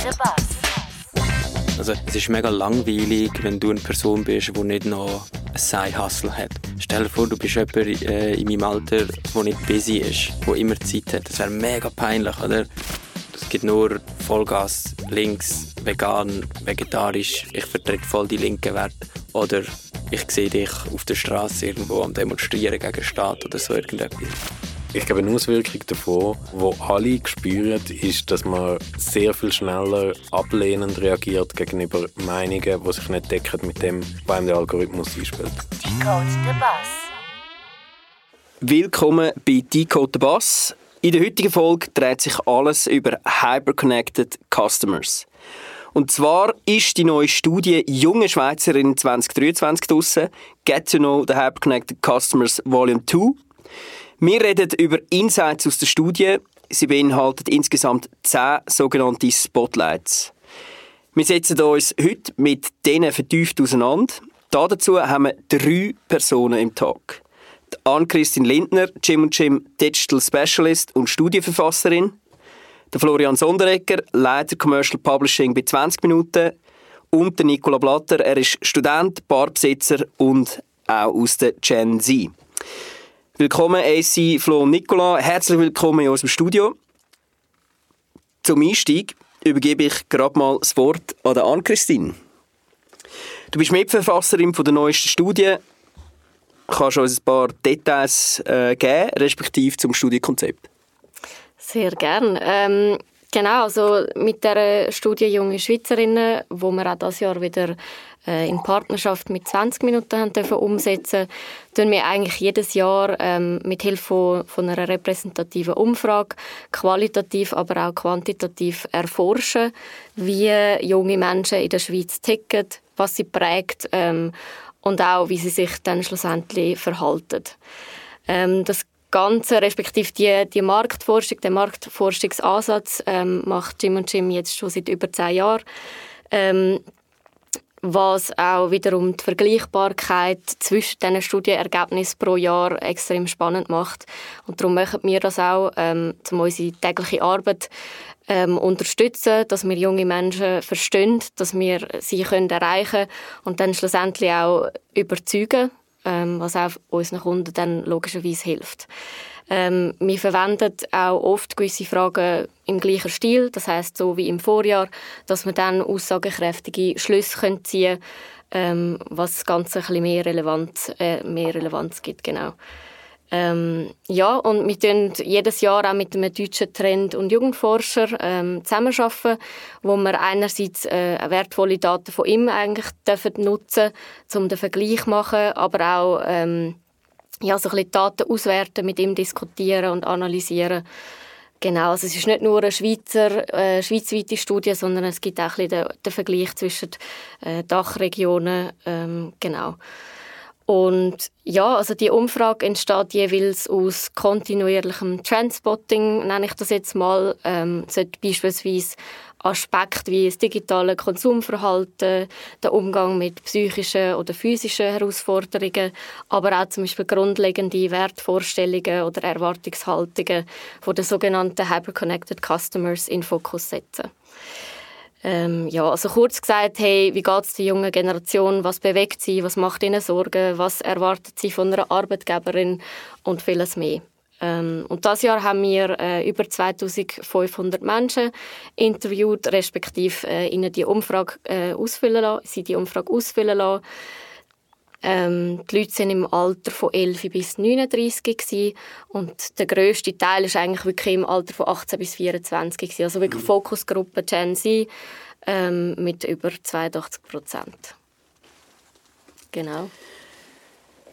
[0.00, 1.78] the Bus.
[1.78, 6.36] Also es ist mega langweilig, wenn du eine Person bist, die nicht noch ein Side-Hustle
[6.36, 6.52] hat.
[6.78, 10.54] Stell dir vor, du bist jemand äh, in meinem Alter, der nicht busy ist, der
[10.56, 11.28] immer Zeit hat.
[11.28, 12.66] Das wäre mega peinlich, oder?
[13.34, 17.46] Es gibt nur Vollgas, links, vegan, vegetarisch.
[17.52, 19.08] Ich vertrete voll die linken Werte.
[19.32, 19.62] Oder
[20.10, 24.28] ich sehe dich auf der Straße irgendwo am Demonstrieren gegen den Staat oder so irgendetwas.
[24.92, 31.00] Ich glaube, eine Auswirkung davon, die alle spüren, ist, dass man sehr viel schneller ablehnend
[31.00, 35.52] reagiert gegenüber Meinungen, die sich nicht decken mit dem, was einem der Algorithmus einspielt.
[35.84, 36.88] Decode the Bus.
[38.60, 40.74] Willkommen bei Decode the Bus.
[41.02, 45.24] In der heutigen Folge dreht sich alles über Hyperconnected Customers.
[45.92, 50.28] Und zwar ist die neue Studie Junge Schweizerin 2023 draussen,
[50.64, 53.34] Get to Know the Hyperconnected Customers Volume 2.
[54.22, 56.36] Wir reden über Insights aus der Studie.
[56.68, 60.34] Sie beinhaltet insgesamt 10 sogenannte Spotlights.
[61.14, 64.12] Wir setzen uns heute mit denen vertieft auseinander.
[64.50, 67.22] Dazu haben wir drei Personen im Talk.
[67.84, 72.12] Ann-Christine Lindner, Jim Jim Digital Specialist und Studienverfasserin.
[72.94, 76.52] Florian Sonderegger, Leiter Commercial Publishing bei 20 Minuten.
[77.08, 82.28] Und Nicola Blatter, er ist Student, Barbesitzer und auch aus der Gen Z.
[83.40, 85.16] Willkommen AC, Flo und Nicola.
[85.16, 86.74] Herzlich willkommen in unserem Studio.
[88.42, 92.14] Zum Einstieg übergebe ich gerade mal das Wort an Ann-Christine.
[93.50, 95.56] Du bist Mitverfasserin von der neuesten Studie.
[96.66, 100.68] Kannst du uns ein paar Details äh, geben, respektive zum Studienkonzept?
[101.56, 102.38] Sehr gern.
[102.42, 102.98] Ähm,
[103.30, 107.76] genau, also mit der Studie Junge Schweizerinnen, wo wir auch dieses Jahr wieder
[108.26, 111.26] äh, in Partnerschaft mit 20 Minuten haben dürfen umsetzen,
[111.74, 116.36] tun wir eigentlich jedes Jahr ähm, mit Hilfe von, von einer repräsentativen Umfrage
[116.72, 119.72] qualitativ, aber auch quantitativ erforschen,
[120.16, 120.50] wie
[120.82, 124.32] junge Menschen in der Schweiz ticken, was sie prägt ähm,
[124.80, 127.44] und auch, wie sie sich dann schlussendlich verhalten.
[128.28, 134.56] Ähm, das Ganze, respektive die, die Marktforschung, der Marktforschungsansatz ähm, macht Jim und Jim jetzt
[134.56, 135.62] schon seit über zehn Jahren.
[136.30, 136.80] Ähm,
[137.82, 144.04] was auch wiederum die Vergleichbarkeit zwischen diesen Studienergebnissen pro Jahr extrem spannend macht.
[144.46, 147.70] Und darum machen wir das auch, ähm, um unsere tägliche Arbeit
[148.28, 153.06] ähm, unterstützen, dass wir junge Menschen verstehen, dass wir sie können erreichen
[153.44, 155.70] und dann schlussendlich auch überzeugen
[156.04, 158.88] ähm, was auch unseren Kunden dann logischerweise hilft.
[159.48, 164.38] Ähm, wir verwenden auch oft gewisse Fragen im gleichen Stil, das heißt so wie im
[164.38, 164.88] Vorjahr,
[165.26, 168.02] dass wir dann aussagekräftige Schlüsse ziehen können,
[168.52, 172.22] ähm, was das Ganze ein bisschen mehr, Relevanz, äh, mehr Relevanz gibt.
[172.22, 172.52] Genau.
[173.32, 178.64] Ähm, ja, und wir tun jedes Jahr auch mit einem deutschen Trend- und Jugendforscher ähm,
[178.64, 179.38] zusammenarbeiten,
[179.82, 183.92] wo wir einerseits äh, wertvolle Daten von ihm eigentlich dürfen nutzen
[184.34, 186.74] um den Vergleich zu machen, aber auch ähm,
[187.42, 190.84] ja, so ein bisschen Daten auswerten, mit ihm diskutieren und analysieren.
[191.60, 195.58] Genau, also es ist nicht nur eine Schweizer, äh, schweizweite Studie, sondern es gibt auch
[195.58, 196.90] ein bisschen den, den Vergleich zwischen
[197.42, 198.72] äh, Dachregionen.
[198.86, 199.76] Ähm, genau.
[200.70, 207.34] Und ja, also die Umfrage entsteht jeweils aus kontinuierlichem Trendspotting, nenne ich das jetzt mal.
[207.42, 208.94] Ähm, sollte beispielsweise
[209.40, 212.28] Aspekte wie das digitale Konsumverhalten,
[212.62, 215.90] der Umgang mit psychischen oder physischen Herausforderungen,
[216.28, 220.46] aber auch zum Beispiel grundlegende Wertvorstellungen oder Erwartungshaltungen
[220.80, 224.08] von den sogenannten Hyperconnected Customers in Fokus setzen.
[225.22, 229.44] Ähm, ja, also kurz gesagt, hey, wie geht es der jungen Generation, was bewegt sie,
[229.44, 232.80] was macht ihnen Sorgen, was erwartet sie von einer Arbeitgeberin
[233.22, 234.00] und vieles mehr.
[234.40, 238.30] Ähm, und das Jahr haben wir äh, über 2500 Menschen
[238.76, 243.84] interviewt, respektive äh, ihnen die Umfrage äh, ausfüllen lassen, sie die Umfrage ausfüllen lassen.
[245.02, 248.74] Ähm, die Leute waren im Alter von 11 bis 39 gewesen,
[249.08, 253.02] und der grösste Teil ist eigentlich wirklich im Alter von 18 bis 24 gewesen.
[253.04, 254.88] Also wirklich Fokusgruppe Gen Z
[255.46, 257.94] ähm, mit über 82 Prozent.
[259.52, 259.90] Genau.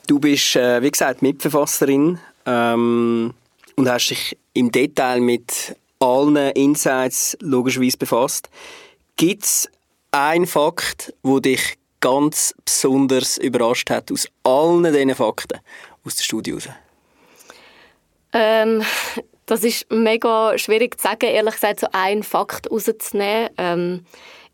[0.06, 3.34] Du bist, äh, wie gesagt, Mitverfasserin ähm,
[3.76, 8.50] und hast dich im Detail mit allen Insights logischerweise befasst.
[9.16, 9.70] Gibt es
[10.12, 15.60] einen Fakt, wo dich ganz besonders überrascht hat aus allen diesen Fakten
[16.06, 16.70] aus der Studie heraus?
[18.34, 18.84] Ähm,
[19.46, 23.50] das ist mega schwierig zu sagen, ehrlich gesagt, so einen Fakt rauszunehmen.
[23.58, 24.06] Ähm,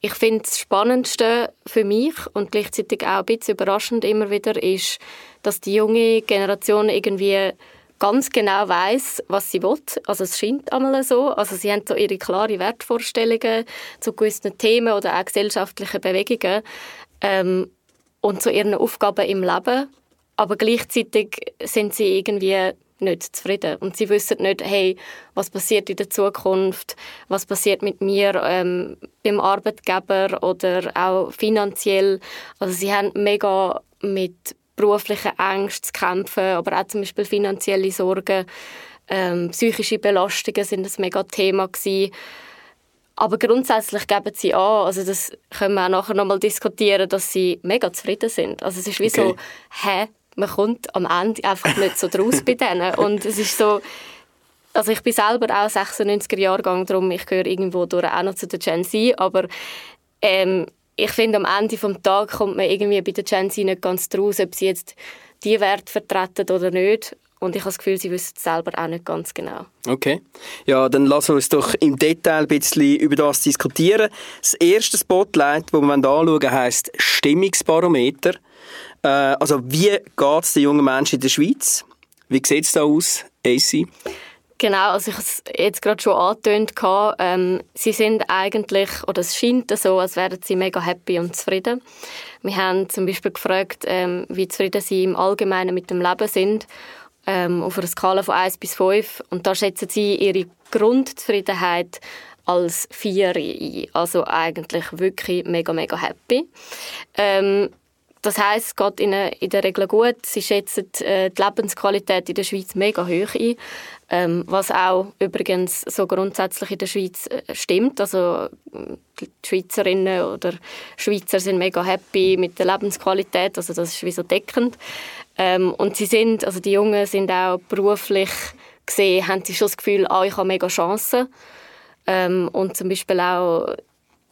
[0.02, 5.00] ich finde das Spannendste für mich und gleichzeitig auch ein bisschen überraschend immer wieder ist,
[5.44, 7.54] dass die junge Generation irgendwie
[8.00, 9.80] ganz genau weiß, was sie will.
[10.06, 11.30] Also es scheint einmal so.
[11.30, 13.64] Also sie haben so ihre klare Wertvorstellungen
[14.02, 16.64] zu gewissen Themen oder auch gesellschaftlichen Bewegungen
[17.24, 17.72] ähm,
[18.22, 19.90] und zu ihren Aufgaben im Leben.
[20.36, 23.78] Aber gleichzeitig sind sie irgendwie nicht zufrieden.
[23.78, 24.96] Und sie wissen nicht, hey,
[25.34, 26.96] was passiert in der Zukunft,
[27.28, 32.20] was passiert mit mir ähm, beim Arbeitgeber oder auch finanziell.
[32.60, 38.46] Also sie haben mega mit beruflichen Ängsten zu kämpfen, aber auch zum Beispiel finanzielle Sorgen,
[39.08, 42.12] ähm, psychische Belastungen sind ein mega Thema gewesen.
[43.16, 47.60] Aber grundsätzlich geben sie an, also das können wir auch nachher nochmal diskutieren, dass sie
[47.62, 48.64] mega zufrieden sind.
[48.64, 49.30] Also es ist wie okay.
[49.30, 49.36] so,
[49.84, 52.96] hä, man kommt am Ende einfach nicht so draus bei denen.
[52.98, 53.82] Und es ist so,
[54.74, 58.48] also ich bin selber auch 96er Jahrgang, darum ich gehöre irgendwo durch auch noch zu
[58.48, 59.48] der Gen Z, aber
[60.22, 63.82] ähm, ich finde, am Ende des Tages kommt man irgendwie bei der Gen Z nicht
[63.82, 64.96] ganz draus, ob sie jetzt
[65.44, 67.16] die Werte vertreten oder nicht.
[67.44, 69.66] Und ich habe das Gefühl, sie wissen es selber auch nicht ganz genau.
[69.88, 70.22] Okay.
[70.66, 74.10] Ja, dann lassen wir uns doch im Detail ein bisschen über das diskutieren.
[74.42, 78.36] Das erste Spotlight, das wir anschauen wollen, heisst Stimmungsbarometer.
[79.02, 81.86] Äh, also, wie geht es den jungen Menschen in der Schweiz?
[82.30, 83.88] Wie sieht es da aus, AC?
[84.64, 86.72] Genau, also ich habe es jetzt gerade schon angetönt.
[87.20, 91.82] Ähm, sie sind eigentlich, oder es scheint so, als wären sie mega happy und zufrieden.
[92.44, 96.68] Wir haben zum Beispiel gefragt, ähm, wie zufrieden sie im Allgemeinen mit dem Leben sind,
[97.26, 99.24] ähm, auf einer Skala von 1 bis 5.
[99.30, 102.02] Und da schätzen sie ihre Grundzufriedenheit
[102.46, 103.88] als 4 ein.
[103.94, 106.48] Also eigentlich wirklich mega, mega happy.
[107.16, 107.70] Ähm,
[108.24, 110.26] das heißt, es geht ihnen in der Regel gut.
[110.26, 113.56] Sie schätzen äh, die Lebensqualität in der Schweiz mega hoch ein,
[114.10, 118.00] ähm, was auch übrigens so grundsätzlich in der Schweiz äh, stimmt.
[118.00, 118.48] Also
[119.20, 120.54] die Schweizerinnen oder
[120.96, 124.78] Schweizer sind mega happy mit der Lebensqualität, also das ist wie so deckend.
[125.38, 128.30] Ähm, und sie sind, also die Jungen sind auch beruflich
[128.86, 131.28] gesehen, haben sie schon das Gefühl, ah, ich habe mega Chancen.
[132.06, 133.76] Ähm, und zum Beispiel auch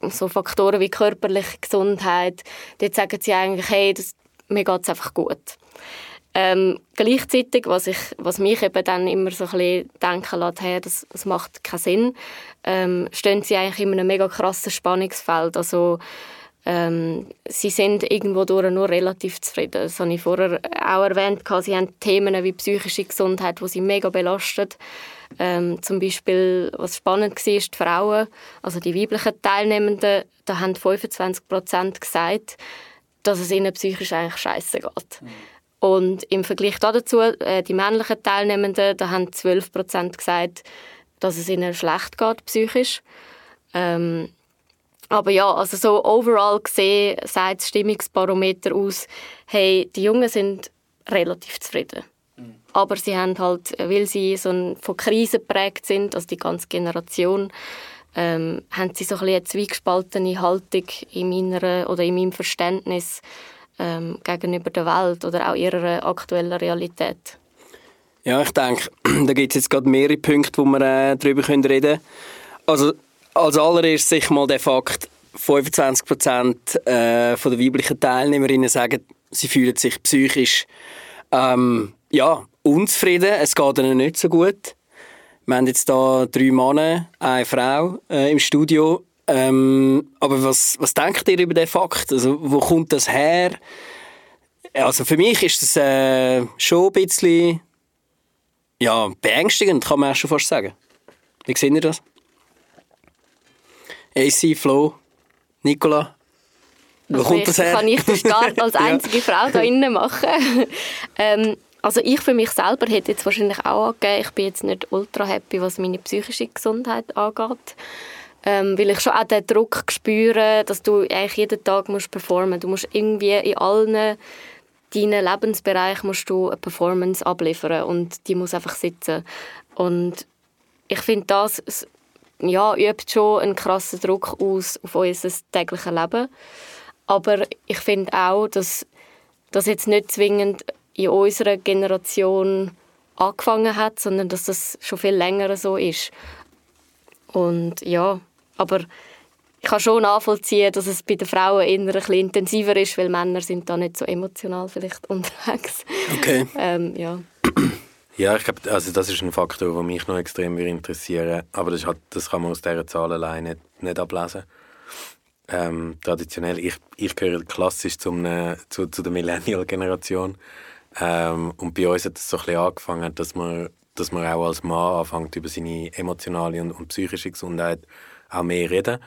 [0.09, 2.43] so Faktoren wie körperliche Gesundheit,
[2.79, 4.15] dort sagen sie eigentlich, hey, das,
[4.47, 5.57] mir geht es einfach gut.
[6.33, 10.79] Ähm, gleichzeitig, was, ich, was mich eben dann immer so ein bisschen denken lässt, hey,
[10.79, 12.13] das, das macht keinen Sinn,
[12.63, 15.57] ähm, stehen sie eigentlich in einem mega krassen Spannungsfeld.
[15.57, 15.99] Also,
[16.65, 19.83] ähm, sie sind irgendwo durch nur relativ zufrieden.
[19.83, 21.41] Das habe ich vorher auch erwähnt.
[21.61, 24.69] Sie haben Themen wie psychische Gesundheit, die sie mega belasten.
[25.39, 28.27] Ähm, zum Beispiel, was spannend war, ist die Frauen,
[28.61, 32.57] also die weiblichen Teilnehmenden, da haben 25 Prozent gesagt,
[33.23, 35.21] dass es ihnen psychisch eigentlich scheiße geht.
[35.21, 35.29] Mhm.
[35.79, 40.63] Und im Vergleich dazu, äh, die männlichen Teilnehmenden, da haben 12 Prozent gesagt,
[41.19, 43.01] dass es ihnen schlecht geht psychisch.
[43.73, 44.29] Ähm,
[45.11, 49.07] aber ja, also so overall gesehen sagt das Stimmungsbarometer aus,
[49.45, 50.71] hey, die Jungen sind
[51.09, 52.03] relativ zufrieden.
[52.73, 57.51] Aber sie haben halt, weil sie so von Krisen geprägt sind, also die ganze Generation,
[58.15, 63.21] ähm, haben sie so ein eine zweigespaltene Haltung in meiner, oder in meinem Verständnis
[63.79, 67.37] ähm, gegenüber der Welt oder auch ihrer aktuellen Realität.
[68.23, 68.89] Ja, ich denke,
[69.25, 71.99] da gibt es jetzt gerade mehrere Punkte, wo wir äh, darüber reden können.
[72.65, 72.93] Also
[73.33, 79.75] als allererstes sicher mal der Fakt, 25 Prozent äh, der weiblichen Teilnehmerinnen sagen, sie fühlen
[79.75, 80.65] sich psychisch
[81.31, 84.75] ähm, ja, unzufrieden, es geht ihnen nicht so gut.
[85.45, 89.03] Wir haben jetzt hier drei Männer, eine Frau äh, im Studio.
[89.27, 92.11] Ähm, aber was, was denkt ihr über den Fakt?
[92.11, 93.51] Also, wo kommt das her?
[94.73, 97.61] Also für mich ist das äh, schon ein bisschen
[98.81, 100.73] ja, beängstigend, kann man auch schon fast sagen.
[101.45, 102.01] Wie seht ihr das?
[104.15, 104.95] AC, Flo,
[105.63, 106.15] Nicola?
[107.07, 107.73] Wo also kommt das her?
[107.73, 109.23] Kann ich den Start als einzige ja.
[109.23, 110.29] Frau da innen machen?
[111.17, 114.91] ähm, also ich für mich selber hätte jetzt wahrscheinlich auch angegeben, ich bin jetzt nicht
[114.91, 117.75] ultra happy, was meine psychische Gesundheit angeht.
[118.43, 122.51] Ähm, weil ich schon auch den Druck spüre, dass du eigentlich jeden Tag musst performen
[122.51, 122.63] musst.
[122.63, 124.17] Du musst irgendwie in allen
[124.93, 129.23] deinen Lebensbereichen musst du eine Performance abliefern und die muss einfach sitzen.
[129.75, 130.25] Und
[130.87, 131.63] ich finde, das
[132.47, 136.27] ja, übt schon einen krassen Druck aus auf unser tägliches Leben.
[137.07, 138.85] Aber ich finde auch, dass
[139.51, 142.71] das jetzt nicht zwingend in unserer Generation
[143.15, 146.11] angefangen hat, sondern dass das schon viel länger so ist.
[147.27, 148.19] Und ja,
[148.57, 148.79] aber
[149.61, 153.09] ich kann schon nachvollziehen, dass es bei den Frauen eher ein bisschen intensiver ist, weil
[153.09, 155.85] Männer sind da nicht so emotional vielleicht unterwegs.
[156.17, 156.47] Okay.
[156.57, 157.19] ähm, ja.
[158.17, 161.85] Ja, ich glaube, also das ist ein Faktor, der mich noch extrem interessieren aber das,
[161.85, 164.43] hat, das kann man aus dieser Zahl allein nicht, nicht ablesen.
[165.47, 168.25] Ähm, traditionell, ich, ich gehöre klassisch zum,
[168.69, 170.37] zu, zu der Millennial-Generation
[170.99, 174.47] Ähm, und bei uns hat es so ein bisschen angefangen, dass man, dass man auch
[174.47, 177.81] als Mann anfängt, über seine emotionale und, und psychische Gesundheit
[178.29, 178.99] auch mehr reden.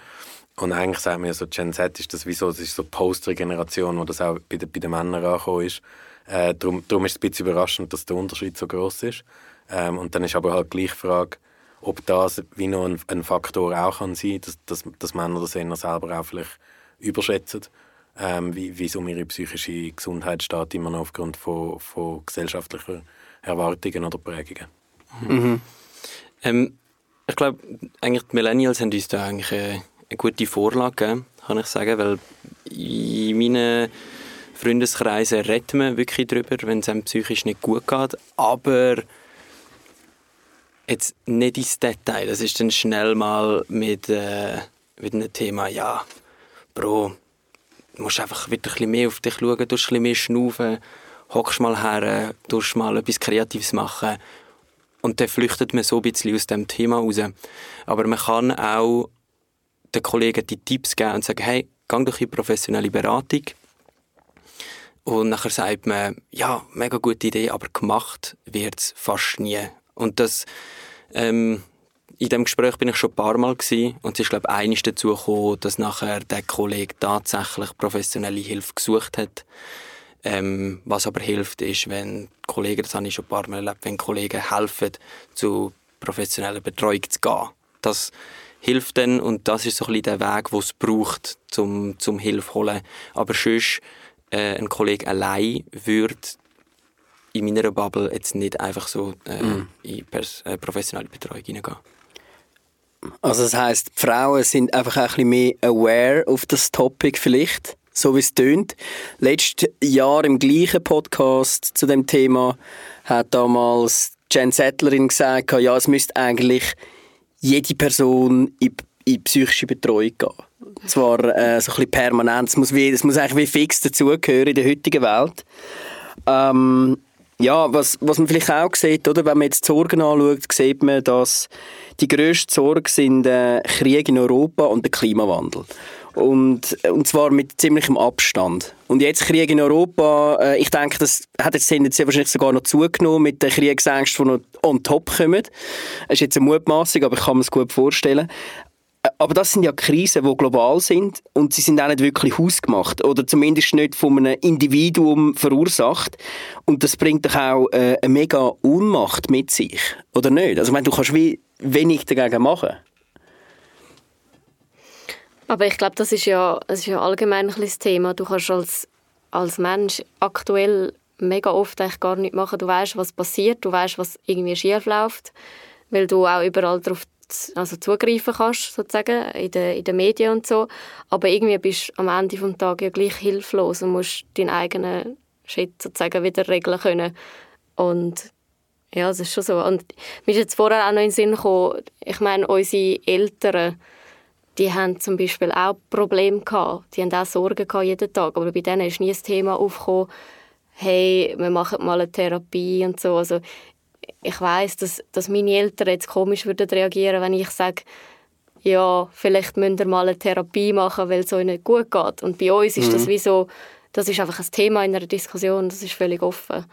[0.56, 2.82] Und eigentlich sagt man ja so, Gen Z ist das wie so, das ist so
[2.84, 5.82] die Poster-Generation, wo das auch bei, bei den Männern angekommen ist.
[6.26, 9.24] Äh, darum, ist es ein bisschen überraschend, dass der Unterschied so groß ist.
[9.70, 11.38] Ähm, und dann ist aber halt gleich die Frage,
[11.80, 15.54] ob das wie noch ein, ein Faktor auch kann sein, dass, dass, dass Männer das
[15.54, 16.58] eher selber auch vielleicht
[16.98, 17.62] überschätzen,
[18.18, 23.02] ähm, wie, wie es um ihre psychische Gesundheit steht, immer noch aufgrund von, von gesellschaftlichen
[23.42, 24.66] Erwartungen oder Prägungen.
[25.20, 25.60] Mhm.
[26.42, 26.78] Ähm,
[27.26, 27.58] ich glaube,
[28.00, 31.98] eigentlich die Millennials haben uns da eigentlich eine, eine gute Vorlage gegeben, kann ich sagen,
[31.98, 32.18] weil
[32.70, 33.90] in meinen
[34.54, 39.02] Freundeskreisen redet man wirklich darüber, wenn es einem psychisch nicht gut geht, aber
[40.88, 42.26] jetzt nicht ins Detail.
[42.26, 44.58] Das ist dann schnell mal mit, äh,
[45.00, 46.04] mit einem Thema, ja,
[46.75, 47.16] Bro,
[47.96, 50.78] du musst einfach wieder ein bisschen mehr auf dich schauen, du ein bisschen mehr schnaufen,
[51.30, 54.18] hockst mal her, du mal etwas Kreatives machen
[55.02, 57.20] und dann flüchtet man so ein bisschen aus dem Thema raus.
[57.87, 59.11] Aber man kann auch
[59.94, 63.42] den Kollegen die Tipps geben und sagen, hey, geh doch in professionelle Beratung.
[65.04, 69.68] Und nachher sagt man, ja, mega gute Idee, aber gemacht wird es fast nie.
[69.94, 70.46] Und das,
[71.12, 71.62] ähm,
[72.18, 74.54] in dem Gespräch bin ich schon ein paar Mal gewesen, und es ist glaube ich
[74.54, 79.44] einiges dazu gekommen, dass nachher der Kollege tatsächlich professionelle Hilfe gesucht hat.
[80.23, 83.84] Ähm, was aber hilft, ist, wenn Kollegen, das habe ich schon ein paar Mal erlebt,
[83.84, 84.92] wenn Kollegen helfen,
[85.34, 87.49] zu professioneller Betreuung zu gehen.
[87.82, 88.11] Das
[88.61, 92.18] hilft dann und das ist so ein bisschen der Weg, den es braucht, zum, zum
[92.18, 92.80] Hilfe holen.
[93.12, 93.82] Aber sonst,
[94.34, 96.16] äh, ein Kollege allein würde
[97.32, 99.68] in meiner Bubble jetzt nicht einfach so äh, mm.
[99.82, 101.76] in pers äh, professionelle Betreuung hineingehen.
[103.20, 107.76] Also das heißt, Frauen sind einfach ein bisschen mehr aware auf das Topic vielleicht?
[107.96, 108.74] so wie es tönt.
[109.20, 112.58] Letztes Jahr im gleichen Podcast zu dem Thema
[113.04, 116.74] hat damals Jen Settlerin gesagt, ja, es müsste eigentlich
[117.40, 118.74] jede Person in,
[119.04, 120.34] in psychische Betreuung gehen.
[120.87, 124.49] Zwar äh, so ein bisschen permanent, es muss, wie, es muss eigentlich wie fix dazugehören
[124.49, 125.44] in der heutigen Welt.
[126.26, 126.99] Ähm,
[127.40, 130.83] ja, was, was man vielleicht auch sieht, oder, wenn man jetzt die Sorgen anschaut, sieht
[130.83, 131.49] man, dass
[132.00, 135.64] die grösste Sorge sind der Krieg in Europa und der Klimawandel.
[136.14, 138.73] Und, und zwar mit ziemlichem Abstand.
[138.87, 142.62] Und jetzt Krieg in Europa, äh, ich denke, das hat jetzt tendenziell wahrscheinlich sogar noch
[142.62, 145.42] zugenommen mit den Kriegsängsten, die noch on top kommen.
[145.42, 148.28] Das ist jetzt eine Mutmaßung, aber ich kann mir es gut vorstellen.
[149.18, 153.04] Aber das sind ja Krisen, die global sind und sie sind auch nicht wirklich hausgemacht
[153.04, 156.16] oder zumindest nicht von einem Individuum verursacht.
[156.64, 159.78] Und das bringt doch auch äh, eine mega Ohnmacht mit sich,
[160.14, 160.58] oder nicht?
[160.58, 162.76] Also ich meine, du kannst wie wenig dagegen machen.
[165.49, 168.14] Aber ich glaube, das ist ja, das ist ja allgemein ein das Thema.
[168.14, 168.88] Du kannst als,
[169.30, 172.58] als Mensch aktuell mega oft eigentlich gar nichts machen.
[172.58, 175.32] Du weißt, was passiert, du weißt, was irgendwie schief läuft,
[175.94, 177.04] weil du auch überall darauf
[177.54, 180.68] also zugreifen kannst, sozusagen, in den, in den Medien und so.
[181.08, 185.16] Aber irgendwie bist du am Ende des Tages ja gleich hilflos und musst deinen eigenen
[185.44, 187.16] Shit sozusagen wieder regeln können.
[187.76, 188.30] Und
[188.94, 189.64] ja, das ist schon so.
[189.64, 189.84] Und
[190.26, 193.80] mir ist jetzt vorher auch noch in den Sinn gekommen, ich meine, unsere Eltern,
[194.58, 196.96] die haben zum Beispiel auch Probleme gehabt.
[196.96, 198.36] Die haben auch Sorgen gehabt jeden Tag.
[198.36, 200.08] Aber bei denen ist nie das Thema aufgekommen,
[200.76, 203.16] hey, wir machen mal eine Therapie und so.
[203.16, 203.40] Also
[204.23, 207.82] ich weiß, dass, dass meine Eltern jetzt komisch würden reagieren, wenn ich sage,
[208.62, 212.23] ja, vielleicht müsst ihr mal eine Therapie machen, weil es euch nicht gut geht.
[212.23, 212.92] Und bei uns ist mhm.
[212.92, 213.46] das wie so,
[213.92, 216.64] das ist einfach ein Thema in einer Diskussion, das ist völlig offen.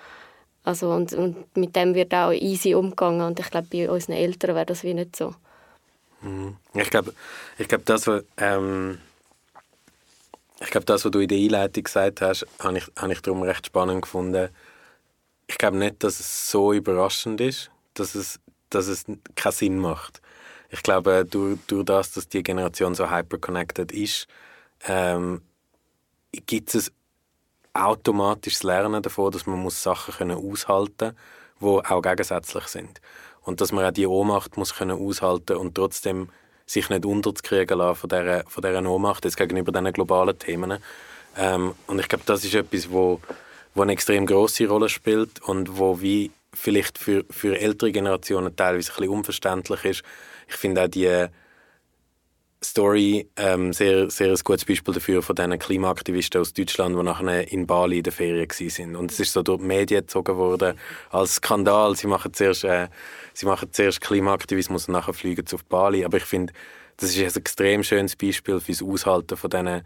[0.64, 4.56] Also und, und mit dem wird auch easy umgegangen und ich glaube, bei unseren Eltern
[4.56, 5.34] wäre das wie nicht so.
[6.22, 6.56] Mhm.
[6.74, 7.14] Ich glaube,
[7.58, 9.00] ich glaub, das, was, ähm,
[10.62, 13.42] ich glaube, das, was du in der Einleitung gesagt hast, habe ich, hab ich darum
[13.42, 14.50] recht spannend gefunden.
[15.52, 18.40] Ich glaube nicht, dass es so überraschend ist, dass es,
[18.70, 19.04] dass es
[19.36, 20.22] keinen Sinn macht.
[20.70, 24.28] Ich glaube, durch, durch das, dass die Generation so hyperconnected ist,
[24.88, 25.42] ähm,
[26.32, 26.90] gibt es
[27.74, 31.18] automatisches Lernen davon, dass man muss Sachen können aushalten
[31.60, 33.02] muss, die auch gegensätzlich sind
[33.42, 36.30] und dass man auch die Ohnmacht muss können aushalten und trotzdem
[36.66, 40.78] sich nicht unterzukriegen lassen von dieser, von dieser Ohnmacht jetzt gegenüber diesen globalen Themen.
[41.36, 43.20] Ähm, und ich glaube, das ist etwas, wo,
[43.74, 48.92] wo eine extrem große Rolle spielt und wo wie vielleicht für, für ältere Generationen teilweise
[48.92, 50.04] ein bisschen unverständlich ist.
[50.48, 51.28] Ich finde auch die
[52.64, 57.52] Story ähm, sehr, sehr ein gutes Beispiel dafür von diesen Klimaaktivisten aus Deutschland, die nachher
[57.52, 58.96] in Bali in der Ferien waren.
[58.96, 60.78] Und es ist so durch die Medien gezogen worden
[61.10, 61.96] als Skandal.
[61.96, 62.90] Sie machen zuerst, äh,
[63.34, 66.06] sie machen zuerst Klimaaktivismus und nachher fliegen sie auf Bali.
[66.06, 66.54] Aber ich finde,
[66.98, 69.82] das ist ein extrem schönes Beispiel für das Aushalten von diesen,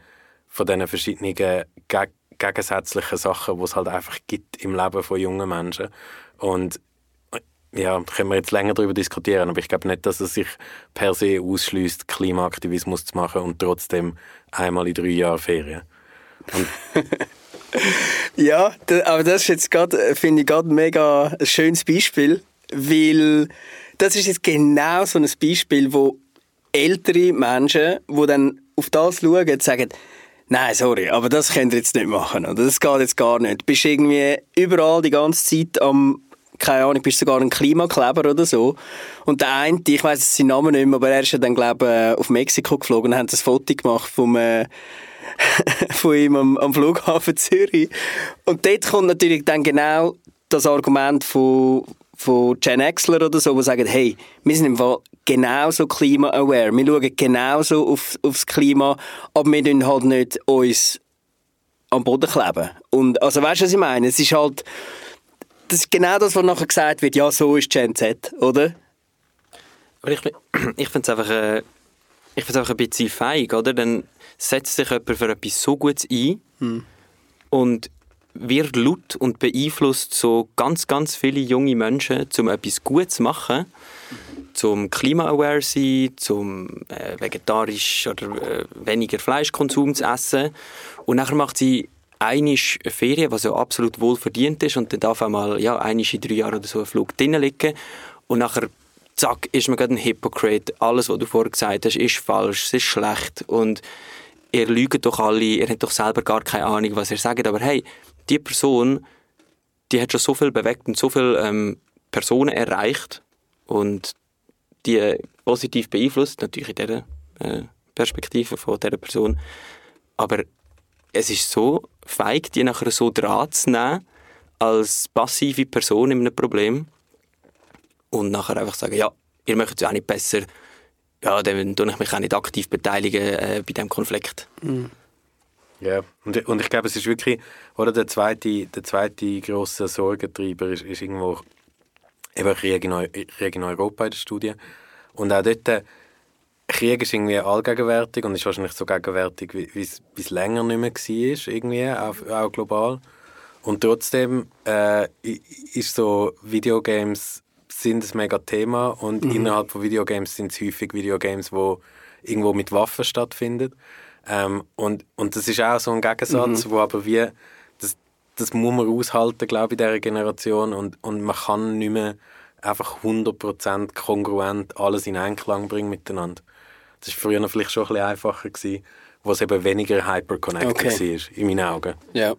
[0.48, 5.50] von diesen verschiedenen Geg gegensätzlichen Sachen, die es halt einfach gibt im Leben von jungen
[5.50, 5.90] Menschen.
[6.38, 6.80] Und
[7.74, 10.48] ja, können wir jetzt länger darüber diskutieren, aber ich glaube nicht, dass es sich
[10.94, 14.18] per se ausschließt, Klimaaktivismus zu machen und trotzdem
[14.52, 15.82] einmal in drei Jahren Ferien.
[18.36, 18.76] Ja,
[19.06, 22.42] aber das ist jetzt gerade, finde ich, gerade mega ein schönes Beispiel,
[22.74, 23.48] weil
[23.98, 26.18] das ist jetzt genau so ein Beispiel, wo
[26.72, 29.90] ältere Menschen, die dann auf das schauen, sagen,
[30.50, 32.64] nein, sorry, aber das könnt ihr jetzt nicht machen, oder?
[32.64, 33.62] das geht jetzt gar nicht.
[33.62, 36.22] Du bist irgendwie überall die ganze Zeit am
[36.58, 38.76] keine Ahnung, bist sogar ein Klimakleber oder so.
[39.26, 42.14] Und der eine, ich weiß seinen Namen nicht mehr, aber er ist ja dann, glaube
[42.14, 44.66] ich, auf Mexiko geflogen und hat ein Foto gemacht vom, äh,
[45.92, 47.90] von ihm am, am Flughafen Zürich.
[48.46, 50.16] Und dort kommt natürlich dann genau
[50.50, 51.84] das Argument von,
[52.16, 56.86] von Gen Xler oder so, die sagen, hey, wir sind im Fall genauso klima-aware, wir
[56.86, 58.98] schauen genauso auf, aufs Klima,
[59.34, 61.00] aber wir tun halt nicht uns
[61.90, 62.70] am Boden kleben.
[62.90, 64.08] Und, also weißt du, was ich meine?
[64.08, 64.64] Es ist halt,
[65.68, 68.76] das ist genau das, was nachher gesagt wird, ja, so ist Gen Z, oder?
[70.02, 70.22] Aber ich,
[70.78, 71.64] ich finde es einfach, äh,
[72.36, 73.74] ich find's einfach ein bisschen feig, oder?
[73.74, 74.04] Dann
[74.38, 76.42] setzt sich jemand für etwas so Gutes ein
[77.50, 77.90] und
[78.36, 83.66] wird laut und beeinflusst so ganz, ganz viele junge Menschen, um etwas Gutes zu machen,
[84.54, 90.52] zum Klima-aware sein, zum äh, vegetarisch oder äh, weniger Fleischkonsum zu essen.
[91.06, 91.90] Und nachher macht sie
[92.20, 94.78] eine Ferien, was ja absolut wohl verdient ist.
[94.78, 97.74] Und dann darf einmal ja, einisch in drei Jahren oder so ein Flug drinnen liegen.
[98.28, 98.70] Und nachher
[99.16, 100.74] zack, ist man gerade ein Hypocrite.
[100.80, 103.44] Alles, was du vorher gesagt hast, ist falsch, es ist schlecht.
[103.48, 103.82] Und
[104.52, 107.60] ihr lügt doch alle, ihr habt doch selber gar keine Ahnung, was ihr sagt, aber
[107.60, 107.84] hey,
[108.30, 109.06] die Person,
[109.92, 111.78] die hat schon so viel bewegt und so viele ähm,
[112.12, 113.22] Personen erreicht
[113.66, 114.14] und
[114.86, 117.06] die positiv beeinflusst, natürlich in dieser
[117.40, 117.64] äh,
[117.94, 119.40] Perspektive von dieser Person,
[120.18, 120.44] aber
[121.14, 124.06] es ist so feig, die nachher so dran zu nehmen,
[124.60, 126.88] als passive Person in einem Problem
[128.10, 129.12] und nachher einfach sagen, ja,
[129.46, 130.42] ihr möchtet es auch nicht besser,
[131.24, 134.48] ja, dann tue ich mich auch nicht aktiv beteiligen äh, bei diesem Konflikt.
[135.82, 137.40] Ja, und, und ich glaube, es ist wirklich,
[137.76, 141.40] oder der zweite, der zweite grosse Sorgentreiber ist, ist irgendwo
[142.36, 144.54] eben Krieg in, Krieg in Europa in der Studie.
[145.14, 145.84] Und auch dort, äh,
[146.68, 151.54] Krieg ist irgendwie allgegenwärtig und ist wahrscheinlich so gegenwärtig, wie es länger nicht mehr war,
[151.54, 153.00] irgendwie, auch, auch global.
[153.62, 160.52] Und trotzdem äh, ist so, Videogames sind ein mega Thema und innerhalb von Videogames sind
[160.52, 161.82] es häufig Videogames, wo
[162.24, 163.74] irgendwo mit Waffen stattfinden.
[164.28, 167.28] Ähm, und, und das ist auch so ein Gegensatz, wo aber wie,
[167.80, 167.96] das,
[168.36, 172.16] das muss man aushalten, glaube ich, in dieser Generation und, und man kann nicht mehr
[172.62, 176.42] einfach 100% kongruent alles in Einklang bringen miteinander.
[177.02, 178.84] Das war früher vielleicht schon ein bisschen einfacher, gewesen,
[179.24, 181.20] wo es eben weniger hyperconnected Okay.
[181.20, 181.94] war, in meinen Augen.
[182.14, 182.34] Ja,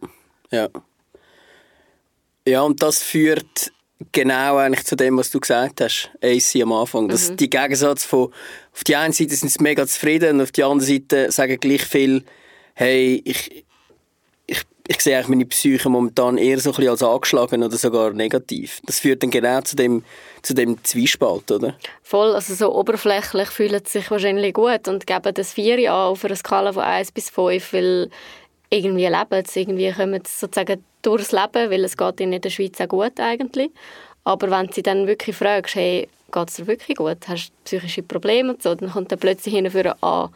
[0.51, 0.69] ja.
[2.47, 3.73] Ja, und das führt
[4.13, 7.09] genau eigentlich zu dem, was du gesagt hast, AC am Anfang.
[7.09, 8.33] Das die Gegensatz von,
[8.73, 11.83] auf die einen Seite sind sie mega zufrieden und auf die andere Seite sagen gleich
[11.83, 12.25] viel,
[12.75, 13.65] hey, ich,
[14.47, 18.13] ich, ich sehe eigentlich meine Psyche momentan eher so ein bisschen als angeschlagen oder sogar
[18.13, 18.81] negativ.
[18.85, 20.05] Das führt dann genau zu dem,
[20.43, 21.75] zu dem Zwiespalt, oder?
[22.03, 26.25] Voll, also so oberflächlich fühlen sie sich wahrscheinlich gut und geben das Vier an auf
[26.25, 28.11] einer Skala von 1 bis 5, weil
[28.71, 32.81] irgendwie leben sie, irgendwie kommen sozusagen durchs Leben, weil es geht ihnen in der Schweiz
[32.81, 33.71] auch gut eigentlich.
[34.25, 38.03] Aber wenn sie dann wirklich fragst, hey, geht es dir wirklich gut, hast du psychische
[38.03, 40.31] Probleme und so, dann kommt dann plötzlich hinführen, ah,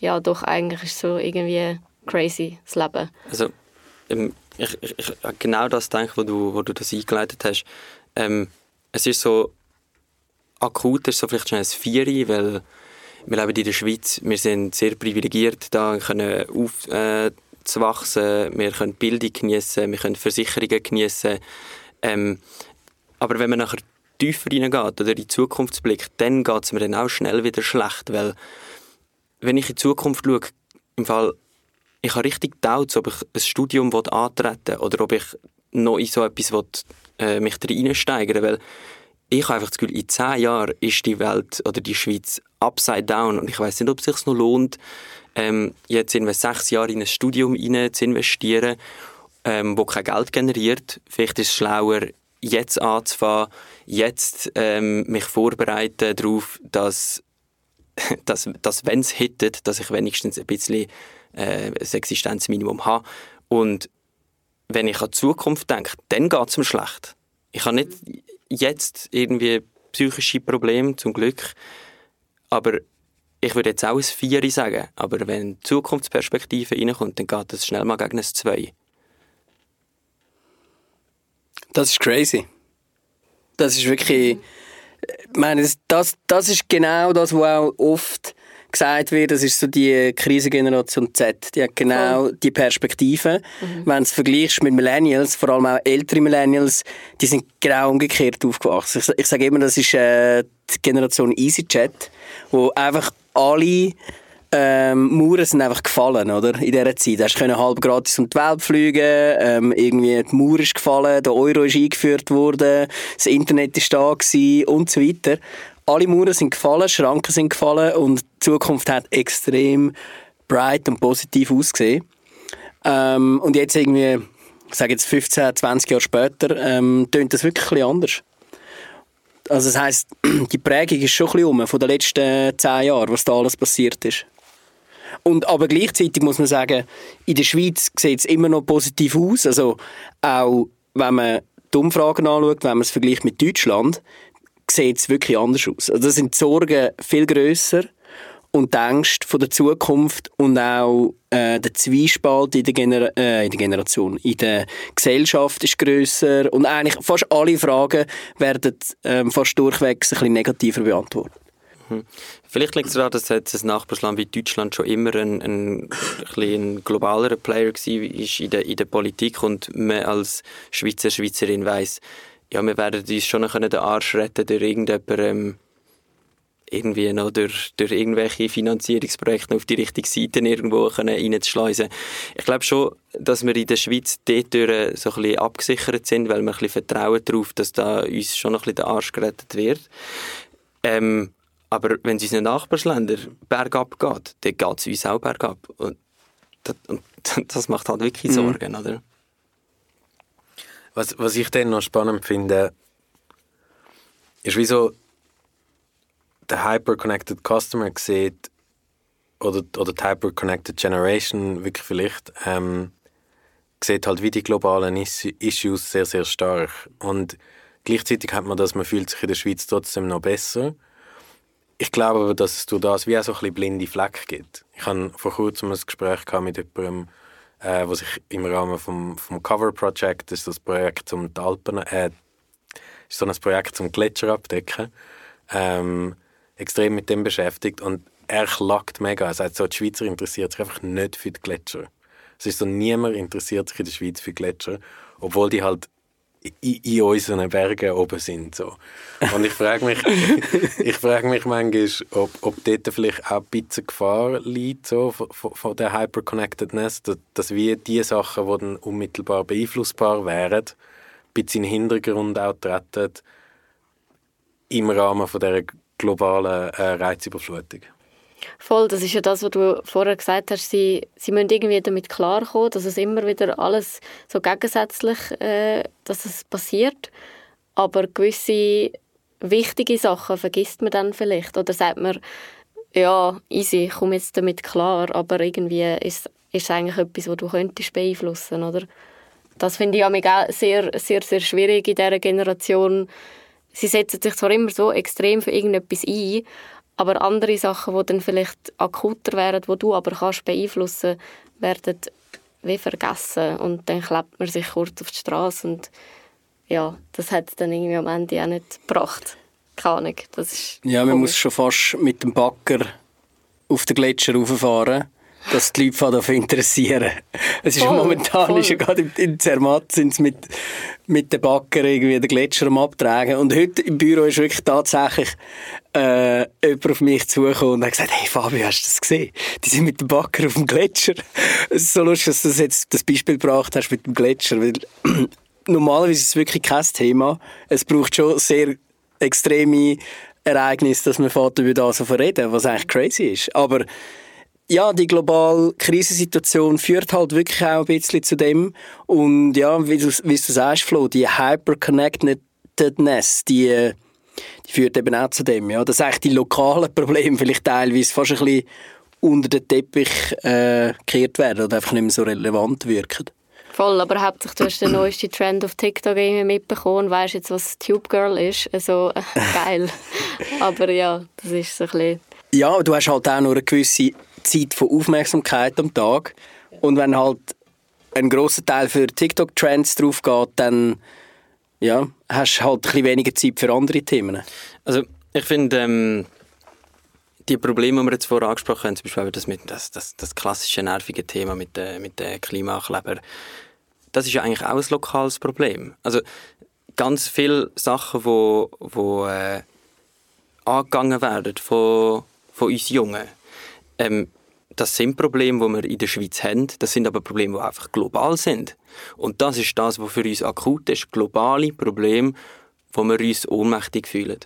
[0.00, 3.10] ja doch, eigentlich ist so irgendwie crazy, das Leben.
[3.28, 3.50] Also,
[4.08, 7.64] ähm, ich, ich, ich habe genau das denke, wo du, wo du das eingeleitet hast.
[8.16, 8.48] Ähm,
[8.92, 9.52] es ist so,
[10.58, 12.62] akut ist so vielleicht schon ein Vieri, weil
[13.26, 16.44] wir leben in der Schweiz, wir sind sehr privilegiert, da können
[17.70, 21.38] aufzuwachsen, wir können Bildung genießen, wir können Versicherungen genießen.
[22.02, 22.38] Ähm,
[23.18, 23.78] aber wenn man nachher
[24.18, 27.62] tiefer reingeht oder in die Zukunft blickt, dann geht es mir dann auch schnell wieder
[27.62, 28.34] schlecht, weil
[29.40, 30.40] wenn ich in die Zukunft schaue,
[30.96, 31.32] im Fall,
[32.02, 35.24] ich habe richtig Doubts, ob ich ein Studium antreten will oder ob ich
[35.72, 36.64] noch in so etwas will,
[37.18, 38.58] äh, mich reinsteigern will.
[39.28, 43.04] Ich habe einfach das Gefühl, in zehn Jahren ist die Welt oder die Schweiz upside
[43.04, 44.78] down und ich weiß nicht, ob es sich noch lohnt,
[45.34, 48.76] ähm, jetzt in sechs Jahre in ein Studium rein zu investieren,
[49.44, 51.00] ähm, wo kein Geld generiert.
[51.08, 52.00] Vielleicht ist es schlauer,
[52.40, 53.52] jetzt anzufangen,
[53.86, 57.22] jetzt ähm, mich vorbereiten darauf, dass
[58.24, 60.88] dass, dass wenn es hittet, dass ich wenigstens ein bisschen
[61.32, 63.04] äh, ein Existenzminimum habe.
[63.48, 63.90] Und
[64.68, 67.16] wenn ich an die Zukunft denke, dann geht es mir schlecht.
[67.52, 67.92] Ich habe nicht
[68.48, 69.62] jetzt irgendwie
[69.92, 71.54] psychische Probleme, zum Glück,
[72.48, 72.78] aber
[73.40, 77.66] ich würde jetzt auch ein Vieri sagen, aber wenn die Zukunftsperspektive reinkommt, dann geht es
[77.66, 78.72] schnell mal gegen ein Zwei.
[81.72, 82.46] Das ist crazy.
[83.56, 84.38] Das ist wirklich.
[85.32, 88.34] Ich meine, das, das ist genau das, was auch oft
[88.70, 91.54] gesagt wird, das ist so die Krisengeneration Z.
[91.54, 92.30] Die hat genau oh.
[92.32, 93.40] die Perspektive.
[93.60, 93.86] Mhm.
[93.86, 96.82] Wenn du es vergleichst mit Millennials, vor allem auch ältere Millennials,
[97.20, 99.00] die sind genau umgekehrt aufgewachsen.
[99.00, 102.10] Ich, ich sage immer, das ist äh, die Generation EasyJet,
[102.50, 103.92] wo einfach alle
[104.52, 106.60] ähm, Mauern sind einfach gefallen, oder?
[106.60, 107.20] In dieser Zeit.
[107.20, 111.34] Du können halb gratis um die Welt fliegen, ähm, irgendwie die Mauer ist gefallen, der
[111.34, 115.38] Euro ist eingeführt worden, das Internet ist da gewesen und so weiter.
[115.86, 119.92] Alle Mauern sind gefallen, Schranken sind gefallen und die Zukunft hat extrem
[120.48, 122.04] bright und positiv ausgesehen.
[122.84, 124.18] Ähm, und jetzt irgendwie,
[124.68, 128.22] ich sage jetzt 15, 20 Jahre später, ähm, tönt das wirklich ein bisschen anders.
[129.50, 130.08] Also das heisst,
[130.52, 133.56] die Prägung ist schon ein bisschen um von den letzten zehn Jahren, was da alles
[133.56, 134.24] passiert ist.
[135.24, 136.84] Und, aber gleichzeitig muss man sagen,
[137.26, 139.46] in der Schweiz sieht es immer noch positiv aus.
[139.46, 139.76] Also
[140.22, 141.40] auch wenn man
[141.74, 144.00] die Umfragen anschaut, wenn man es vergleicht mit Deutschland,
[144.70, 145.90] sieht es wirklich anders aus.
[145.90, 147.82] Also da sind die Sorgen viel grösser
[148.52, 153.44] und die Ängste von der Zukunft und auch äh, der Zwiespalt in der, Gener äh,
[153.44, 158.06] in der Generation, in der Gesellschaft ist grösser und eigentlich fast alle Fragen
[158.38, 161.40] werden ähm, fast durchweg ein bisschen negativer beantwortet.
[161.90, 162.04] Mhm.
[162.48, 165.88] Vielleicht liegt es daran, dass das Nachbarland wie Deutschland schon immer ein, ein,
[166.36, 172.00] ein globalerer Player war in der, in der Politik und man als Schweizer, Schweizerin weiss,
[172.52, 175.58] ja, wir werden uns schon noch den Arsch retten durch irgendjemanden, ähm,
[176.70, 181.88] irgendwie noch durch, durch irgendwelche Finanzierungsprojekte auf die richtige Seite irgendwo reinzuschleusen.
[182.36, 184.58] Ich glaube schon, dass wir in der Schweiz dort so
[185.10, 188.60] ein bisschen abgesichert sind, weil wir ein bisschen vertrauen darauf, dass da uns schon noch
[188.60, 189.80] ein bisschen der Arsch gerettet wird.
[190.82, 191.32] Ähm,
[191.70, 195.58] aber wenn es unseren Nachbarländern bergab geht, dann geht es uns auch bergab.
[195.76, 195.96] Und
[196.64, 197.02] das, und
[197.54, 198.34] das macht halt wirklich mhm.
[198.34, 198.78] Sorgen, mhm.
[198.78, 199.02] oder?
[200.94, 202.72] Was, was ich dann noch spannend finde,
[204.42, 204.92] ist wie so
[206.50, 208.50] der Hyper-Connected Customer sieht,
[209.40, 212.92] oder, oder die Hyper-Connected Generation wirklich vielleicht, ähm,
[213.82, 216.70] sieht halt wie die globalen Issues sehr, sehr stark.
[216.98, 217.38] Und
[217.84, 220.74] gleichzeitig hat man das, man fühlt sich in der Schweiz trotzdem noch besser.
[221.78, 224.66] Ich glaube aber, dass es durch das wie auch so ein bisschen blinde Fleck gibt.
[224.74, 227.08] Ich hatte vor kurzem ein Gespräch mit jemandem,
[227.60, 231.40] äh, was sich im Rahmen vom, vom Cover Project, das ist das Projekt um die
[231.40, 232.10] Alpen, äh,
[233.08, 234.92] ist so ein Projekt zum Gletscher abdecken,
[235.50, 236.16] ähm,
[236.60, 239.26] extrem mit dem beschäftigt und er klagt mega.
[239.26, 241.88] Er sagt so, die Schweizer interessiert sich einfach nicht für die Gletscher.
[242.38, 244.78] Es ist so, niemand interessiert sich in der Schweiz für Gletscher,
[245.18, 245.88] obwohl die halt
[246.60, 248.54] in, in unseren Bergen oben sind.
[248.54, 248.76] So.
[249.34, 250.02] Und ich frage mich,
[250.78, 255.28] ich frage mich manchmal, ob, ob dort vielleicht auch ein bisschen Gefahr liegt so, von,
[255.30, 260.74] von der Hyperconnectedness, dass, dass wir die Sachen, die dann unmittelbar beeinflussbar wären, ein
[261.34, 263.12] bisschen in den Hintergrund auch treten
[264.68, 265.62] im Rahmen von dieser
[266.00, 267.80] globalen äh, Reizüberflutung.
[268.58, 270.70] Voll, das ist ja das, was du vorher gesagt hast.
[270.70, 276.24] Sie, sie müssen irgendwie damit klarkommen, dass es immer wieder alles so gegensätzlich äh, dass
[276.24, 277.10] es passiert.
[277.74, 278.92] Aber gewisse
[279.40, 281.56] wichtige Sachen vergisst man dann vielleicht.
[281.56, 282.20] Oder sagt man,
[282.94, 287.36] ja, easy, ich komme jetzt damit klar, aber irgendwie ist, ist es eigentlich etwas, was
[287.36, 288.82] du könntest beeinflussen oder?
[289.58, 290.12] Das finde ich auch
[290.48, 293.08] sehr, sehr, sehr schwierig in dieser Generation.
[293.72, 296.42] Sie setzen sich zwar immer so extrem für irgendetwas ein,
[296.96, 301.18] aber andere Sachen, die dann vielleicht akuter wären, die du aber kannst beeinflussen,
[301.60, 301.98] werden
[302.62, 305.90] wie vergessen und dann klebt man sich kurz auf die Straße und
[306.68, 309.36] ja, das hat dann irgendwie am Ende auch nicht gebracht.
[309.76, 311.30] Keine Ahnung, das ist Ja, man komisch.
[311.30, 312.86] muss schon fast mit dem Bagger
[313.68, 315.06] auf den Gletscher rauffahren
[315.52, 317.10] dass die Leute dafür interessieren.
[317.62, 318.60] Es ist voll, momentan voll.
[318.60, 320.36] ist ja gerade in Zermatt sind mit,
[321.06, 323.36] mit den Backer irgendwie den Gletscher am Abtragen.
[323.36, 325.30] Und heute im Büro ist wirklich tatsächlich
[325.96, 329.32] äh, jemand auf mich zugekommen und hat gesagt, hey Fabio, hast du das gesehen?
[329.64, 331.14] Die sind mit dem Backer auf dem Gletscher.
[331.70, 334.60] Es ist so lustig, dass du das jetzt das Beispiel gebracht hast mit dem Gletscher,
[334.60, 334.74] weil
[335.66, 337.38] normalerweise ist es wirklich kein Thema.
[337.68, 338.74] Es braucht schon sehr
[339.18, 339.96] extreme
[340.44, 343.54] Ereignisse, dass man über das so reden, was eigentlich crazy ist.
[343.54, 343.84] Aber
[344.70, 348.72] ja, die globale Krisensituation führt halt wirklich auch ein bisschen zu dem.
[349.06, 353.90] Und ja, wie du, wie du sagst, Flo, die Hyperconnectedness, die,
[354.66, 355.70] die führt eben auch zu dem.
[355.70, 358.62] Ja, dass eigentlich die lokalen Probleme vielleicht teilweise fast ein bisschen
[359.18, 363.26] unter den Teppich äh, gekehrt werden oder einfach nicht mehr so relevant wirken.
[363.72, 367.50] Voll, aber hauptsächlich du hast den neuesten Trend auf TikTok irgendwie mitbekommen und weißt jetzt,
[367.50, 368.72] was Tube Girl ist.
[368.72, 369.22] Also, äh,
[369.64, 369.88] geil.
[370.60, 372.20] aber ja, das ist so ein bisschen...
[372.52, 374.10] Ja, du hast halt auch nur eine gewisse
[374.42, 376.34] Zeit von Aufmerksamkeit am Tag.
[376.80, 377.38] Und wenn halt
[378.14, 380.96] ein großer Teil für TikTok-Trends drauf geht, dann
[381.80, 384.42] ja, hast halt ein bisschen weniger Zeit für andere Themen.
[384.84, 386.26] Also ich finde, ähm,
[387.48, 390.34] die Probleme, die wir jetzt vorher angesprochen haben, zum Beispiel das, mit, das, das, das
[390.34, 393.20] klassische nervige Thema mit den mit der Klimakleber,
[394.12, 395.94] das ist ja eigentlich auch ein lokales Problem.
[396.02, 396.20] Also
[396.96, 399.62] ganz viele Sachen, wo, wo äh,
[400.64, 403.26] angegangen werden von, von uns Jungen,
[404.00, 404.28] ähm,
[404.76, 406.68] das sind Probleme, die wir in der Schweiz haben.
[406.78, 408.76] Das sind aber Probleme, die einfach global sind.
[409.16, 411.10] Und das ist das, was für uns akut ist.
[411.10, 412.32] Globale Probleme,
[412.92, 414.40] wo wir uns ohnmächtig fühlen.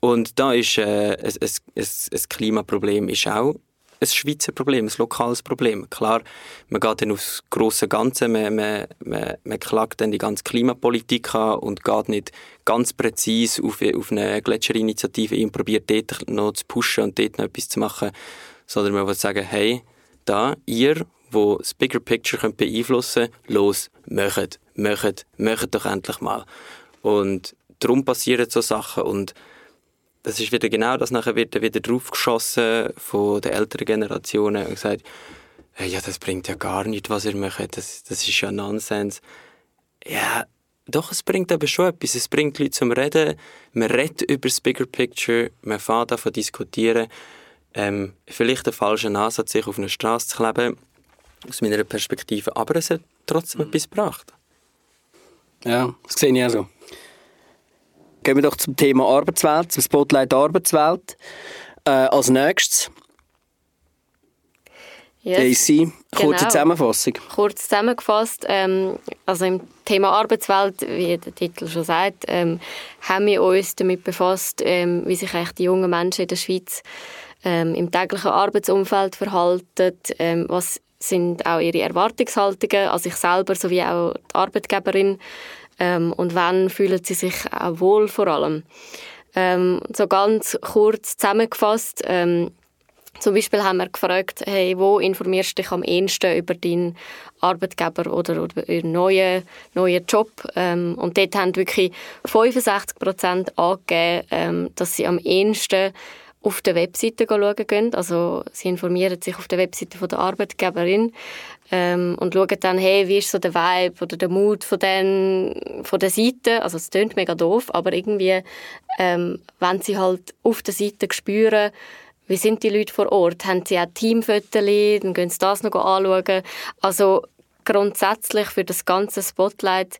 [0.00, 3.54] Und da ist äh, ein, ein, ein, Klimaproblem ist auch
[4.00, 5.88] ein Schweizer Problem, ein lokales Problem.
[5.90, 6.22] Klar,
[6.68, 11.34] man geht dann aufs grosse Ganze, man, man, man, man klagt dann die ganze Klimapolitik
[11.34, 12.32] an und geht nicht
[12.64, 17.44] ganz präzise auf, auf eine Gletscherinitiative und probiert dort noch zu pushen und dort noch
[17.44, 18.10] etwas zu machen,
[18.70, 19.82] sondern man will sagen, hey,
[20.26, 26.20] da, ihr, wo das Bigger Picture könnt beeinflussen könnt, los, macht, macht, macht doch endlich
[26.20, 26.44] mal.
[27.02, 29.34] Und darum passieren so Sachen und
[30.22, 34.74] das ist wieder genau das, nachher wird er wieder draufgeschossen von den älteren Generationen und
[34.74, 35.02] gesagt,
[35.72, 39.20] hey, ja, das bringt ja gar nichts, was ihr macht, das, das ist ja Nonsens.
[40.06, 40.44] Ja,
[40.86, 42.14] doch, es bringt aber schon etwas.
[42.14, 43.36] Es bringt Leute zum Reden.
[43.72, 47.08] Man redet über das Bigger Picture, man fängt davon diskutieren.
[47.74, 50.76] Ähm, vielleicht der falsche Ansatz, sich auf eine Straße zu kleben,
[51.48, 52.56] aus meiner Perspektive.
[52.56, 54.32] Aber es hat trotzdem etwas gebracht.
[55.64, 56.66] Ja, das sehe ich auch so.
[58.22, 61.16] Gehen wir doch zum Thema Arbeitswelt, zum Spotlight Arbeitswelt.
[61.84, 62.90] Äh, als nächstes
[65.22, 65.68] Yes.
[65.68, 66.38] JC, kurze Genau.
[66.38, 67.12] Zusammenfassung.
[67.34, 72.58] Kurz zusammengefasst, ähm, also im Thema Arbeitswelt, wie der Titel schon sagt, ähm,
[73.02, 76.82] haben wir uns damit befasst, ähm, wie sich eigentlich die jungen Menschen in der Schweiz
[77.44, 83.82] ähm, im täglichen Arbeitsumfeld verhalten, ähm, was sind auch ihre Erwartungshaltungen an sich selber sowie
[83.82, 85.18] auch die Arbeitgeberin
[85.78, 88.64] ähm, und wann fühlen sie sich auch wohl vor allem.
[89.34, 92.50] Ähm, so ganz kurz zusammengefasst, ähm,
[93.18, 96.96] zum Beispiel haben wir gefragt, hey, wo informierst du dich am ehesten über deinen
[97.40, 99.42] Arbeitgeber oder über einen neuen,
[99.74, 100.30] neuen Job?
[100.56, 101.92] Ähm, und dort haben wirklich
[102.24, 105.92] 65 Prozent angegeben, ähm, dass sie am ehesten
[106.42, 107.94] auf der Webseite schauen gehen.
[107.94, 111.12] Also sie informieren sich auf der Webseite von der Arbeitgeberin
[111.70, 115.82] ähm, und schauen dann, hey, wie ist so der Vibe oder der Mood von, den,
[115.82, 116.62] von der Seite.
[116.62, 118.42] Also es klingt mega doof, aber irgendwie,
[118.98, 121.72] ähm, wenn sie halt auf der Seite spüren,
[122.26, 123.44] wie sind die Leute vor Ort?
[123.44, 124.50] Haben sie auch Teamfotos?
[124.52, 126.42] Dann gehen sie das noch anschauen.
[126.80, 127.22] Also
[127.64, 129.98] grundsätzlich für das ganze Spotlight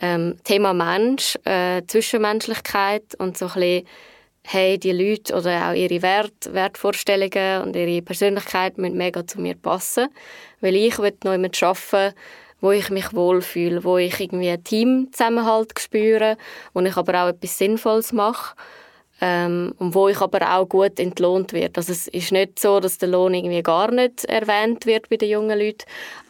[0.00, 3.86] ähm, Thema Mensch, äh, Zwischenmenschlichkeit und so ein bisschen,
[4.50, 9.54] hey, die Leute oder auch ihre Wert, Wertvorstellungen und ihre Persönlichkeit müssen mega zu mir
[9.54, 10.08] passen.
[10.62, 12.14] Weil ich will noch jemanden arbeiten,
[12.62, 16.38] wo ich mich wohlfühle, wo ich irgendwie einen Teamzusammenhalt spüre,
[16.72, 18.56] wo ich aber auch etwas Sinnvolles mache
[19.20, 21.76] ähm, und wo ich aber auch gut entlohnt wird.
[21.76, 25.28] Also es ist nicht so, dass der Lohn irgendwie gar nicht erwähnt wird bei den
[25.28, 25.84] jungen Leuten,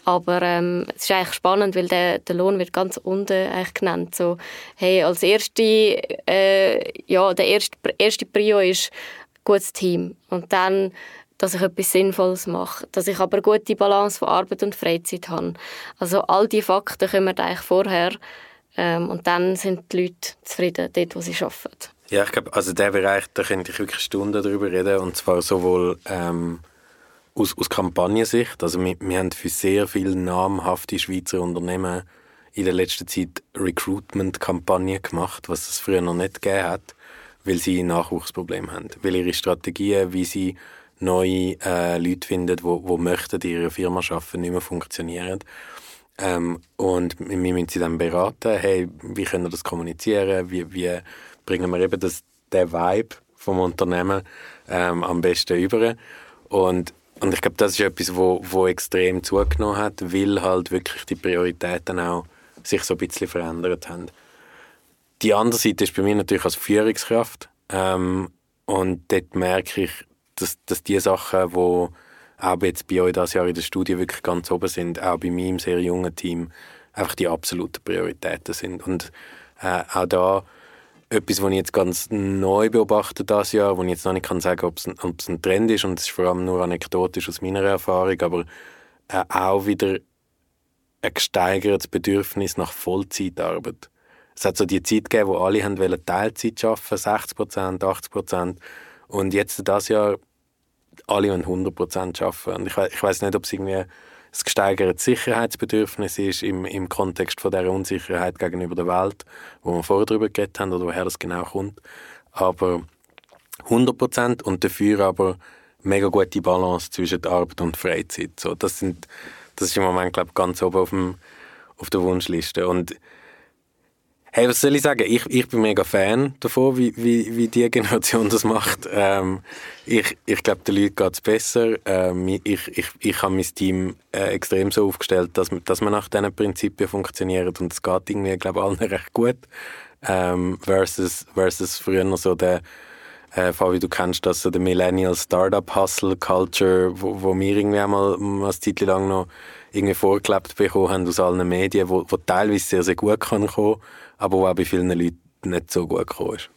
[0.09, 4.15] aber ähm, es ist eigentlich spannend, weil der, der Lohn wird ganz unten eigentlich genannt.
[4.15, 4.39] So,
[4.77, 8.91] hey, als erste, äh, ja, der erste, erste Prio ist
[9.45, 10.93] gutes Team und dann
[11.41, 15.29] dass ich etwas Sinnvolles mache, dass ich aber eine gute Balance von Arbeit und Freizeit
[15.29, 15.55] habe.
[16.01, 18.11] Also all diese Fakten kommen eigentlich vorher
[18.77, 21.91] ähm, und dann sind die Leute zufrieden, dort, wo sie arbeiten.
[22.09, 25.41] Ja, ich glaube, also der Bereich, da könnte ich wirklich Stunden darüber reden und zwar
[25.41, 26.59] sowohl ähm,
[27.39, 32.03] aus, aus Kampagnensicht, also wir, wir haben für sehr viele namhafte Schweizer Unternehmen
[32.53, 36.95] in der letzten Zeit Recruitment-Kampagnen gemacht, was es früher noch nicht gegeben hat,
[37.45, 40.57] weil sie Nachwuchsprobleme haben, weil ihre Strategien, wie sie
[40.99, 45.39] neue äh, Leute finden, die wo, wo möchten in ihrer Firma arbeiten, nicht mehr funktionieren.
[46.19, 50.99] Ähm, und wir müssen sie dann beraten, hey, wie können wir das kommunizieren, wie, wie
[51.47, 54.23] bringen wir eben das, den Vibe vom Unternehmen
[54.69, 55.95] ähm, am besten über.
[56.49, 61.05] Und, und ich glaube, das ist etwas, wo, wo extrem zugenommen hat, weil halt wirklich
[61.05, 62.25] die Prioritäten auch
[62.63, 64.07] sich so ein bisschen verändert haben.
[65.23, 67.49] Die andere Seite ist bei mir natürlich als Führungskraft.
[67.71, 68.31] Ähm,
[68.67, 69.91] und dort merke ich,
[70.37, 71.89] dass, dass die Sachen, die
[72.41, 75.31] auch jetzt bei euch das Jahr in der Studie wirklich ganz oben sind, auch bei
[75.31, 76.53] meinem sehr jungen Team,
[76.93, 78.87] einfach die absoluten Prioritäten sind.
[78.87, 79.11] Und
[79.61, 80.45] äh, auch da
[81.11, 84.41] etwas, was ich jetzt ganz neu beobachte das Jahr, wo ich jetzt noch nicht kann
[84.41, 87.41] sagen, ein, ob es ein Trend ist und es ist vor allem nur anekdotisch aus
[87.41, 88.45] meiner Erfahrung, aber
[89.09, 89.99] äh, auch wieder
[91.01, 93.91] ein gesteigertes Bedürfnis nach Vollzeitarbeit.
[94.37, 98.11] Es hat so die Zeit gegeben, wo alle haben wollen Teilzeit arbeiten, 60 Prozent, 80
[98.11, 98.61] Prozent.
[99.09, 100.17] Und jetzt das Jahr
[101.07, 102.63] alle wollen 100 Prozent arbeiten.
[102.63, 103.85] Und ich, ich weiß nicht, ob es irgendwie
[104.31, 109.25] das gesteigerte Sicherheitsbedürfnis ist im, im Kontext von der Unsicherheit gegenüber der Welt,
[109.63, 111.81] wo wir vorher darüber geredet haben oder woher das genau kommt.
[112.33, 112.83] Aber
[113.65, 115.39] 100 Prozent und dafür aber
[115.83, 118.39] mega gute Balance zwischen Arbeit und Freizeit.
[118.39, 119.07] So, das, sind,
[119.57, 121.15] das ist im Moment, glaube ganz oben auf, dem,
[121.77, 122.69] auf der Wunschliste.
[122.69, 122.97] Und
[124.39, 125.05] Hey, was soll ich sagen?
[125.05, 128.89] Ich, ich bin mega Fan davon, wie, wie, wie die Generation das macht.
[128.89, 129.41] Ähm,
[129.85, 131.75] ich ich glaube, den Leuten geht es besser.
[131.85, 136.09] Ähm, ich, ich, ich habe mein Team äh, extrem so aufgestellt, dass, dass man nach
[136.09, 139.39] diesen Prinzipien funktioniert und es geht irgendwie, glaube allen recht gut.
[140.07, 142.61] Ähm, versus, versus früher so der
[143.35, 147.81] äh, Fabi, du kennst das, so der Millennial Startup Hustle Culture, wo, wo wir irgendwie
[147.81, 149.27] einmal eine Zeit lang noch
[149.73, 153.81] irgendwie vorgelebt bekommen haben aus allen Medien, wo, wo teilweise sehr, sehr gut kann kommen,
[154.19, 156.51] aber auch bei vielen Leuten nicht so gut gekommen ist.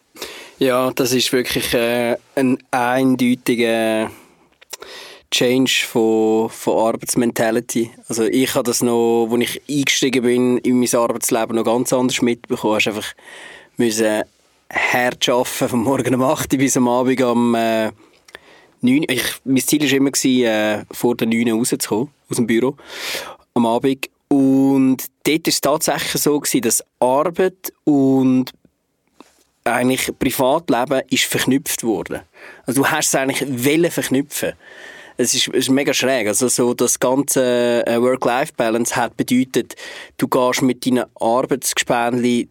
[0.60, 4.12] Ja, das ist wirklich äh, ein eindeutiger
[5.32, 7.90] Change von, von Arbeitsmentality.
[8.08, 12.22] Also ich habe das noch, als ich eingestiegen bin in mein Arbeitsleben, noch ganz anders
[12.22, 12.80] mitbekommen.
[12.84, 13.14] Du einfach
[13.78, 14.24] müssen
[14.72, 17.92] hart arbeiten, von morgen um 8 Uhr bis am Abend um äh,
[18.82, 22.48] 9 ich, Mein Ziel war immer, gewesen, äh, vor der 9 Uhr rauszukommen, aus dem
[22.48, 22.76] Büro,
[23.54, 24.10] am Abend.
[24.32, 28.54] Und dort war es tatsächlich so, gewesen, dass Arbeit und
[29.66, 32.22] eigentlich Privatleben ist verknüpft worden.
[32.66, 34.54] Also du hast es eigentlich wollen verknüpfen.
[35.18, 36.30] Es ist, es ist mega schräg.
[36.30, 39.76] Also so das ganze äh, Work-Life-Balance hat bedeutet,
[40.16, 42.48] du gehst mit deinen Arbeitsgespänli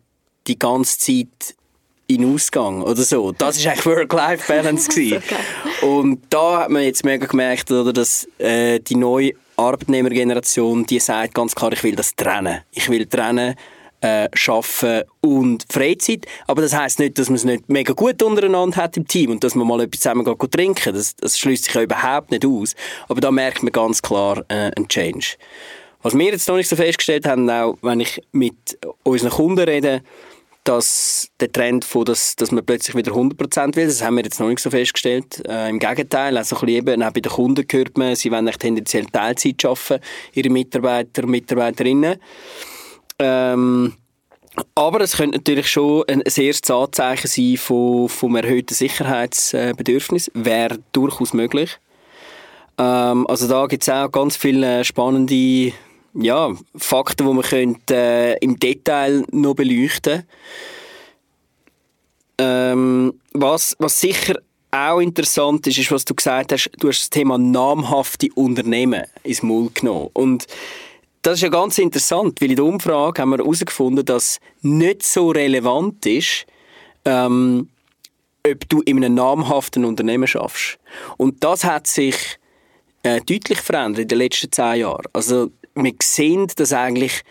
[0.48, 1.56] die ganze Zeit
[2.08, 3.32] in Ausgang oder so.
[3.32, 5.20] Das ist eigentlich Work-Life-Balance okay.
[5.80, 11.34] Und da hat man jetzt mega gemerkt, oder, dass äh, die neue Arbeitnehmergeneration, die sagt
[11.34, 12.60] ganz klar, ich will das trennen.
[12.72, 13.54] Ich will trennen
[14.00, 16.26] äh, Arbeiten und Freizeit.
[16.46, 19.44] Aber das heißt nicht, dass man es nicht mega gut untereinander hat im Team und
[19.44, 22.74] dass man mal etwas zusammen geht, trinken Das, das schließt sich ja überhaupt nicht aus.
[23.08, 25.36] Aber da merkt man ganz klar äh, einen Change.
[26.02, 30.02] Was wir jetzt noch nicht so festgestellt haben, auch wenn ich mit unseren Kunden rede,
[30.64, 34.40] dass der Trend von, dass, dass man plötzlich wieder 100% will, das haben wir jetzt
[34.40, 35.42] noch nicht so festgestellt.
[35.48, 39.64] Äh, Im Gegenteil, also eben, auch bei den Kunden hört man, sie wollen tendenziell Teilzeit
[39.64, 42.16] arbeiten, ihre Mitarbeiter und Mitarbeiterinnen.
[43.18, 43.94] Ähm,
[44.74, 50.30] aber es könnte natürlich schon ein, erstes Anzeichen sein vom, vom erhöhten Sicherheitsbedürfnis.
[50.34, 51.78] Wäre durchaus möglich.
[52.78, 55.72] Ähm, also da gibt es auch ganz viele spannende
[56.14, 60.24] ja, Fakten, die man könnte, äh, im Detail noch beleuchten
[62.40, 64.36] ähm, was, was sicher
[64.70, 69.42] auch interessant ist, ist, was du gesagt hast, du hast das Thema namhafte Unternehmen ins
[69.42, 70.10] Maul genommen.
[70.12, 70.46] Und
[71.22, 75.30] das ist ja ganz interessant, weil in der Umfrage haben wir herausgefunden, dass nicht so
[75.30, 76.46] relevant ist,
[77.04, 77.68] ähm,
[78.46, 80.78] ob du in einem namhaften Unternehmen schaffst.
[81.18, 82.16] Und das hat sich
[83.02, 85.04] äh, deutlich verändert in den letzten zehn Jahren.
[85.12, 87.22] Also wir sehen, dass eigentlich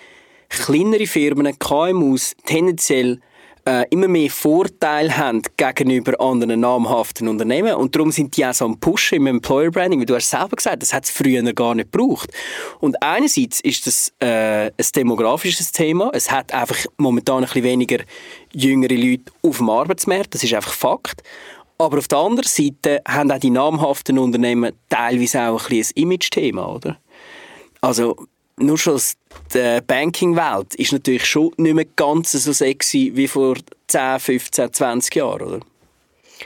[0.50, 3.20] kleinere Firmen, KMUs, tendenziell
[3.66, 8.66] äh, immer mehr Vorteile haben gegenüber anderen namhaften Unternehmen und darum sind die auch so
[8.66, 11.76] am Pushen im Employer Branding, wie du hast selber gesagt, das hat es früher gar
[11.76, 12.32] nicht gebraucht.
[12.80, 18.00] Und einerseits ist das äh, ein demografisches Thema, es hat einfach momentan ein bisschen weniger
[18.54, 21.22] jüngere Leute auf dem Arbeitsmarkt, das ist einfach Fakt.
[21.78, 26.76] Aber auf der anderen Seite haben auch die namhaften Unternehmen teilweise auch ein, ein Image-Thema,
[26.76, 26.98] oder?
[27.82, 29.00] Also nur schon
[29.54, 33.56] die Banking-Welt ist natürlich schon nicht mehr ganz so sexy wie vor
[33.88, 35.60] 10, 15, 20 Jahren, oder?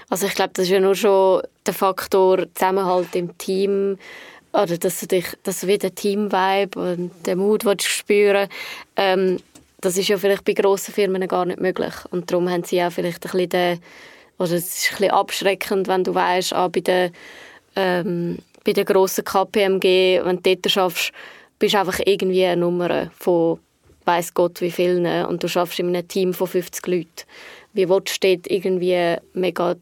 [0.10, 3.98] Also ich glaube, das ist ja nur schon der Faktor Zusammenhalt im Team
[4.52, 8.48] oder dass du dich, dass du wieder Team-Vibe und den Mut spüren
[8.96, 9.40] ähm,
[9.84, 12.92] das ist ja vielleicht bei grossen Firmen gar nicht möglich und darum haben sie auch
[12.92, 13.80] vielleicht ein bisschen den,
[14.38, 17.12] oder es ist ein bisschen abschreckend, wenn du weißt, ah, bei der
[17.76, 21.12] ähm, bei der grossen KPMG, wenn du dort schaffst,
[21.60, 23.60] bist einfach irgendwie eine Nummer von
[24.06, 27.24] weiß Gott wie vielen und du schaffst in einem Team von 50 Leuten.
[27.74, 29.76] Wie willst du dort irgendwie mega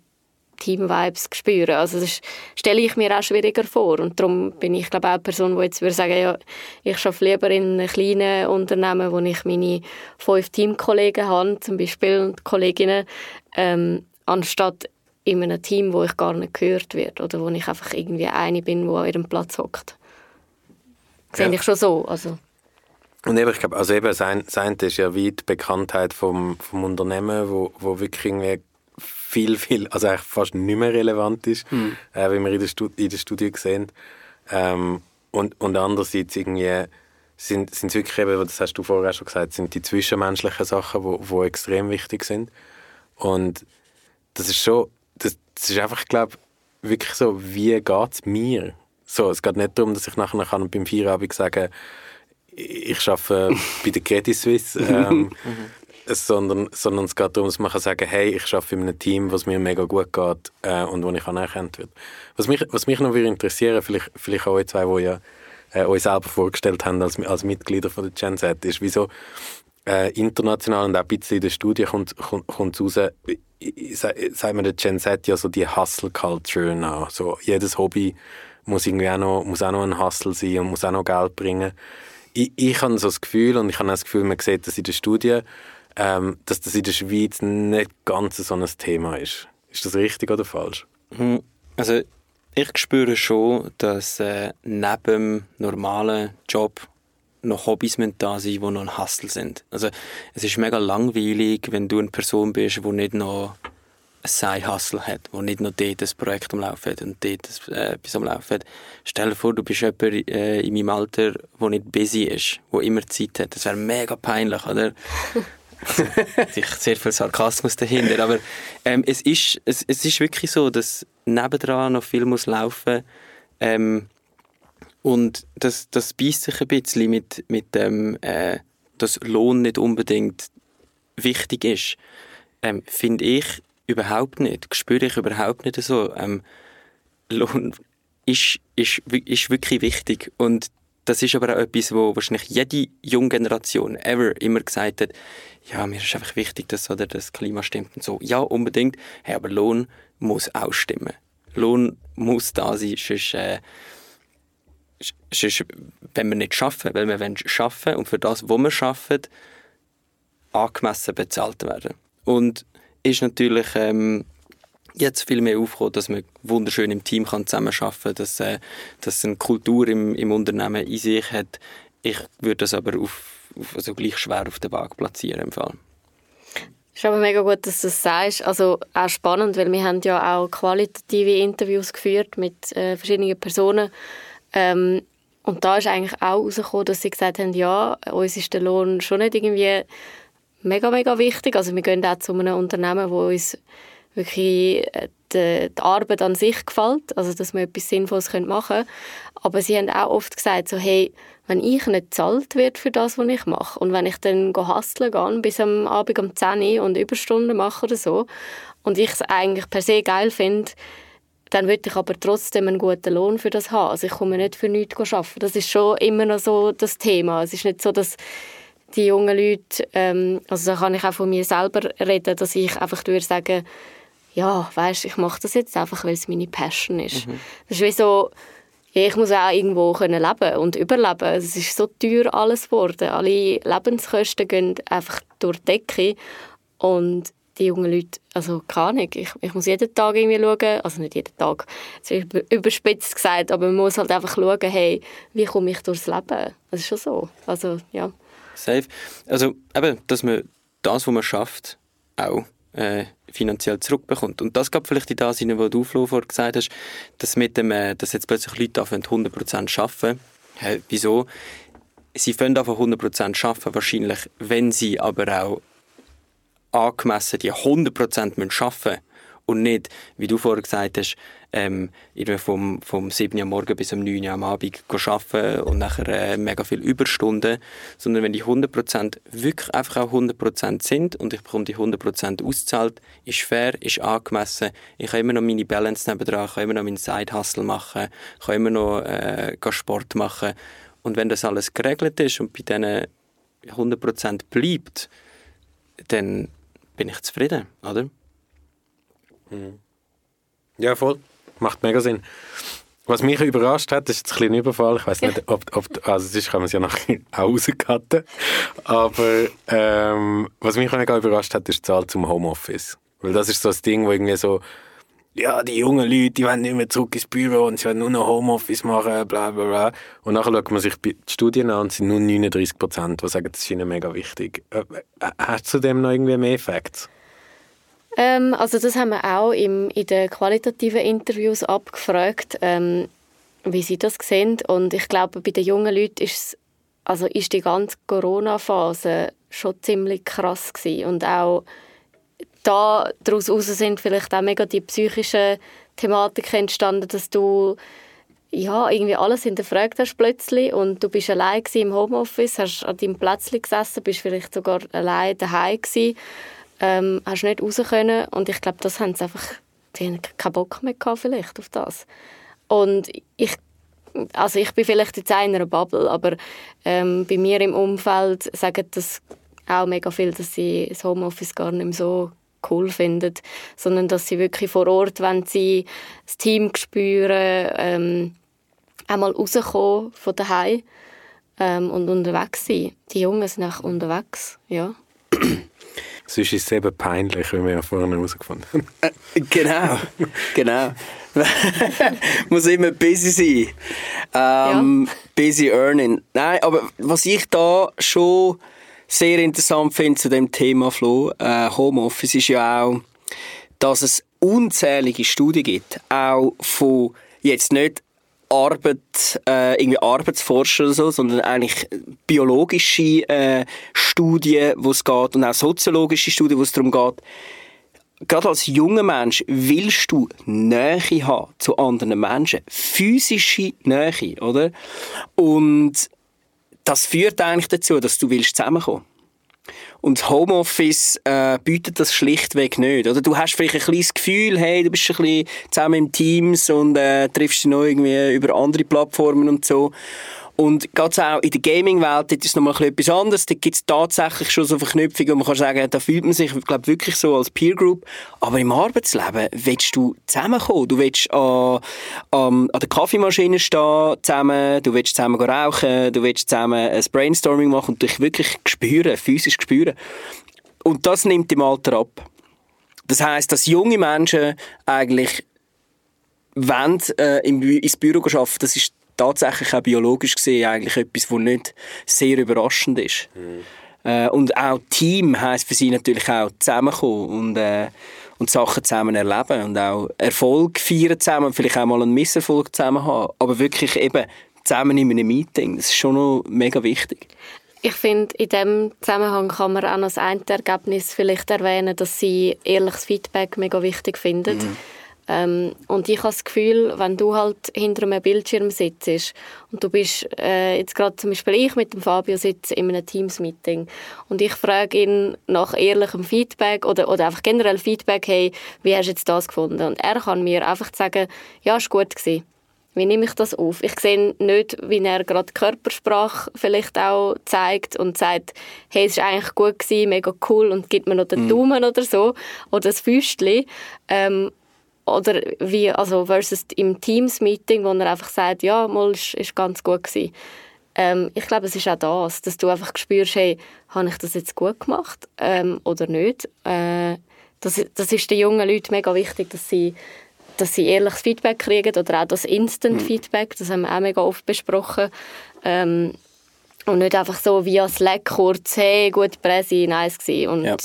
[0.60, 1.76] Team-Vibes spüren?
[1.76, 2.22] Also das
[2.56, 5.64] stelle ich mir auch schwieriger vor und darum bin ich glaube auch eine Person, die
[5.64, 6.38] jetzt würde sagen, ja,
[6.84, 9.82] ich arbeite lieber in einem kleinen Unternehmen, wo ich meine
[10.18, 13.06] fünf Teamkollegen habe, zum Beispiel und Kolleginnen,
[13.58, 14.88] ähm, anstatt
[15.24, 18.62] in einem Team, wo ich gar nicht gehört werde oder wo ich einfach irgendwie eine
[18.62, 19.98] bin, die an ihrem Platz hockt.
[21.34, 21.54] Sehe ja.
[21.54, 22.06] ich schon so.
[22.06, 22.38] Also.
[23.26, 26.84] Und eben, ich glaube, also eben, sein, sein ist ja wie die Bekanntheit vom, vom
[26.84, 28.62] Unternehmen, wo, wo wirklich irgendwie
[28.98, 31.96] viel, viel, also eigentlich fast nicht mehr relevant ist, mhm.
[32.14, 33.92] äh, wie wir in der, Stud in der Studie sehen.
[34.50, 36.86] Ähm, und, und andererseits irgendwie
[37.38, 41.20] sind es wirklich eben, das hast du vorher schon gesagt, sind die zwischenmenschlichen Sachen, wo,
[41.22, 42.52] wo extrem wichtig sind.
[43.16, 43.66] Und
[44.34, 44.90] das ist schon,
[45.62, 46.38] das, das ist einfach, ich glaube,
[46.82, 48.74] wirklich so, wie geht es mir?
[49.06, 51.70] So, es geht nicht darum, dass ich nachher kann beim Feierabend sagen
[52.54, 55.32] ich arbeite bei der Credit Suisse, ähm,
[56.06, 59.32] sondern, sondern es geht darum, dass man kann sagen hey, ich arbeite in einem Team,
[59.32, 61.92] was mir mega gut geht äh, und wo ich anerkannt wird.
[62.36, 65.20] Was mich, was mich noch interessieren, vielleicht, vielleicht auch euch zwei, die ja
[65.72, 69.08] äh, euch selber vorgestellt haben als, als Mitglieder von der Gen Z, ist, wieso
[69.88, 73.00] äh, international und auch ein bisschen in der Studie kommt, kommt raus,
[73.94, 77.10] sagt man der Gen Z ja so die Hustle-Culture nach.
[77.10, 78.16] So, jedes Hobby
[78.66, 81.36] muss irgendwie auch noch, muss auch noch ein Hustle sein und muss auch noch Geld
[81.36, 81.72] bringen.
[82.34, 84.84] Ich, ich habe so das Gefühl, und ich habe das Gefühl, man sieht das in
[84.84, 85.40] der Studie,
[85.96, 89.48] ähm, dass das in der Schweiz nicht ganz so ein Thema ist.
[89.70, 90.88] Ist das richtig oder falsch?
[91.16, 91.42] Hm,
[91.78, 92.02] also
[92.56, 96.82] ich spüre schon, dass äh, neben dem normalen Job
[97.42, 99.64] noch Hobbys da sind, die noch ein Hustle sind.
[99.72, 99.90] Also
[100.34, 103.56] es ist mega langweilig, wenn du eine Person bist, die nicht noch
[104.24, 107.94] ein Side-Hustle hat, wo nicht noch dort ein Projekt am Laufen hat und dort äh,
[107.94, 108.66] etwas am Laufen hat.
[109.04, 112.82] Stell dir vor, du bist jemand äh, in meinem Alter, der nicht busy ist, der
[112.82, 113.56] immer Zeit hat.
[113.56, 114.94] Das wäre mega peinlich, oder?
[116.80, 118.38] sehr viel Sarkasmus dahinter, aber
[118.86, 123.04] ähm, es, ist, es, es ist wirklich so, dass nebendran noch viel muss laufen
[123.60, 124.08] ähm,
[125.02, 128.60] und das, das beißt sich ein bisschen mit, mit dem, äh,
[128.98, 130.48] dass Lohn nicht unbedingt
[131.16, 131.98] wichtig ist.
[132.62, 133.46] Ähm, Finde ich
[133.88, 136.16] überhaupt nicht, spüre ich überhaupt nicht so.
[136.16, 136.44] Ähm,
[137.30, 137.74] Lohn
[138.26, 140.68] ist, ist, ist wirklich wichtig und
[141.06, 145.10] das ist aber auch etwas, wo wahrscheinlich jede junge Generation ever immer gesagt hat,
[145.72, 148.20] ja, mir ist einfach wichtig, dass oder das Klima stimmt und so.
[148.22, 148.98] Ja, unbedingt.
[149.24, 149.88] Hey, aber Lohn
[150.20, 151.14] muss auch stimmen.
[151.56, 153.60] Lohn muss da sein, sonst, äh,
[155.34, 155.66] sonst
[156.14, 159.22] wenn wir nicht schaffen, weil wir wollen schaffen und für das, was wir schaffen,
[160.52, 161.94] angemessen bezahlt werden.
[162.26, 162.66] Und
[163.04, 164.26] ist natürlich ähm,
[164.94, 168.60] jetzt viel mehr aufgekommen, dass man wunderschön im Team kann zusammenarbeiten kann, dass, äh,
[169.02, 171.60] dass eine Kultur im, im Unternehmen in sich hat.
[172.02, 175.74] Ich würde das aber auf, auf, also gleich schwer auf der Waage platzieren im Fall.
[176.94, 178.44] Ist aber mega gut, dass du das sagst.
[178.44, 183.90] Also auch spannend, weil wir haben ja auch qualitative Interviews geführt mit äh, verschiedenen Personen.
[184.54, 185.02] Ähm,
[185.44, 189.02] und da ist eigentlich auch herausgekommen, dass sie gesagt haben, ja, uns ist der Lohn
[189.02, 189.84] schon nicht irgendwie
[190.62, 191.56] mega, mega wichtig.
[191.56, 193.58] Also wir gehen auch zu einem Unternehmen, wo uns
[194.14, 198.88] wirklich äh, die, die, Arbeit an sich gefällt, also dass wir etwas Sinnvolles machen können.
[199.36, 201.14] Aber sie haben auch oft gesagt, so, hey,
[201.48, 205.12] wenn ich nicht bezahlt werde für das, was ich mache und wenn ich dann hustlen
[205.12, 208.28] gehe bis am Abend um 10 Uhr und Überstunden mache oder so
[208.84, 210.72] und ich es eigentlich per se geil finde,
[211.52, 213.92] dann würde ich aber trotzdem einen guten Lohn für das haben.
[213.92, 215.40] Also ich komme nicht für nichts arbeiten.
[215.40, 217.44] Das ist schon immer noch so das Thema.
[217.44, 218.16] Es ist nicht so, dass
[218.96, 222.76] die jungen Leute, ähm, also da kann ich auch von mir selber reden, dass ich
[222.82, 223.66] einfach würde sagen,
[224.34, 227.28] ja, weißt, ich mache das jetzt einfach, weil es meine Passion ist.
[227.28, 227.40] Mhm.
[227.68, 228.32] Das ist wie so,
[228.94, 231.36] ich muss auch irgendwo können leben und überleben.
[231.36, 233.10] Es ist so teuer alles geworden.
[233.10, 236.16] Alle Lebenskosten gehen einfach durch die Decke.
[236.78, 241.02] Und die jungen Leute, also keine Ahnung, ich, ich muss jeden Tag irgendwie schauen, also
[241.02, 241.66] nicht jeden Tag,
[242.02, 245.02] das ist überspitzt gesagt, aber man muss halt einfach schauen, hey,
[245.34, 246.54] wie komme ich durchs Leben?
[246.72, 247.30] Das ist schon so.
[247.46, 248.12] Also, ja.
[248.56, 248.84] Safe.
[249.28, 250.48] Also eben, dass man
[250.82, 251.78] das, was man schafft,
[252.16, 254.42] auch äh, finanziell zurückbekommt.
[254.42, 256.70] Und das gab vielleicht in das hinein, was du, Flo, vorher gesagt hast,
[257.18, 260.20] dass, mit dem, äh, dass jetzt plötzlich Leute anfangen, 100% arbeiten.
[260.56, 261.26] Hey, wieso?
[262.14, 265.62] Sie fangen einfach 100% arbeiten, wahrscheinlich, wenn sie aber auch
[266.72, 269.02] angemessen die 100% müssen arbeiten müssen
[269.46, 271.16] und nicht, wie du vorher gesagt hast,
[271.54, 271.90] ähm,
[272.38, 276.38] vom, vom 7 Uhr morgen bis um 9 Uhr am Abend arbeiten und nachher äh,
[276.38, 277.58] mega viel Überstunden,
[277.98, 283.02] sondern wenn die 100% wirklich einfach auch 100% sind und ich bekomme die 100% auszahlt,
[283.26, 286.98] ist fair, ist angemessen, ich kann immer noch meine Balance nebenan, kann immer noch meinen
[286.98, 288.08] Side-Hustle machen,
[288.40, 290.54] kann immer noch äh, Sport machen.
[291.04, 293.08] Und wenn das alles geregelt ist und bei diesen
[293.68, 295.10] 100% bleibt,
[296.08, 296.48] dann
[297.02, 298.04] bin ich zufrieden, oder?
[299.50, 299.80] Mhm.
[300.78, 301.18] Ja, voll.
[301.58, 302.22] Macht mega Sinn.
[303.08, 304.98] Was mich überrascht hat, das ist jetzt ein kleiner Überfall.
[304.98, 308.24] Ich weiß nicht, ob, ob also sonst kann man es ja nachher auch rauscutten.
[308.84, 313.00] Aber ähm, was mich mega überrascht hat, ist die Zahl zum Homeoffice.
[313.22, 314.62] Weil das ist so das Ding, wo irgendwie so,
[315.34, 318.10] ja, die jungen Leute, die wollen nicht mehr zurück ins Büro und sie wollen nur
[318.10, 319.92] noch Homeoffice machen, bla bla bla.
[320.24, 323.50] Und nachher schaut man sich die Studien an und sind nur 39 Prozent, die sagen,
[323.52, 324.64] das ist ihnen mega wichtig.
[324.72, 327.10] Äh, äh, hast du dem noch irgendwie mehr Facts?
[328.18, 333.08] Ähm, also das haben wir auch im, in den qualitativen Interviews abgefragt, ähm,
[333.64, 334.58] wie sie das sehen.
[334.68, 336.58] Und ich glaube, bei den jungen Leuten ist,
[337.06, 341.06] also ist die ganze Corona-Phase schon ziemlich krass gewesen.
[341.06, 341.64] Und auch
[342.64, 345.58] da daraus sind vielleicht auch mega die psychischen
[345.96, 347.76] Thematiken entstanden, dass du
[348.52, 353.16] ja, irgendwie alles hinterfragt hast plötzlich und du bist allein im Homeoffice, hast an deinem
[353.16, 356.18] Plätzchen gesessen, bist vielleicht sogar allein daheim gewesen,
[356.82, 359.44] ähm, hast nicht raus können und ich glaube, das haben sie einfach,
[359.96, 362.06] die haben keinen Bock mehr gehabt vielleicht auf das.
[362.68, 363.56] Und ich
[364.34, 366.36] also ich bin vielleicht jetzt in einer Bubble, aber
[366.84, 369.22] ähm, bei mir im Umfeld sagen das
[369.68, 372.32] auch mega viel, dass sie das Homeoffice gar nicht mehr so
[372.70, 373.34] cool finden,
[373.76, 375.86] sondern dass sie wirklich vor Ort, wenn sie
[376.26, 378.36] das Team spüren, ähm,
[379.08, 380.84] einmal rauskommen von daheim
[381.60, 382.94] ähm, und unterwegs sein.
[383.12, 384.94] Die Jungen sind auch unterwegs, ja.
[386.28, 388.88] Sonst ist es eben peinlich, wie wir ja vorhin herausgefunden haben.
[389.02, 390.00] Äh, genau,
[390.54, 390.94] genau.
[392.50, 393.74] Muss immer busy sein.
[394.34, 395.14] Ähm, ja.
[395.36, 396.22] Busy earning.
[396.34, 398.60] Nein, aber was ich da schon
[399.12, 403.02] sehr interessant finde zu dem Thema Flo, äh, Homeoffice, ist ja auch,
[403.78, 408.02] dass es unzählige Studien gibt, auch von jetzt nicht
[408.48, 411.88] Arbeit, äh, irgendwie Arbeitsforscher oder so, sondern eigentlich
[412.26, 417.22] biologische äh, Studien, wo es geht und auch soziologische Studien, wo es darum geht.
[418.28, 424.72] Gerade als junger Mensch willst du Nähe haben zu anderen Menschen, physische Nähe, oder?
[425.36, 426.10] Und
[426.84, 429.06] das führt eigentlich dazu, dass du willst zusammenkommen.
[430.02, 433.08] Und Homeoffice äh, bietet das schlichtweg nicht.
[433.08, 436.70] Oder du hast vielleicht ein kleines Gefühl, hey, du bist ein bisschen zusammen im Teams
[436.72, 439.92] und äh, triffst dich noch irgendwie über andere Plattformen und so.
[440.62, 443.48] Und gerade auch in der Gaming-Welt ist es nochmal etwas anderes.
[443.48, 446.54] Da gibt es tatsächlich schon so Verknüpfungen, wo man kann sagen, da fühlt man sich
[446.54, 448.06] glaub, wirklich so als Peer Group.
[448.42, 450.88] Aber im Arbeitsleben willst du zusammenkommen.
[450.88, 451.80] Du willst an,
[452.30, 457.70] an, an der Kaffeemaschine stehen zusammen, du willst zusammen rauchen, du willst zusammen ein Brainstorming
[457.70, 459.96] machen und dich wirklich spüren, physisch spüren.
[460.84, 462.30] Und das nimmt im Alter ab.
[463.08, 464.54] Das heißt, dass junge Menschen
[464.86, 465.44] eigentlich
[466.54, 471.76] wollen, äh, ins Büro arbeiten, das ist tatsächlich auch biologisch gesehen eigentlich etwas, was nicht
[472.06, 473.30] sehr überraschend ist.
[473.36, 473.64] Mhm.
[474.04, 477.88] Äh, und auch Team heisst für sie natürlich auch zusammenkommen und, äh,
[478.40, 483.06] und Sachen zusammen erleben und auch Erfolg feiern zusammen, vielleicht auch mal einen Misserfolg zusammen
[483.06, 484.26] haben, aber wirklich eben
[484.64, 487.28] zusammen in einem Meeting, das ist schon noch mega wichtig.
[487.84, 492.20] Ich finde, in diesem Zusammenhang kann man auch noch das eine Ergebnis vielleicht erwähnen, dass
[492.20, 494.58] sie ehrliches Feedback mega wichtig finden.
[494.58, 494.78] Mhm
[495.28, 499.34] ähm, und ich habe das Gefühl, wenn du halt hinter einem Bildschirm sitzt
[499.72, 503.06] und du bist, äh, jetzt gerade zum Beispiel ich mit dem Fabio sitze in einem
[503.06, 503.88] Teams-Meeting
[504.30, 508.52] und ich frage ihn nach ehrlichem Feedback oder, oder einfach generell Feedback, hey,
[508.84, 509.82] wie hast du jetzt das gefunden?
[509.82, 511.28] Und er kann mir einfach sagen,
[511.64, 512.44] ja, ist gut gewesen.
[512.94, 513.82] Wie nehme ich das auf?
[513.84, 518.54] Ich sehe nicht, wie er gerade Körpersprache vielleicht auch zeigt und sagt,
[518.90, 521.50] hey, es war eigentlich gut gewesen, mega cool und gibt mir noch den mhm.
[521.50, 522.34] Daumen oder so
[522.70, 523.66] oder das Füßchen.
[524.10, 524.52] Ähm,
[525.06, 529.84] oder wie, also versus im Teams-Meeting, wo er einfach sagt, ja, mal, ist, ist ganz
[529.84, 530.34] gut gewesen.
[530.96, 533.58] Ähm, ich glaube, es ist auch das, dass du einfach spürst, hey,
[533.90, 536.50] habe ich das jetzt gut gemacht ähm, oder nicht.
[536.64, 537.18] Äh,
[537.62, 539.96] das, das ist den jungen Leuten mega wichtig, dass sie,
[540.58, 544.46] dass sie ehrliches Feedback kriegen oder auch das Instant-Feedback, das haben wir auch mega oft
[544.46, 545.10] besprochen.
[545.64, 546.14] Ähm,
[546.86, 550.78] und nicht einfach so via Slack kurz, hey, gute Presse, nice gewesen und ja.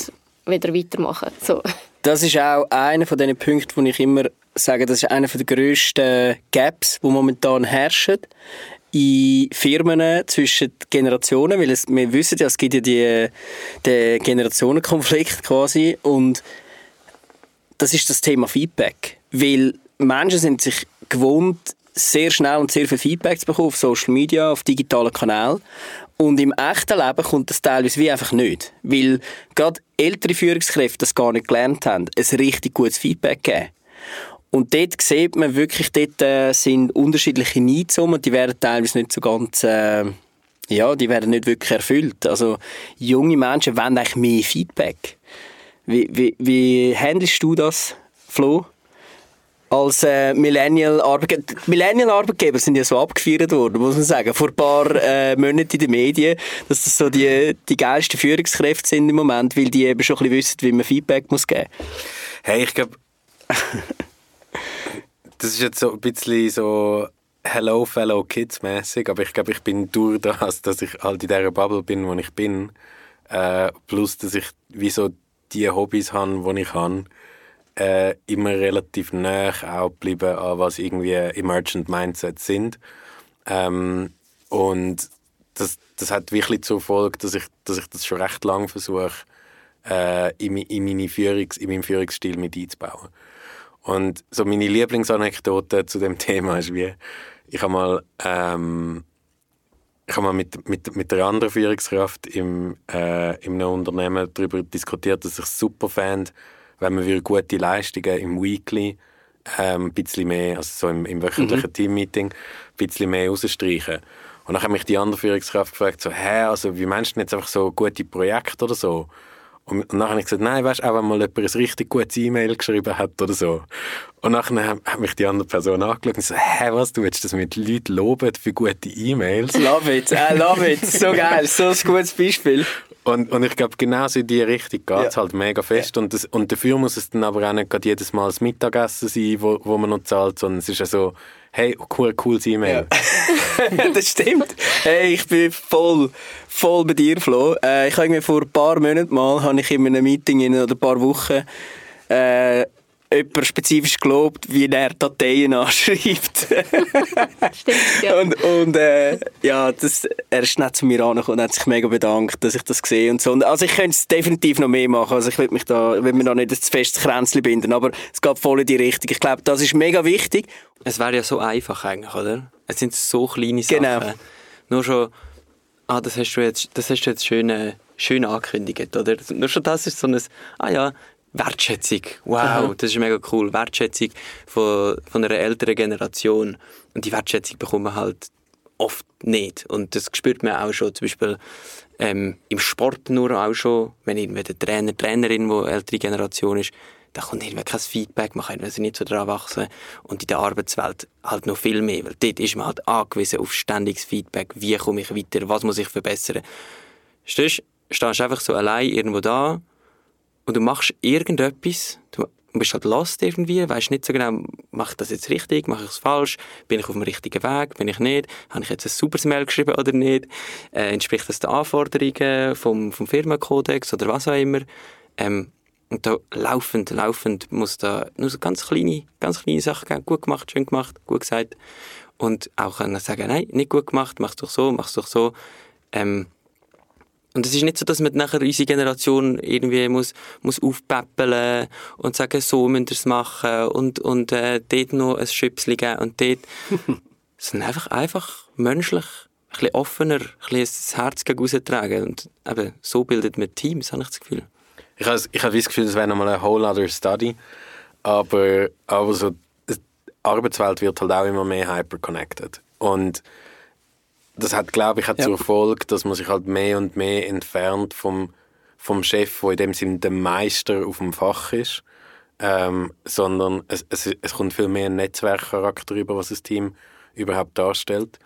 [0.45, 1.31] wieder weitermachen.
[1.41, 1.63] So.
[2.07, 5.45] Das ist auch einer von den Punkten, wo ich immer sage, das ist einer der
[5.45, 8.19] grössten Gaps, die momentan herrschen
[8.93, 13.27] in Firmen zwischen Generationen, weil es, wir wissen ja, es gibt ja die,
[13.85, 16.45] den Generationenkonflikt quasi und
[17.77, 21.59] das ist das Thema Feedback, weil Menschen sind sich gewohnt,
[21.93, 25.61] sehr schnell und sehr viel Feedback zu bekommen auf Social Media, auf digitalen Kanälen
[26.19, 28.73] und im echten Leben kommt das teilweise wie einfach nicht.
[28.83, 29.21] Weil
[29.55, 33.69] gerade ältere Führungskräfte das gar nicht gelernt haben, ein richtig gutes Feedback geben.
[34.51, 38.99] Und dort sieht man wirklich, dort äh, sind unterschiedliche Needs um und die werden teilweise
[38.99, 40.05] nicht so ganz, äh,
[40.69, 42.27] ja, die werden nicht wirklich erfüllt.
[42.27, 42.57] Also
[42.97, 45.19] junge Menschen wollen eigentlich mehr Feedback.
[45.85, 47.97] Wie, wie, wie handelst du das,
[48.29, 48.65] Flo?
[49.77, 51.61] Als äh, Millennial-Arbeitgeber.
[51.67, 55.79] Millennial-Arbeitgeber sind ja so abgefeiert worden, muss man sagen, vor ein paar äh, Monaten in
[55.79, 60.03] den Medien, dass das so die, die geilsten Führungskräfte sind im Moment, weil die eben
[60.03, 61.69] schon ein bisschen wissen, wie man Feedback muss geben
[62.43, 62.97] Hey, ich glaube,
[65.39, 67.09] das ist jetzt so ein bisschen so
[67.45, 71.29] Hello Fellow Kids mäßig, aber ich glaube, ich bin durch das, dass ich halt in
[71.29, 72.73] dieser Bubble bin, wo ich bin,
[73.29, 75.11] äh, plus, dass ich wie so
[75.53, 77.05] die Hobbys habe, die ich habe,
[77.79, 82.79] äh, immer relativ nah auch bleiben an was irgendwie Emergent Mindsets sind.
[83.47, 84.13] Ähm,
[84.49, 85.11] und
[85.55, 89.13] das, das hat wirklich zur Folge, dass ich, dass ich das schon recht lange versuche,
[89.89, 93.09] äh, in, in, meine Führungs-, in meinen Führungsstil mit einzubauen.
[93.83, 96.95] Und so meine Lieblingsanekdote zu dem Thema ist wie,
[97.47, 99.05] ich habe mal, ähm,
[100.07, 104.63] ich habe mal mit, mit, mit der anderen Führungskraft im, äh, in einem Unternehmen darüber
[104.63, 106.33] diskutiert, dass ich es super fände,
[106.79, 108.99] wenn man wieder gute Leistungen im Weekly
[109.59, 111.73] ähm, ein bisschen mehr, also so im, im wöchentlichen Mhm.
[111.73, 114.01] Teammeeting, ein bisschen mehr rausstreichen.
[114.45, 117.23] Und dann hat mich die andere Führungskraft gefragt, so, hä, also wie meinst du denn
[117.23, 119.09] jetzt einfach so gute Projekte oder so?
[119.69, 121.89] Und, und dann habe ich gesagt, nein, weißt du, auch wenn mal jemand ein richtig
[121.91, 123.63] gutes E-Mail geschrieben hat oder so.
[124.23, 124.45] Und dann
[124.85, 127.93] hat, mich die andere Person angeschaut und so, hä, was, du willst das mit Leuten
[127.95, 129.59] loben für gute E-Mails?
[129.59, 130.87] Love it, I love it.
[130.87, 132.65] So geil, so ein gutes Beispiel.
[133.03, 135.23] Und, und ich glaube, genau so in die Richtung geht es Ja.
[135.23, 135.97] halt mega fest.
[135.97, 139.37] Und, das, und dafür muss es dann aber auch nicht jedes Mal das Mittagessen sein,
[139.41, 141.13] wo, wo man noch zahlt, sondern es ist ja so,
[141.57, 142.87] hey, cool, cooles E-Mail.
[143.95, 144.55] das stimmt.
[144.83, 146.11] Hey, ich bin voll,
[146.49, 147.57] voll bei dir, Flo.
[147.65, 150.55] Äh, ich habe irgendwie vor ein paar Monaten mal, habe ich in einem Meeting in,
[150.55, 151.45] oder ein paar Wochen
[152.11, 152.67] äh,
[153.11, 156.47] jemand spezifisch gelobt, wie er Dateien anschreibt.
[157.53, 158.21] Stimmt, ja.
[158.21, 161.89] und und äh, ja, das, er ist nicht zu mir angekommen und hat sich mega
[161.89, 163.33] bedankt, dass ich das sehe und so.
[163.33, 165.15] Und, also ich könnte es definitiv noch mehr machen.
[165.15, 168.21] Also ich will mich da, will mir da nicht ein festes Kränzchen binden, aber es
[168.21, 169.11] geht voll in die Richtung.
[169.11, 170.49] Ich glaube, das ist mega wichtig.
[170.87, 172.53] Es wäre ja so einfach eigentlich, oder?
[172.69, 173.83] Es sind so kleine Sachen.
[173.83, 174.15] Genau.
[174.69, 175.13] Nur schon,
[175.89, 179.17] ah, das hast du jetzt, das hast du jetzt schön, äh, schön angekündigt, oder?
[179.31, 180.17] Nur schon das ist so ein,
[180.61, 180.93] ah ja,
[181.33, 182.03] Wertschätzung.
[182.25, 183.53] Wow, das ist mega cool.
[183.53, 184.11] Wertschätzung
[184.47, 186.57] von, von einer älteren Generation.
[186.95, 188.29] Und die Wertschätzung bekommt man halt
[188.79, 189.67] oft nicht.
[189.67, 191.37] Und das spürt man auch schon, zum Beispiel
[191.99, 196.71] ähm, im Sport nur auch schon, wenn irgendwie der Trainer, Trainerin, die ältere Generation ist,
[197.17, 199.69] da kommt irgendwie kein Feedback, man kann irgendwie nicht so dran wachsen.
[200.03, 203.55] Und in der Arbeitswelt halt noch viel mehr, weil dort ist man halt angewiesen auf
[203.55, 206.43] ständiges Feedback, wie komme ich weiter, was muss ich verbessern.
[207.25, 209.63] Stehst, stehst einfach so allein irgendwo da
[210.45, 214.97] und du machst irgendetwas, du bist halt lost irgendwie, weißt nicht so genau, mache ich
[214.99, 216.37] das jetzt richtig, mache ich es falsch,
[216.69, 219.47] bin ich auf dem richtigen Weg, bin ich nicht, habe ich jetzt ein super Mail
[219.47, 220.27] geschrieben oder nicht,
[220.73, 224.61] äh, entspricht das den Anforderungen vom, vom Firmenkodex oder was auch immer.
[225.17, 225.51] Ähm,
[225.91, 230.23] und da laufend, laufend muss da nur so ganz kleine, ganz kleine Sachen geben, gut
[230.23, 231.57] gemacht, schön gemacht, gut gesagt
[232.19, 235.33] und auch können sagen, nein, nicht gut gemacht, mach's doch so, mach's doch so.
[235.93, 236.27] Ähm,
[237.35, 241.69] und es ist nicht so, dass man nachher unsere Generation irgendwie muss, muss aufpäppeln
[241.99, 245.99] und sagen, so müsst ihr es machen und, und äh, dort noch ein Schüpsli geben
[245.99, 246.39] und dort.
[247.39, 252.03] sondern einfach, einfach menschlich, ein bisschen offener, ein bisschen das Herz gegen raustragen.
[252.03, 254.43] Und eben, so bildet man Teams, habe ich das Gefühl.
[254.97, 257.37] Ich habe ich habe das Gefühl, das wäre nochmal ein whole other study.
[258.03, 259.31] Aber, aber so,
[259.69, 259.75] die
[260.23, 262.61] Arbeitswelt wird halt auch immer mehr hyperconnected.
[262.79, 263.23] Und
[264.37, 265.25] das hat, glaube ich, hat Ja.
[265.25, 268.33] zur Folge, dass man sich halt mehr und mehr entfernt vom,
[268.77, 271.83] vom Chef, der in dem Sinne der Meister auf dem Fach ist.
[272.39, 276.75] Ähm, sondern es, es, es kommt viel mehr ein Netzwerkcharakter über, was das Team
[277.15, 278.19] überhaupt darstellt.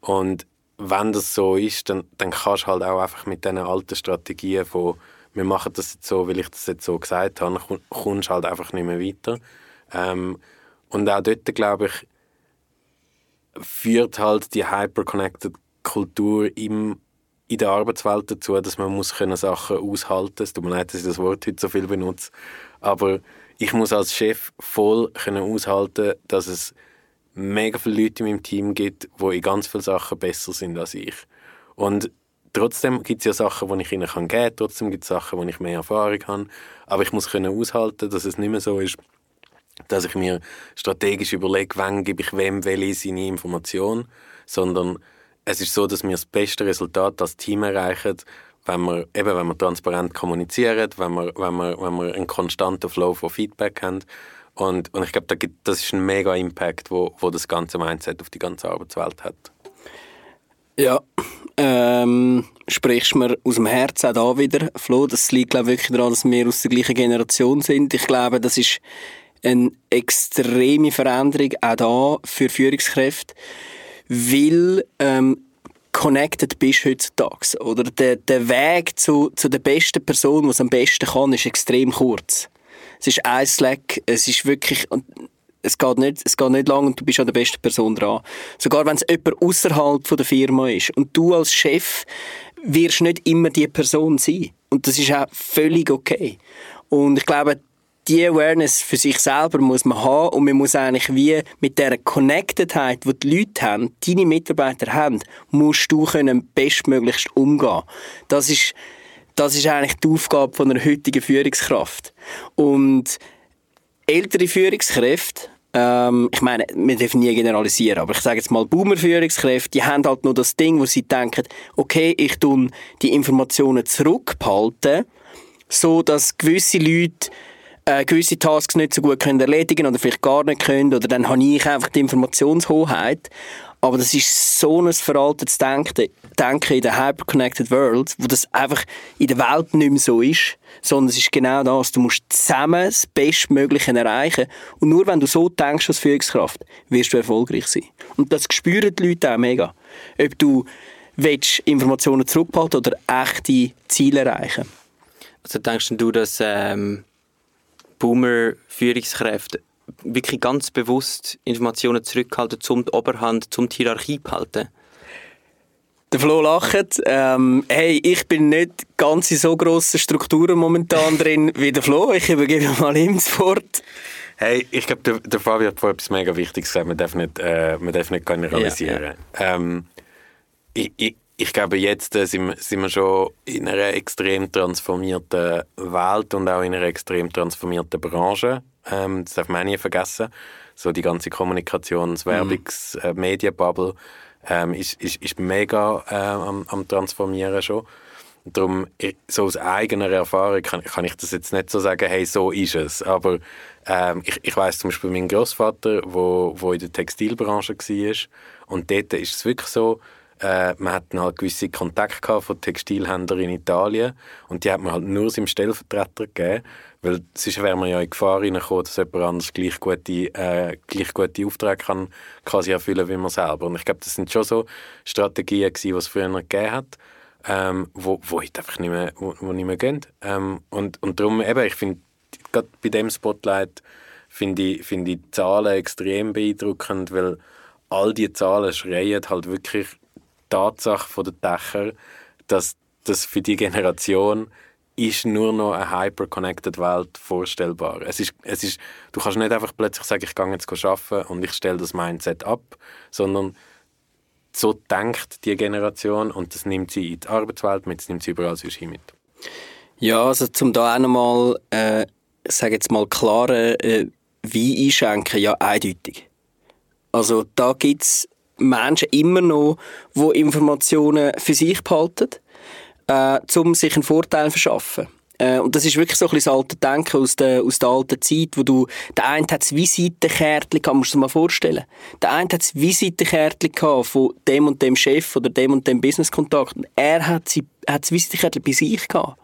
[0.00, 0.46] Und
[0.78, 4.64] wenn das so ist, dann, dann kannst du halt auch einfach mit diesen alten Strategien
[4.64, 4.94] von
[5.38, 8.44] wir machen das jetzt so, weil ich das jetzt so gesagt habe, komm- kommst halt
[8.44, 9.38] einfach nicht mehr weiter.
[9.92, 10.38] Ähm,
[10.90, 12.06] und auch dort, glaube ich,
[13.60, 17.00] führt halt die hyperconnected Kultur im,
[17.48, 20.48] in der Arbeitswelt dazu, dass man muss können Sachen aushalten muss.
[20.48, 22.30] Es tut mir leid, dass ich das Wort heute so viel benutze.
[22.80, 23.20] Aber
[23.58, 26.74] ich muss als Chef voll können aushalten, dass es
[27.34, 30.94] mega viele Leute in meinem Team gibt, die in ganz vielen Sachen besser sind als
[30.94, 31.14] ich.
[31.74, 32.10] Und
[32.58, 34.56] trotzdem gibt es ja Sachen, die ich ihnen geben kann.
[34.56, 36.46] Trotzdem gibt es Sachen, wo ich mehr Erfahrung habe.
[36.86, 38.96] Aber ich muss können aushalten, dass es nicht mehr so ist,
[39.86, 40.40] dass ich mir
[40.74, 44.08] strategisch überlege, wann gebe ich wem welche seine Information,
[44.46, 44.98] sondern
[45.44, 48.16] es ist so, dass wir das beste Resultat als Team erreichen,
[48.66, 52.90] wenn wir, eben, wenn wir transparent kommunizieren, wenn wir, wenn wir, wenn wir einen konstanten
[52.90, 54.00] Flow von Feedback haben.
[54.54, 58.28] Und, und ich glaube, das ist ein mega Impact, wo, wo das ganze Mindset auf
[58.28, 59.52] die ganze Arbeitswelt hat.
[60.78, 61.00] Ja,
[61.56, 65.08] ähm, sprichst mir aus dem Herzen auch da wieder, Flo.
[65.08, 67.92] Das liegt, glaube ich, wirklich daran, dass wir aus der gleichen Generation sind.
[67.94, 68.78] Ich glaube, das ist
[69.44, 73.34] eine extreme Veränderung auch da für Führungskräfte,
[74.08, 75.40] weil ähm,
[75.90, 77.58] connected bist heutzutage.
[77.60, 81.44] Oder der, der Weg zu, zu der besten Person, die es am besten kann, ist
[81.44, 82.48] extrem kurz.
[83.00, 84.86] Es ist ein Slack, es ist wirklich...
[85.62, 88.20] es geht nicht, es geht nicht lang und du bist an der besten Person dran.
[88.58, 90.96] Sogar wenn es jemand außerhalb der Firma ist.
[90.96, 92.04] Und du als Chef
[92.62, 94.50] wirst nicht immer die Person sein.
[94.70, 96.38] Und das ist auch völlig okay.
[96.88, 97.60] Und ich glaube,
[98.08, 101.98] die Awareness für sich selber muss man haben und man muss eigentlich wie mit der
[101.98, 107.82] Connectedheit, die die Leute haben, deine Mitarbeiter haben, musst du können bestmöglichst umgehen.
[108.28, 108.72] Das ist,
[109.34, 112.14] das ist eigentlich die Aufgabe von einer heutigen Führungskraft.
[112.54, 113.18] Und
[114.08, 115.42] ältere Führungskräfte,
[115.74, 120.04] ähm, ich meine, wir dürfen nie generalisieren, aber ich sage jetzt mal, Boomer-Führungskräfte, die haben
[120.04, 121.44] halt nur das Ding, wo sie denken,
[121.76, 122.70] okay, ich tun
[123.02, 125.04] die Informationen zurückbehalten,
[125.68, 127.30] so dass gewisse Leute
[127.84, 131.28] äh, gewisse Tasks nicht so gut können erledigen oder vielleicht gar nicht können oder dann
[131.28, 133.30] habe ich einfach die Informationshoheit.
[133.80, 136.08] Aber das ist so ein veraltetes Denken,
[136.38, 138.84] Denken in der Hyperconnected World, wo das einfach
[139.18, 141.92] in der Welt nicht mehr so ist, sondern es ist genau das.
[141.92, 144.46] Du musst zusammen das Bestmögliche erreichen.
[144.78, 147.84] Und nur wenn du so denkst als Führungskraft, wirst du erfolgreich sein.
[148.16, 149.74] Und das spüren die Leute auch mega.
[150.18, 150.64] Ob du
[151.16, 154.68] willst Informationen zurückhalten oder echte Ziele erreichen.
[155.42, 157.04] Also denkst du, dass ähm,
[157.98, 159.60] Boomer-Führungskräfte
[160.04, 164.68] wirklich ganz bewusst Informationen zurückhalten, um die Oberhand, um die Hierarchie zu halten?
[166.10, 167.00] Der Flo lacht.
[167.04, 172.12] Ähm, hey, ich bin nicht ganz in so grossen Strukturen momentan drin wie der Flo.
[172.12, 173.82] Ich übergebe mal ihm das Wort.
[174.36, 176.86] Hey, ich glaube, der, der Fabio hat vorhin etwas mega Wichtiges gesagt.
[176.86, 179.02] Man darf nicht, äh, man darf nicht generalisieren.
[179.02, 179.54] Ja, ja.
[179.54, 179.86] Ähm,
[180.72, 185.62] ich, ich, ich glaube, jetzt äh, sind, wir, sind wir schon in einer extrem transformierten
[185.76, 188.62] Welt und auch in einer extrem transformierten Branche.
[188.90, 190.28] Ähm, das darf man nie vergessen.
[190.74, 193.10] So die ganze Kommunikations-, Werbungs-, mhm.
[193.10, 193.94] äh, Medienbubble
[194.46, 197.86] ähm, ist, ist, ist mega äh, am, am Transformieren schon.
[198.44, 198.86] Darum,
[199.28, 202.76] so aus eigener Erfahrung kann, kann, ich das jetzt nicht so sagen, hey, so ist
[202.76, 203.02] es.
[203.02, 203.38] Aber
[203.86, 208.14] ähm, ich, ich weiß zum Beispiel meinen Großvater, wo, wo in der Textilbranche war,
[208.66, 210.00] und dort ist es wirklich so,
[210.40, 214.12] äh, man hat halt gewisse Kontakte von Textilhändlern in Italien
[214.48, 216.64] und die hat man halt nur seinem Stellvertreter gegeben,
[217.02, 221.14] weil sonst wäre man ja in Gefahr reingekommen, dass jemand anders gleich gute, äh, gleich
[221.14, 222.08] gute Aufträge kann
[222.44, 223.66] quasi erfüllen wie man selber.
[223.66, 224.66] Und ich glaube, das sind schon so
[225.04, 226.98] Strategien die es früher gegeben hat,
[227.46, 230.00] ähm, wo, wo heute einfach nicht mehr, wo, wo nicht mehr gehen.
[230.22, 232.00] Ähm, und, und darum eben, ich finde,
[232.52, 233.82] gerade bei dem Spotlight
[234.28, 237.38] finde ich, find ich die Zahlen extrem beeindruckend, weil
[237.90, 239.88] all die Zahlen schreien halt wirklich
[240.50, 241.92] Tatsache der Dächer,
[242.48, 244.50] dass das für die Generation
[244.98, 248.02] ist nur noch eine hyper-connected Welt vorstellbar.
[248.02, 248.80] Es ist, es ist,
[249.12, 252.44] du kannst nicht einfach plötzlich sagen, ich gehe jetzt arbeiten und ich stelle das Mindset
[252.44, 252.76] ab,
[253.10, 253.56] sondern
[254.52, 258.32] so denkt die Generation und das nimmt sie in die Arbeitswelt mit, das nimmt sie
[258.32, 259.00] überall sonst hin mit.
[260.00, 262.06] Ja, also zum da auch nochmal, äh,
[262.46, 264.06] sage jetzt mal klare äh,
[264.42, 266.28] Wein einschenken, ja eindeutig.
[267.12, 268.28] Also da gibt es
[268.58, 269.76] Menschen immer noch,
[270.14, 272.30] die Informationen für sich behalten,
[273.08, 275.08] äh, um sich einen Vorteil verschaffen.
[275.38, 277.88] Äh, und das ist wirklich so ein bisschen das alte Denken aus der, aus der
[277.88, 278.86] alten Zeit, wo du,
[279.16, 281.84] der eine hat das Visitenkärtchen gehabt, musst du dir mal vorstellen.
[282.20, 286.00] Der eine hat das Visitenkärtchen gehabt von dem und dem Chef oder dem und dem
[286.00, 286.76] Businesskontakt.
[286.76, 289.38] Und er hat, sie, hat das Visitenkärtchen bei sich gehabt.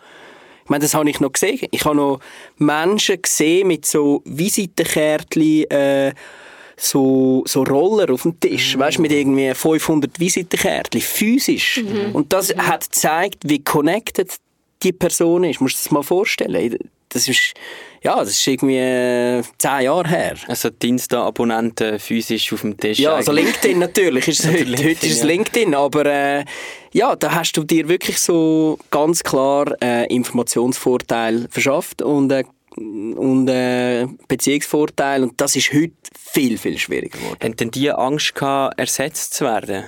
[0.65, 1.61] Ich meine, das habe ich noch gesehen.
[1.71, 2.21] Ich habe noch
[2.57, 6.13] Menschen gesehen mit so Visitenkärtchen, äh,
[6.77, 8.81] so, so Roller auf dem Tisch, mhm.
[8.81, 11.83] weißt, mit irgendwie 500 Visitenkärtchen, physisch.
[11.83, 12.15] Mhm.
[12.15, 12.67] Und das mhm.
[12.67, 14.31] hat gezeigt, wie connected
[14.83, 15.61] die Person ist.
[15.61, 16.79] Musst du dir das mal vorstellen.
[17.09, 17.55] Das ist,
[18.03, 20.35] ja, das ist irgendwie äh, zehn Jahre her.
[20.49, 22.99] Also Dienstagabonnenten physisch auf dem Tisch.
[22.99, 24.27] Ja, also LinkedIn natürlich.
[24.27, 26.45] Ist heute, LinkedIn, heute ist es LinkedIn, aber äh,
[26.93, 32.43] ja, da hast du dir wirklich so ganz klar äh, Informationsvorteil verschafft und äh,
[32.77, 37.39] und äh, Beziehungsvorteil und das ist heute viel, viel schwieriger geworden.
[37.43, 39.85] Haben denn die Angst gehabt, ersetzt zu werden?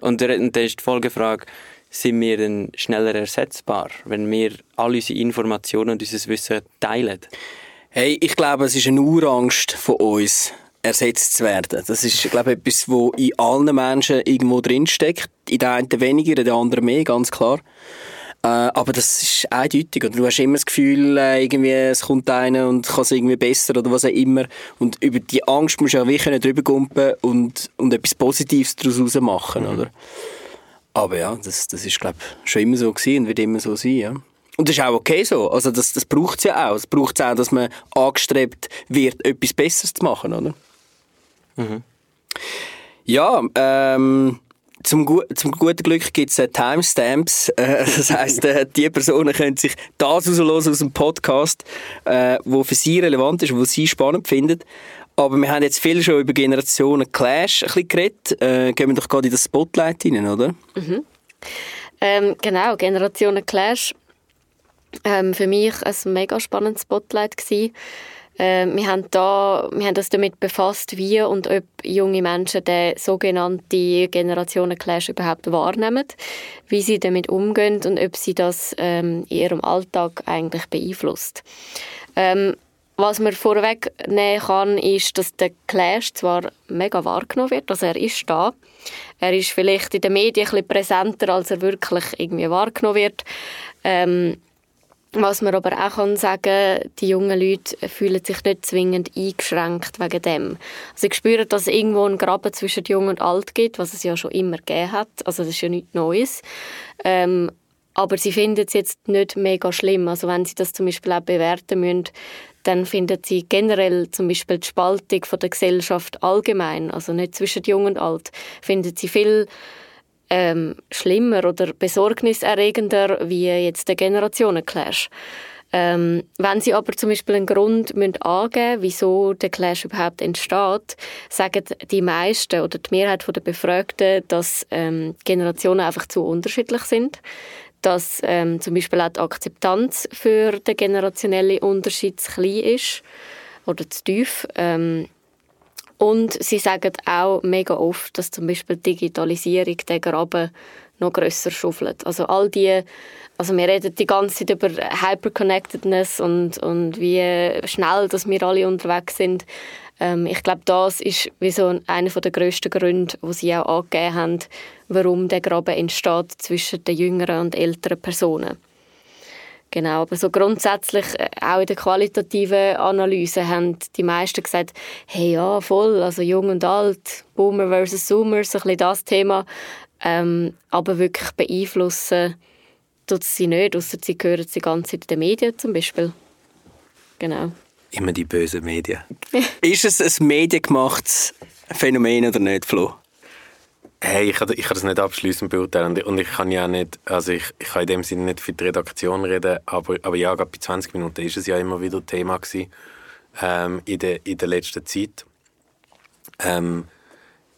[0.00, 1.46] Und dann ist die Folgefrage,
[1.90, 7.18] sind wir dann schneller ersetzbar, wenn wir all unsere Informationen und unser Wissen teilen?
[7.90, 10.52] Hey, ich glaube, es ist eine Urangst von uns,
[10.82, 11.82] ersetzt zu werden.
[11.86, 15.28] Das ist, glaube ich, etwas, was in allen Menschen irgendwo drinsteckt.
[15.48, 17.60] In der einen weniger, in der anderen mehr, ganz klar.
[18.42, 20.04] Äh, aber das ist eindeutig.
[20.04, 23.36] Und du hast immer das Gefühl, äh, irgendwie, es kommt einer und kann es irgendwie
[23.36, 24.46] besser oder was auch immer.
[24.78, 29.14] Und über die Angst musst du ja wirklich drüber gumpen und, und etwas Positives daraus
[29.20, 29.68] machen, mhm.
[29.70, 29.90] oder?
[30.94, 33.76] Aber ja, das, das ist, glaube ich, schon immer so gewesen und wird immer so
[33.76, 34.14] sein, ja.
[34.56, 35.50] Und das ist auch okay so.
[35.50, 36.74] Also das, das braucht es ja auch.
[36.74, 40.54] Es braucht auch, dass man angestrebt wird, etwas Besseres zu machen, oder?
[41.56, 41.82] Mhm.
[43.04, 44.40] Ja, ähm,
[44.82, 47.50] zum, zum guten Glück gibt es äh, Timestamps.
[47.60, 51.64] Äh, das heisst, äh, die Personen können sich das aus dem Podcast,
[52.04, 54.60] äh, wo für sie relevant ist, wo sie spannend finden.
[55.16, 58.40] Aber wir haben jetzt viel schon über Generationen Clash ein bisschen geredet.
[58.40, 60.54] Äh, gehen wir doch gerade in das Spotlight rein, oder?
[60.74, 61.04] Mhm.
[62.00, 63.94] Ähm, genau, Generationen Clash.
[65.04, 67.74] Ähm, für mich ein mega spannendes Spotlight gewesen.
[68.40, 72.96] Äh, wir, haben da, wir haben uns damit befasst, wie und ob junge Menschen den
[72.96, 76.06] sogenannten Generationen-Clash überhaupt wahrnehmen,
[76.68, 81.42] wie sie damit umgehen und ob sie das ähm, in ihrem Alltag eigentlich beeinflusst.
[82.16, 82.56] Ähm,
[82.96, 87.96] was man vorweg nehmen kann, ist, dass der Clash zwar mega wahrgenommen wird, also er
[87.96, 88.54] ist da.
[89.18, 93.22] Er ist vielleicht in den Medien ein bisschen präsenter, als er wirklich irgendwie wahrgenommen wird.
[93.84, 94.38] Ähm,
[95.12, 100.22] was man aber auch kann sagen die jungen Leute fühlen sich nicht zwingend eingeschränkt wegen
[100.22, 100.56] dem.
[100.92, 104.04] Also ich spüre, dass es irgendwo einen Graben zwischen Jung und Alt gibt, was es
[104.04, 105.08] ja schon immer gegeben hat.
[105.24, 106.42] Also das ist ja nichts Neues.
[107.04, 107.50] Ähm,
[107.94, 110.06] aber sie finden es jetzt nicht mega schlimm.
[110.06, 112.04] Also wenn sie das zum Beispiel auch bewerten müssen,
[112.62, 117.62] dann finden sie generell zum Beispiel die Spaltung von der Gesellschaft allgemein, also nicht zwischen
[117.64, 118.30] Jung und Alt,
[118.60, 119.46] finden sie viel
[120.30, 125.10] ähm, schlimmer oder besorgniserregender wie jetzt der Generationenclash.
[125.72, 130.96] Ähm, wenn Sie aber zum Beispiel einen Grund müssen angeben wieso der Clash überhaupt entsteht,
[131.28, 137.20] sagen die meisten oder die Mehrheit der Befragten, dass ähm, Generationen einfach zu unterschiedlich sind
[137.82, 143.02] dass ähm, zum Beispiel auch die Akzeptanz für den generationellen Unterschied zu klein ist
[143.66, 144.46] oder zu tief.
[144.54, 145.08] Ähm,
[146.00, 150.50] und sie sagen auch mega oft, dass zum Beispiel die Digitalisierung den Graben
[150.98, 152.06] noch grösser schaufelt.
[152.06, 152.82] Also all die,
[153.36, 158.66] also wir reden die ganze Zeit über Hyperconnectedness und, und wie schnell, dass wir alle
[158.66, 159.44] unterwegs sind.
[160.00, 164.14] Ähm, ich glaube, das ist wie so einer der grössten Gründe, wo sie auch angegeben
[164.14, 164.38] haben,
[164.88, 168.56] warum der Graben entsteht zwischen den jüngeren und älteren Personen.
[169.72, 174.72] Genau, aber so grundsätzlich, äh, auch in der qualitativen Analyse, haben die meisten gesagt,
[175.06, 179.46] hey, ja, voll, also jung und alt, Boomer versus Zoomer, so ein bisschen das Thema.
[180.02, 182.34] Ähm, aber wirklich beeinflussen
[183.06, 186.12] tut sie nicht, außer sie hören die ganze Zeit in den Medien zum Beispiel.
[187.18, 187.52] Genau.
[187.92, 189.00] Immer die bösen Medien.
[189.62, 191.34] ist es ein mediengemachtes
[191.70, 192.94] Phänomen oder nicht, Flo?
[194.02, 197.32] Hey, ich kann, ich kann das nicht abschließend beurteilen und ich kann ja nicht, also
[197.32, 200.50] ich, ich kann in dem Sinne nicht für die Redaktion reden, aber, aber ja, gerade
[200.50, 202.72] bei 20 Minuten ist es ja immer wieder Thema gewesen,
[203.42, 205.26] ähm, in, der, in der letzten Zeit.
[206.38, 206.88] Ähm,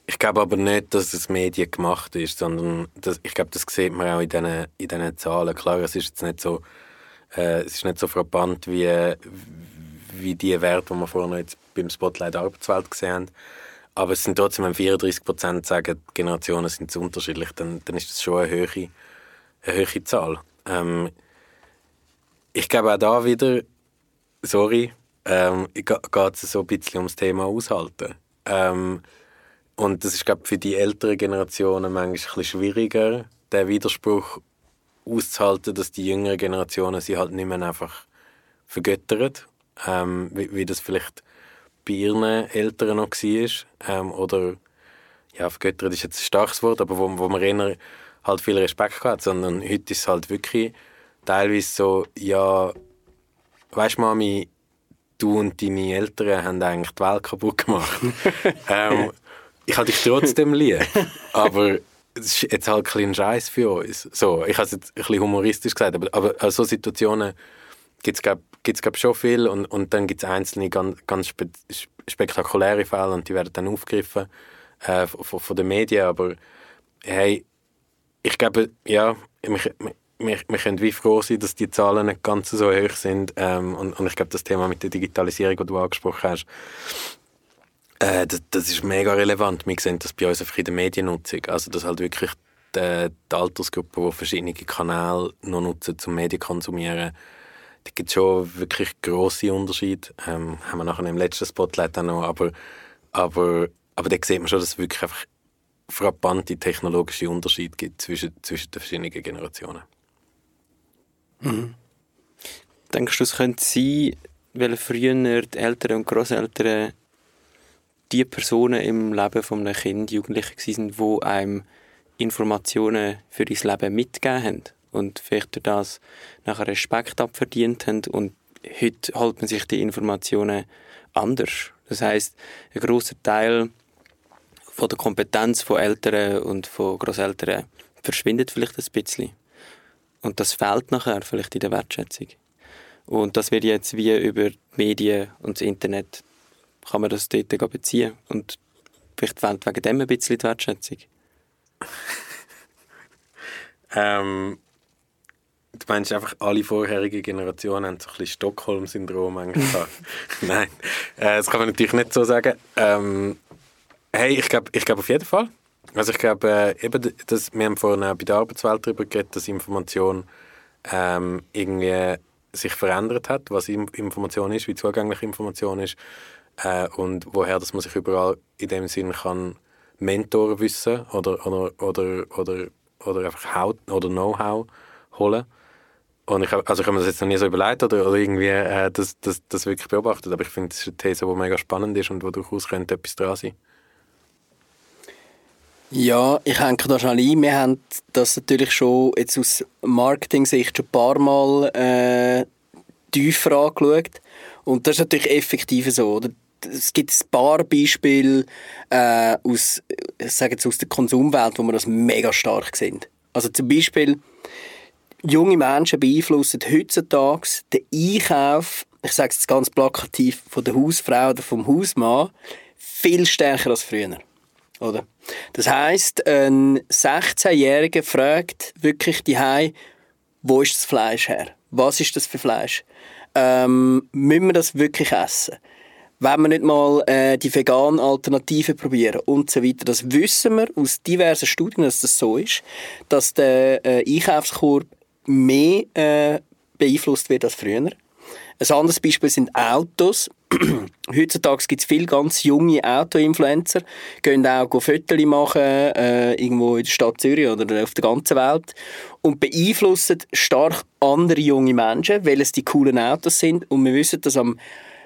[0.06, 3.92] ich glaube aber nicht, dass es Medien gemacht ist, sondern das, ich glaube, das sieht
[3.92, 5.54] man auch in diesen, in diesen Zahlen.
[5.54, 6.60] Klar, es ist jetzt nicht so,
[7.36, 9.14] äh, es ist nicht so frappant wie,
[10.12, 13.26] wie die Werte, die wir vorhin jetzt beim Spotlight Arbeitswelt gesehen haben.
[13.94, 17.96] Aber es sind trotzdem, wenn 34 Prozent sagen, die Generationen sind zu unterschiedlich, dann, dann
[17.96, 18.88] ist das schon eine höhere,
[19.62, 20.40] eine höhere Zahl.
[20.66, 21.10] Ähm,
[22.54, 23.62] ich glaube auch da wieder,
[24.42, 24.92] sorry,
[25.24, 25.90] ähm, geht
[26.34, 28.14] es so ein bisschen ums Thema Aushalten.
[28.46, 29.02] Ähm,
[29.76, 34.40] und das ist, glaube für die älteren Generationen manchmal ein bisschen schwieriger, den Widerspruch
[35.04, 38.06] auszuhalten, dass die jüngeren Generationen sie halt nicht mehr einfach
[38.66, 39.32] vergöttern,
[39.86, 41.22] ähm, wie, wie das vielleicht
[41.84, 43.50] bei ihren Eltern noch war.
[43.88, 44.54] Ähm, oder,
[45.34, 47.76] ja, vergöttert ist jetzt ein starkes Wort, aber wo, wo man eher
[48.24, 50.72] halt viel Respekt hat, sondern heute ist es halt wirklich
[51.24, 52.72] teilweise so, ja,
[53.72, 54.48] weißt du, Mami,
[55.18, 58.00] du und deine Eltern haben eigentlich die Welt kaputt gemacht.
[58.68, 59.12] ähm,
[59.66, 60.80] ich habe dich trotzdem lieb,
[61.32, 61.78] aber
[62.14, 64.02] es ist jetzt halt ein Scheiß für uns.
[64.12, 67.32] So, ich habe es jetzt ein bisschen humoristisch gesagt, aber, aber an so Situationen
[68.02, 71.48] gibt es, glaube ich, schon viel und, und dann gibt es einzelne ganz, ganz spe
[72.08, 74.26] spektakuläre Fälle und die werden dann aufgegriffen
[74.80, 76.34] äh, von, von den Medien, aber
[77.04, 77.44] hey,
[78.24, 79.60] ich glaube, ja, wir,
[80.18, 83.74] wir, wir können wie froh sein, dass die Zahlen nicht ganz so hoch sind ähm,
[83.74, 86.46] und, und ich glaube, das Thema mit der Digitalisierung, das du angesprochen hast,
[88.02, 89.66] äh, das, das, ist mega relevant.
[89.66, 91.46] Wir sehen das bei uns einfach in der Mediennutzung.
[91.46, 92.32] Also, dass halt wirklich
[92.74, 97.12] die, die Altersgruppe, die verschiedene Kanäle noch nutzen, zum Medien konsumieren,
[97.84, 100.08] da gibt es schon wirklich grosse Unterschiede.
[100.26, 102.22] Ähm, haben wir nachher im letzten Spotlight auch noch.
[102.22, 102.52] Aber,
[103.10, 105.24] aber, aber da sieht man schon, dass es wirklich einfach
[105.88, 109.82] frappante technologische Unterschiede gibt zwischen, zwischen den verschiedenen Generationen.
[111.40, 111.74] Mhm.
[112.94, 114.16] Denkst du, es könnte sein,
[114.54, 116.92] weil früher die Eltern und Großeltern
[118.12, 121.64] die Personen im Leben von einem Kind, Jugendlichen waren, die einem
[122.18, 124.62] Informationen für das Leben mitgegeben haben
[124.92, 126.00] und vielleicht durch das
[126.44, 128.34] nachher Respekt abverdient haben und
[128.80, 130.66] heute holt man sich die Informationen
[131.14, 131.72] anders.
[131.88, 132.36] Das heißt,
[132.74, 133.70] ein großer Teil
[134.62, 137.64] von der Kompetenz von Eltern und von Großeltern
[138.02, 139.30] verschwindet vielleicht ein bisschen.
[140.20, 142.28] Und das fehlt nachher vielleicht in der Wertschätzung.
[143.06, 146.22] Und das wird jetzt wie über die Medien und das Internet
[146.88, 148.16] kann man das dort beziehen.
[148.28, 148.58] Und
[149.18, 150.98] vielleicht fehlt wegen dem ein bisschen die Wertschätzung.
[153.94, 154.58] ähm,
[155.86, 159.34] du meinst einfach, alle vorherigen Generationen haben so ein bisschen Stockholm-Syndrom
[160.40, 160.68] Nein,
[161.16, 162.54] äh, das kann man natürlich nicht so sagen.
[162.76, 163.38] Ähm,
[164.12, 165.48] hey, ich glaube ich glaub auf jeden Fall.
[165.94, 169.36] Also ich glaube, äh, eben, das, wir haben vorhin auch bei der Arbeitswelt darüber geredet,
[169.36, 170.24] dass Information
[170.90, 172.16] ähm, irgendwie
[172.52, 175.96] sich verändert hat, was Information ist, wie zugänglich Information ist
[176.62, 179.56] äh, und woher dass man sich überall in dem Sinn kann
[179.98, 182.66] Mentoren wissen oder, oder, oder, oder,
[183.04, 184.66] oder einfach How oder Know-how
[185.18, 185.44] holen.
[186.34, 188.16] Und ich habe also ich hab mir das jetzt noch nie so überlegt oder, oder
[188.16, 191.34] irgendwie äh, das, das, das wirklich beobachtet, aber ich finde, das ist eine These, die
[191.34, 193.52] mega spannend ist und wo durchaus könnte etwas dran sein
[195.94, 197.42] ja, ich denke da schnell ein.
[197.42, 197.80] Wir haben
[198.14, 202.46] das natürlich schon jetzt aus Marketing-Sicht schon ein paar Mal äh,
[203.10, 204.22] tiefer angeschaut.
[204.64, 206.14] Und das ist natürlich effektiv so.
[206.14, 206.30] Oder?
[206.62, 208.46] Es gibt ein paar Beispiele
[208.88, 209.82] äh, aus,
[210.18, 213.08] ich sage jetzt aus der Konsumwelt, wo wir das mega stark sind.
[213.34, 214.18] Also zum Beispiel,
[215.22, 221.30] junge Menschen beeinflussen heutzutage den Einkauf, ich sage es jetzt ganz plakativ, von der Hausfrau
[221.30, 222.30] oder vom Hausmann
[222.76, 224.18] viel stärker als früher.
[224.80, 225.06] Oder?
[225.52, 229.38] Das heißt, ein 16-Jähriger fragt wirklich die
[230.42, 231.48] wo ist das Fleisch her?
[231.70, 232.84] Was ist das für Fleisch?
[233.34, 235.56] Ähm, müssen wir das wirklich essen?
[236.18, 239.84] Wenn wir nicht mal äh, die veganen Alternativen probieren und so weiter.
[239.84, 242.62] Das wissen wir aus diversen Studien, dass das so ist,
[243.08, 244.86] dass der äh, Einkaufskorb
[245.26, 246.40] mehr äh,
[246.78, 247.90] beeinflusst wird als früher.
[248.58, 250.30] Ein anderes Beispiel sind Autos.
[251.14, 253.82] Heutzutage gibt es viele ganz junge Auto-Influencer,
[254.22, 258.74] gehen auch Fotos machen, äh, irgendwo in der Stadt Zürich oder auf der ganzen Welt
[259.22, 264.20] und beeinflussen stark andere junge Menschen, weil es die coolen Autos sind und wir wissen,
[264.20, 264.58] dass am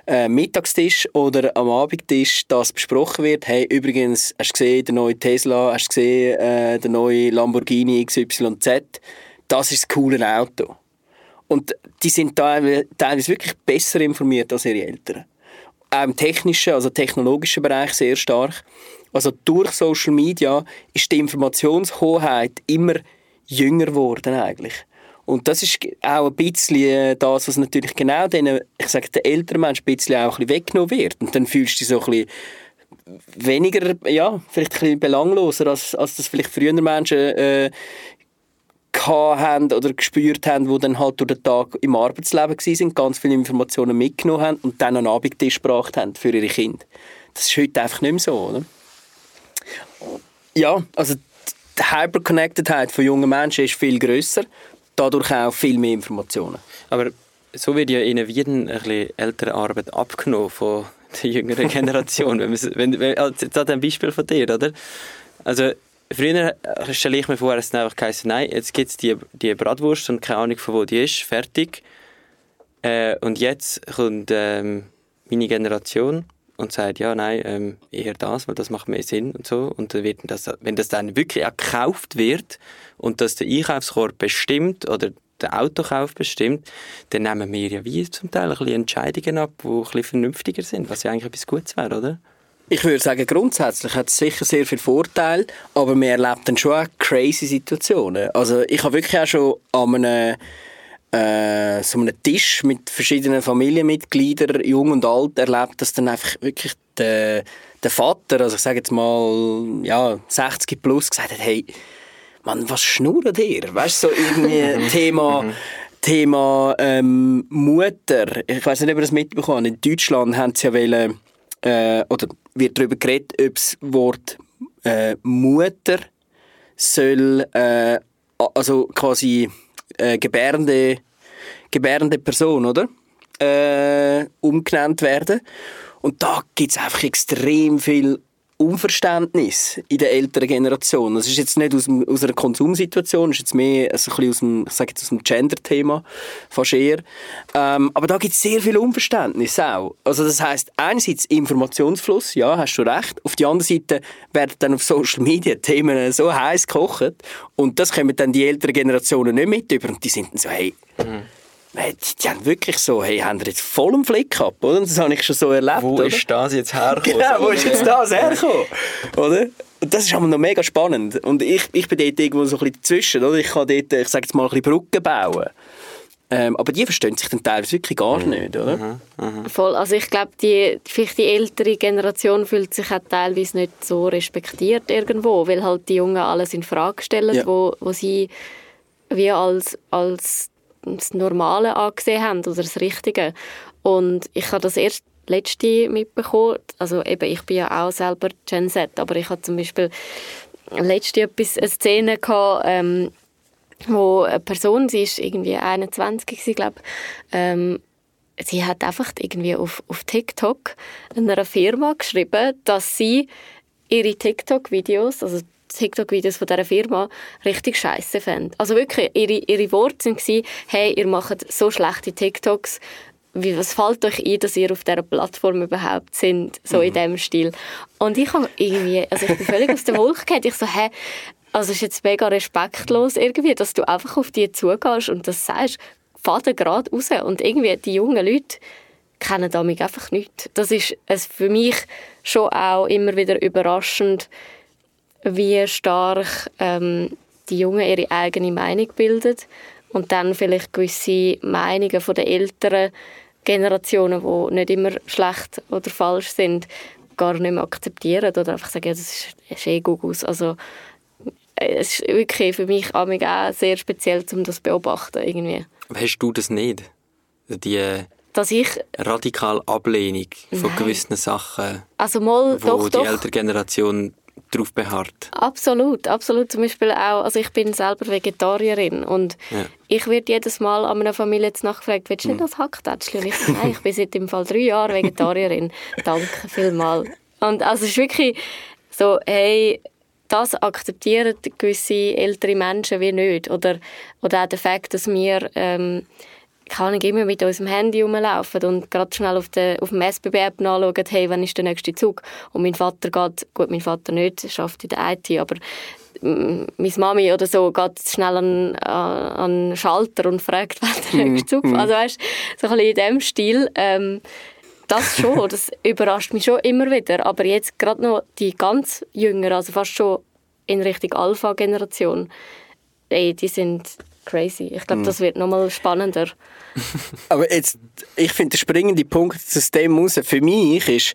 [0.07, 3.49] äh, Mittagstisch oder am Abendtisch das besprochen wird.
[3.49, 8.05] Hey, übrigens, hast du gesehen, der neue Tesla, hast du gesehen, äh, der neue Lamborghini
[8.05, 9.01] XYZ?
[9.49, 10.77] Das ist das coole Auto.
[11.49, 12.87] Und die sind teilweise,
[13.29, 15.25] wirklich besser informiert als ihre Eltern.
[15.91, 18.65] Auch im technischen, also technologischen Bereich sehr stark.
[19.13, 22.95] Also durch Social Media ist die Informationshoheit immer
[23.47, 24.75] jünger geworden eigentlich.
[25.25, 29.25] Und das ist auch ein bisschen äh, das, was natürlich genau denen, ich sage, den
[29.25, 31.17] älteren Menschen ein bisschen auch ein bisschen weggenommen wird.
[31.21, 32.29] Und dann fühlst du dich so ein bisschen
[33.35, 37.71] weniger, ja, vielleicht ein bisschen belangloser, als, als das vielleicht früher Menschen äh,
[39.05, 43.35] haben oder gespürt haben, die dann halt durch den Tag im Arbeitsleben waren, ganz viele
[43.35, 46.85] Informationen mitgenommen haben und dann an Abendtisch gebracht haben für ihre Kinder.
[47.35, 48.63] Das ist heute einfach nicht mehr so, oder?
[50.55, 51.15] Ja, also
[51.79, 54.45] die Hyperconnectedheit von jungen Menschen ist viel grösser,
[54.97, 56.59] dadurch auch viel mehr Informationen.
[56.89, 57.11] Aber
[57.53, 60.87] so wird ja ihnen wieder ein bisschen ältere Arbeit abgenommen von
[61.23, 62.39] der jüngeren Generation.
[62.41, 64.73] wenn, wenn, wenn, jetzt ein Beispiel von dir, oder?
[65.45, 65.73] Also
[66.13, 66.55] Früher
[66.93, 70.21] stelle ich mir vor, es einfach geheißen, nein, jetzt gibt es die, die Bratwurst und
[70.21, 71.83] keine Ahnung von wo die ist, fertig.
[72.83, 74.85] Äh, und jetzt kommt ähm,
[75.29, 76.25] meine Generation
[76.57, 79.73] und sagt, ja, nein, ähm, eher das, weil das macht mehr Sinn und so.
[79.77, 82.59] Und dann wird das, wenn das dann wirklich auch gekauft wird
[82.97, 86.71] und dass der Einkaufskorb bestimmt oder der Autokauf bestimmt,
[87.11, 90.63] dann nehmen wir ja wie zum Teil ein bisschen Entscheidungen ab, die ein bisschen vernünftiger
[90.63, 92.21] sind, was ja eigentlich etwas Gutes wäre, oder?
[92.69, 96.73] Ich würde sagen, grundsätzlich hat es sicher sehr viele Vorteile, aber man erlebt dann schon
[96.73, 98.29] auch crazy Situationen.
[98.35, 100.37] Also ich habe wirklich auch schon an einem,
[101.13, 106.73] äh, so einem Tisch mit verschiedenen Familienmitgliedern, jung und alt, erlebt, dass dann einfach wirklich
[106.99, 107.45] der,
[107.85, 111.65] der Vater, also ich sage jetzt mal, ja, 60 plus, gesagt hat, hey,
[112.43, 113.73] Mann, was schnurrt ihr?
[113.73, 115.45] Weißt du, so irgendwie Thema...
[116.03, 118.49] Thema ähm, Mutter.
[118.49, 121.19] Ich weiß nicht, ob ihr das mitbekommen In Deutschland haben sie ja wollen,
[121.63, 124.39] äh, oder wird darüber geredet, ob das Wort
[124.85, 125.99] äh, Mutter
[126.77, 127.99] soll, äh,
[128.55, 129.51] also quasi
[129.99, 130.99] äh, gebärende,
[131.71, 132.89] gebärende Person, oder?
[133.39, 135.41] Äh, umgenannt werden.
[136.01, 138.21] Und da gibt es einfach extrem viel
[138.59, 141.15] Unverständnis in der älteren Generation.
[141.15, 144.67] Das ist jetzt nicht aus, aus einer Konsumsituation, das ist jetzt mehr also ein bisschen
[144.67, 146.03] aus dem, ich Gender-Thema,
[146.49, 147.03] fast eher.
[147.55, 149.95] Ähm, aber da gibt es sehr viel Unverständnis auch.
[150.05, 153.23] Also das heißt einerseits Informationsfluss, ja, hast du recht.
[153.25, 154.01] Auf der anderen Seite
[154.33, 157.15] werden dann auf Social Media Themen so heiß gekocht
[157.57, 160.49] und das kommen dann die älteren Generationen nicht mit über und die sind dann so,
[160.49, 161.36] hey, mhm
[161.77, 164.81] die, die haben wirklich so, hey, haben jetzt voll einen Flick gehabt, oder?
[164.81, 166.07] Das habe ich schon so erlebt, Wo oder?
[166.07, 167.27] ist das jetzt hergekommen?
[167.27, 168.67] Genau, wo ist jetzt das hergekommen,
[169.17, 169.47] oder?
[169.81, 171.23] Und das ist aber noch mega spannend.
[171.25, 173.37] Und ich, ich bin dort irgendwo so ein bisschen dazwischen, oder?
[173.37, 175.51] Ich kann dort, ich sage jetzt mal, ein bisschen Brücken bauen.
[176.29, 178.31] Ähm, aber die verstehen sich dann teilweise wirklich gar mhm.
[178.31, 178.77] nicht, oder?
[178.77, 179.01] Mhm.
[179.19, 179.49] Mhm.
[179.49, 179.77] Voll.
[179.77, 184.91] Also ich glaube, die, vielleicht die ältere Generation fühlt sich auch teilweise nicht so respektiert
[184.91, 187.47] irgendwo, weil halt die Jungen alles in Frage stellen, ja.
[187.47, 188.29] wo, wo sie
[189.09, 190.51] wie als, als
[190.87, 193.35] das Normale angesehen haben oder das Richtige.
[193.83, 196.59] Und ich habe das erst letzte mitbekommen.
[196.79, 199.91] Also eben, ich bin ja auch selber Gen Z, aber ich hatte zum Beispiel
[200.71, 203.11] letzte etwas, eine Szene gehabt, ähm,
[203.89, 206.81] wo eine Person, sie ist irgendwie 21, glaube
[207.33, 207.81] ähm,
[208.41, 210.77] sie hat einfach irgendwie auf, auf TikTok
[211.17, 213.29] einer Firma geschrieben, dass sie
[213.89, 217.09] ihre TikTok-Videos, also TikTok-Videos von dieser Firma
[217.45, 218.55] richtig scheiße fand.
[218.59, 222.81] Also wirklich, ihre, ihre Worte waren, hey, ihr macht so schlechte TikToks,
[223.35, 226.83] wie, was fällt euch ein, dass ihr auf dieser Plattform überhaupt sind, so mhm.
[226.85, 227.53] in diesem Stil.
[227.99, 230.43] Und ich habe irgendwie, also ich bin völlig aus der Wolke gefallen.
[230.45, 230.91] Ich so, hä,
[231.53, 235.45] also es ist jetzt mega respektlos irgendwie, dass du einfach auf die zugehst und das
[235.47, 235.79] sagst,
[236.23, 237.11] faden gerade raus.
[237.25, 238.59] Und irgendwie die jungen Leute
[239.19, 240.51] kennen damit einfach nichts.
[240.55, 241.77] Das ist es für mich
[242.23, 244.29] schon auch immer wieder überraschend,
[245.35, 247.17] wie stark ähm,
[247.49, 249.37] die Jungen ihre eigene Meinung bilden
[249.91, 252.91] und dann vielleicht gewisse Meinungen von der älteren
[253.45, 256.67] Generationen, die nicht immer schlecht oder falsch sind,
[257.17, 260.25] gar nicht mehr akzeptieren oder einfach sagen, ja, das ist, ist eh Gugus.
[260.25, 260.57] Also
[261.55, 265.65] es ist wirklich für mich auch sehr speziell, um das zu beobachten irgendwie.
[265.95, 266.83] Hast du das nicht?
[267.49, 268.69] Die dass ich
[268.99, 270.77] radikale Ablehnung von Nein.
[270.77, 273.07] gewissen Sachen, also mal, wo doch, die doch.
[273.07, 274.13] ältere Generation
[274.51, 275.31] darauf beharrt.
[275.33, 276.53] Absolut, absolut.
[276.53, 279.67] Zum Beispiel auch, also ich bin selber Vegetarierin und ja.
[279.89, 282.47] ich werde jedes Mal an einer Familie jetzt nachgefragt, willst du nicht hm.
[282.47, 283.21] das Hacktätschli?
[283.21, 285.73] Und ich sage, nein, ich bin seit im Fall drei Jahre Vegetarierin.
[286.05, 287.09] Danke vielmals.
[287.41, 288.39] Und also es ist wirklich
[288.91, 289.81] so, hey,
[290.29, 293.51] das akzeptieren gewisse ältere Menschen wie nicht.
[293.51, 293.79] Oder,
[294.23, 296.07] oder auch der Fakt, dass wir ähm,
[296.69, 300.61] kann ich immer mit unserem Handy rumlaufen und gerade schnell auf, den, auf dem SBB-App
[300.61, 302.23] nachschauen, hey, wann ist der nächste Zug?
[302.53, 305.57] Und mein Vater geht, gut, mein Vater nicht, schafft in der IT, aber
[306.21, 311.25] mm, meine Mami oder so geht schnell an, an den Schalter und fragt, wann der
[311.25, 311.77] mhm, nächste Zug mm.
[311.77, 312.21] Also weißt,
[312.61, 313.71] so ein bisschen in diesem Stil.
[313.75, 314.21] Ähm,
[314.89, 317.25] das schon, das überrascht mich schon immer wieder.
[317.27, 320.19] Aber jetzt gerade noch die ganz Jüngeren, also fast schon
[320.67, 322.29] in Richtung Alpha-Generation,
[323.11, 324.65] die sind crazy.
[324.65, 326.29] Ich glaube, das wird nochmal spannender.
[327.31, 327.79] Aber jetzt,
[328.17, 331.15] ich finde, der springende Punkt aus dem raus für mich ist,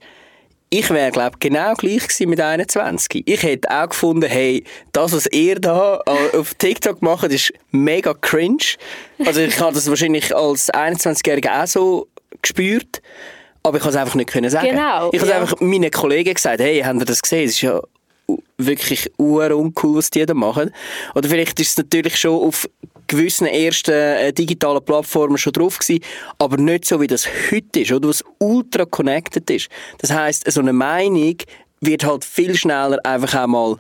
[0.73, 3.23] ich wäre, glaube genau gleich gewesen mit 21.
[3.25, 8.77] Ich hätte auch gefunden, hey, das, was ihr da auf TikTok macht, ist mega cringe.
[9.25, 12.07] Also ich habe das wahrscheinlich als 21-Jähriger auch so
[12.41, 13.01] gespürt.
[13.63, 14.69] Aber ich konnte es einfach nicht können sagen.
[14.69, 15.41] Genau, ich habe ja.
[15.41, 17.43] einfach meinen Kollegen gesagt, hey, haben ihr das gesehen?
[17.43, 17.81] Es ist ja
[18.57, 20.71] wirklich uncool, was die da machen.
[21.15, 22.67] Oder vielleicht ist es natürlich schon auf
[23.07, 26.03] gewissen ersten äh, digitalen Plattformen schon drauf gewesen,
[26.37, 29.69] aber nicht so, wie das heute ist, oder was ultra connected ist.
[29.97, 31.35] Das heißt, so eine Meinung
[31.81, 33.77] wird halt viel schneller einfach einmal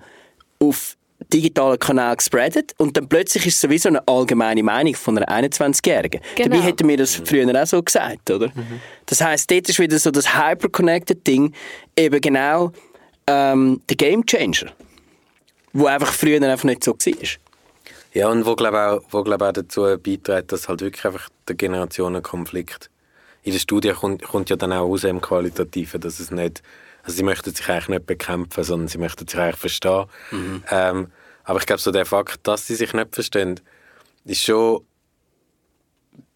[0.59, 0.97] auf
[1.31, 6.19] digitalen Kanal gespreadet und dann plötzlich ist es sowieso eine allgemeine Meinung von einer 21-Jährigen.
[6.35, 6.49] Genau.
[6.49, 8.47] Dabei hätten wir das früher auch so gesagt, oder?
[8.47, 8.81] Mhm.
[9.05, 11.53] Das heißt, dort ist wieder so das Hyper-Connected-Ding
[11.95, 12.71] eben genau
[13.27, 14.71] ähm, der Game Changer,
[15.73, 17.27] wo einfach früher einfach nicht so war.
[18.13, 18.79] Ja, und wo glaube
[19.11, 22.89] auch, glaub auch dazu beiträgt, dass halt wirklich einfach der Generationenkonflikt
[23.43, 26.61] in der Studie kommt, kommt ja dann auch aus im Qualitativen, dass es nicht,
[27.03, 30.05] also sie möchten sich eigentlich nicht bekämpfen, sondern sie möchten sich eigentlich verstehen.
[30.31, 30.63] Mhm.
[30.69, 31.07] Ähm,
[31.43, 33.59] aber ich glaube, so der Fakt, dass sie sich nicht verstehen,
[34.25, 34.85] ist schon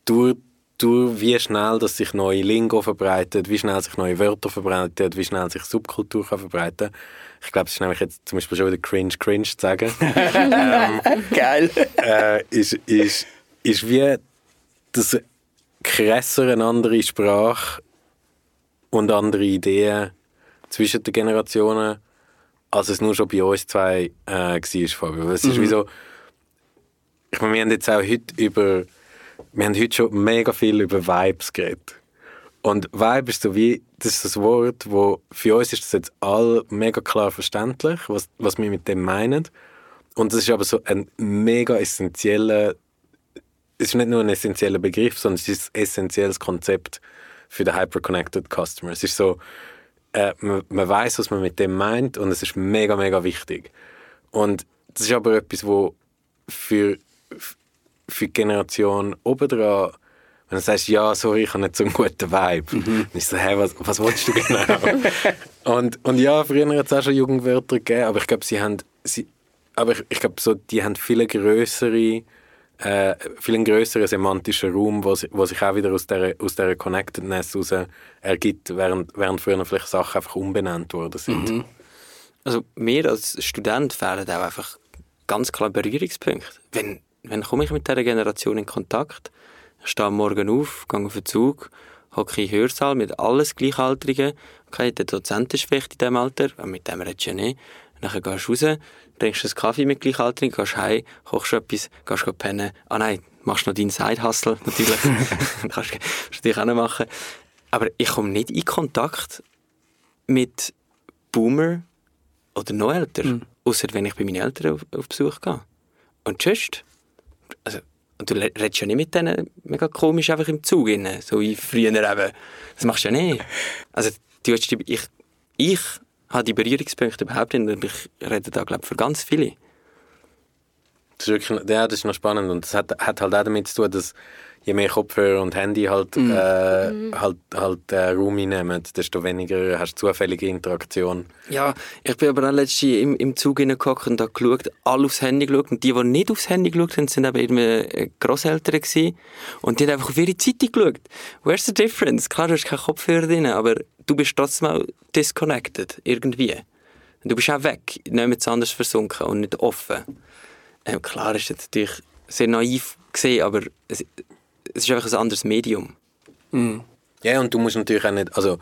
[0.06, 0.38] durch,
[0.78, 5.24] durch wie schnell dass sich neue Lingo verbreitet, wie schnell sich neue Wörter verbreitet, wie
[5.24, 6.92] schnell sich Subkultur kann verbreiten
[7.46, 9.92] ich glaube, es ist nämlich jetzt zum Beispiel schon wieder cringe, cringe zu sagen.
[10.02, 11.02] ähm,
[11.34, 11.70] Geil.
[11.98, 13.28] Äh, ist, ist,
[13.64, 14.18] ist wie
[14.92, 15.18] das
[15.84, 17.82] krasser eine andere Sprache
[18.90, 20.12] und andere Ideen
[20.70, 21.98] zwischen den Generationen,
[22.72, 25.32] als es nur schon bei uns zwei äh, war, Fabio.
[25.32, 25.62] Es ist mhm.
[25.62, 25.86] wie so,
[27.32, 28.84] ich meine, wir haben jetzt auch heute über,
[29.54, 31.96] wir haben heute schon mega viel über Vibes geredet.
[32.62, 36.14] Und Vibe ist so wie, das ist das Wort, wo für uns ist das jetzt
[36.20, 39.48] all mega klar verständlich, was, was wir mit dem meinen.
[40.16, 42.74] Und das ist aber so ein mega essentieller,
[43.78, 47.02] es ist nicht nur ein essentieller Begriff, sondern es ist ein essentielles Konzept
[47.50, 48.92] für den Hyper-Connected Customer.
[48.92, 49.38] Es ist so,
[50.14, 53.72] äh, man, man weiß, was man mit dem meint und es ist mega, mega wichtig.
[54.32, 55.94] Und das ist aber etwas, wo
[56.50, 56.98] für,
[58.10, 59.92] für die Generation obendran
[60.50, 62.76] wenn du sagst, ja, sorry, ich habe nicht so einen guten Vibe.
[62.76, 62.84] Mhm.
[62.84, 64.64] Dann ist so, hey, was, was willst du genau?
[65.78, 68.78] und, und ja, früher hat es auch schon Jugendwörter gegeben, aber ich glaube, sie haben,
[69.04, 69.28] sie,
[69.76, 72.22] aber ich, ich glaube, so, die haben viele größere,
[72.78, 77.54] äh, viel größeren semantischen Raum, sie, wo sich auch wieder aus dieser, aus dieser Connectedness
[77.54, 77.88] heraus
[78.22, 81.50] ergibt, während, während früher vielleicht Sachen einfach umbenannt worden sind.
[81.50, 81.66] Mhm.
[82.44, 84.78] Also mir als Student fehlen auch einfach
[85.26, 86.60] ganz klar Berührungspunkte.
[86.72, 87.00] Wenn,
[87.30, 89.32] wenn komme ich mit dieser Generation in Kontakt?
[89.84, 91.70] Ich stehe morgen auf, gehe auf den Zug,
[92.16, 94.34] hocke in Hörsaal mit alles Gleichaltrigen.
[94.68, 97.60] Okay, der Dozent ist vielleicht in diesem Alter, aber mit dem redest du ja nicht.
[98.02, 98.80] Dann gehst du raus,
[99.20, 102.72] trinkst einen Kaffee mit Gleichaltrigen, gehst heim, kochst etwas, gehst pennen.
[102.90, 105.00] Ah nein, machst noch deinen Side-Hustle, natürlich.
[105.70, 105.98] kannst du
[106.32, 107.06] natürlich auch noch machen.
[107.72, 109.44] Aber ich komme nicht in Kontakt
[110.28, 110.74] mit
[111.32, 111.82] Boomer
[112.56, 113.42] oder noch älter, mhm.
[113.66, 115.62] außer wenn ich bei meinen Eltern auf, auf Besuch gehe.
[116.24, 116.84] Und just,
[117.66, 117.80] also,
[118.18, 121.56] und du redest ja nicht mit denen mega komisch einfach im Zug, rein, so wie
[121.56, 122.32] früher eben.
[122.76, 123.44] Das machst du ja nicht.
[123.92, 124.12] Also,
[124.44, 125.02] du hast ich,
[125.58, 125.80] ich
[126.30, 129.54] habe die Berührungspunkte überhaupt nicht und ich rede da, glaube ich, für ganz viele.
[131.18, 133.68] Das ist, wirklich, ja, das ist noch spannend und das hat, hat halt auch damit
[133.68, 134.14] zu tun, dass
[134.66, 136.32] je mehr Kopfhörer und Handy halt, mm.
[136.32, 137.22] Äh, mm.
[137.22, 141.28] halt, halt äh, Raum einnehmen, desto weniger hast du zufällige Interaktion.
[141.50, 145.22] Ja, ich bin aber auch letztens im, im Zug hineingehockt und habe geschaut, alle aufs
[145.22, 149.16] Handy geschaut und die, die nicht aufs Handy geschaut haben, sind eben äh, Grosseltern gewesen
[149.62, 151.00] und die haben einfach auf ihre Zeitung geschaut.
[151.44, 152.28] Where's the difference?
[152.28, 153.76] Klar, du hast keinen Kopfhörer drin, aber
[154.08, 154.84] du bist trotzdem auch
[155.16, 156.54] disconnected, irgendwie.
[157.24, 160.04] Und du bist auch weg, nichts anders versunken und nicht offen.
[160.86, 164.04] Ähm, klar ist das natürlich sehr naiv gesehen, aber es,
[164.76, 165.96] es ist einfach ein anderes Medium.
[166.52, 166.82] Mhm.
[167.24, 168.60] Ja, und du musst natürlich auch nicht, also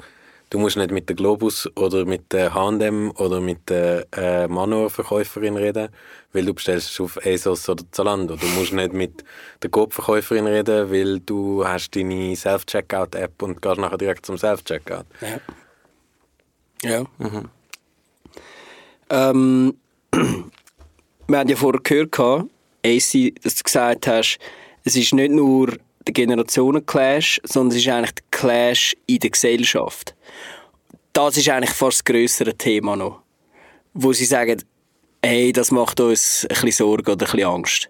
[0.50, 5.58] du musst nicht mit der Globus oder mit der H&M oder mit der äh, Manor-Verkäuferin
[5.58, 5.90] reden,
[6.32, 8.36] weil du bestellst es auf ASOS oder Zalando.
[8.36, 9.24] Du musst nicht mit
[9.62, 15.06] der Coop-Verkäuferin reden, weil du hast deine Self-Checkout-App und gehst nachher direkt zum Self-Checkout.
[15.22, 16.90] Ja.
[16.90, 17.04] Ja.
[17.18, 17.50] Mhm.
[19.10, 19.74] Ähm,
[21.28, 22.48] wir haben ja vorher gehört,
[22.86, 24.38] AC, dass du gesagt hast,
[24.84, 25.74] es ist nicht nur
[26.08, 30.16] der Generationenclash, sondern es ist eigentlich der Clash in der Gesellschaft.
[31.14, 33.22] Das ist eigentlich fast das grössere Thema noch.
[33.94, 34.64] Wo sie sagen,
[35.24, 37.90] hey, das macht uns ein bisschen Sorge oder ein bisschen Angst.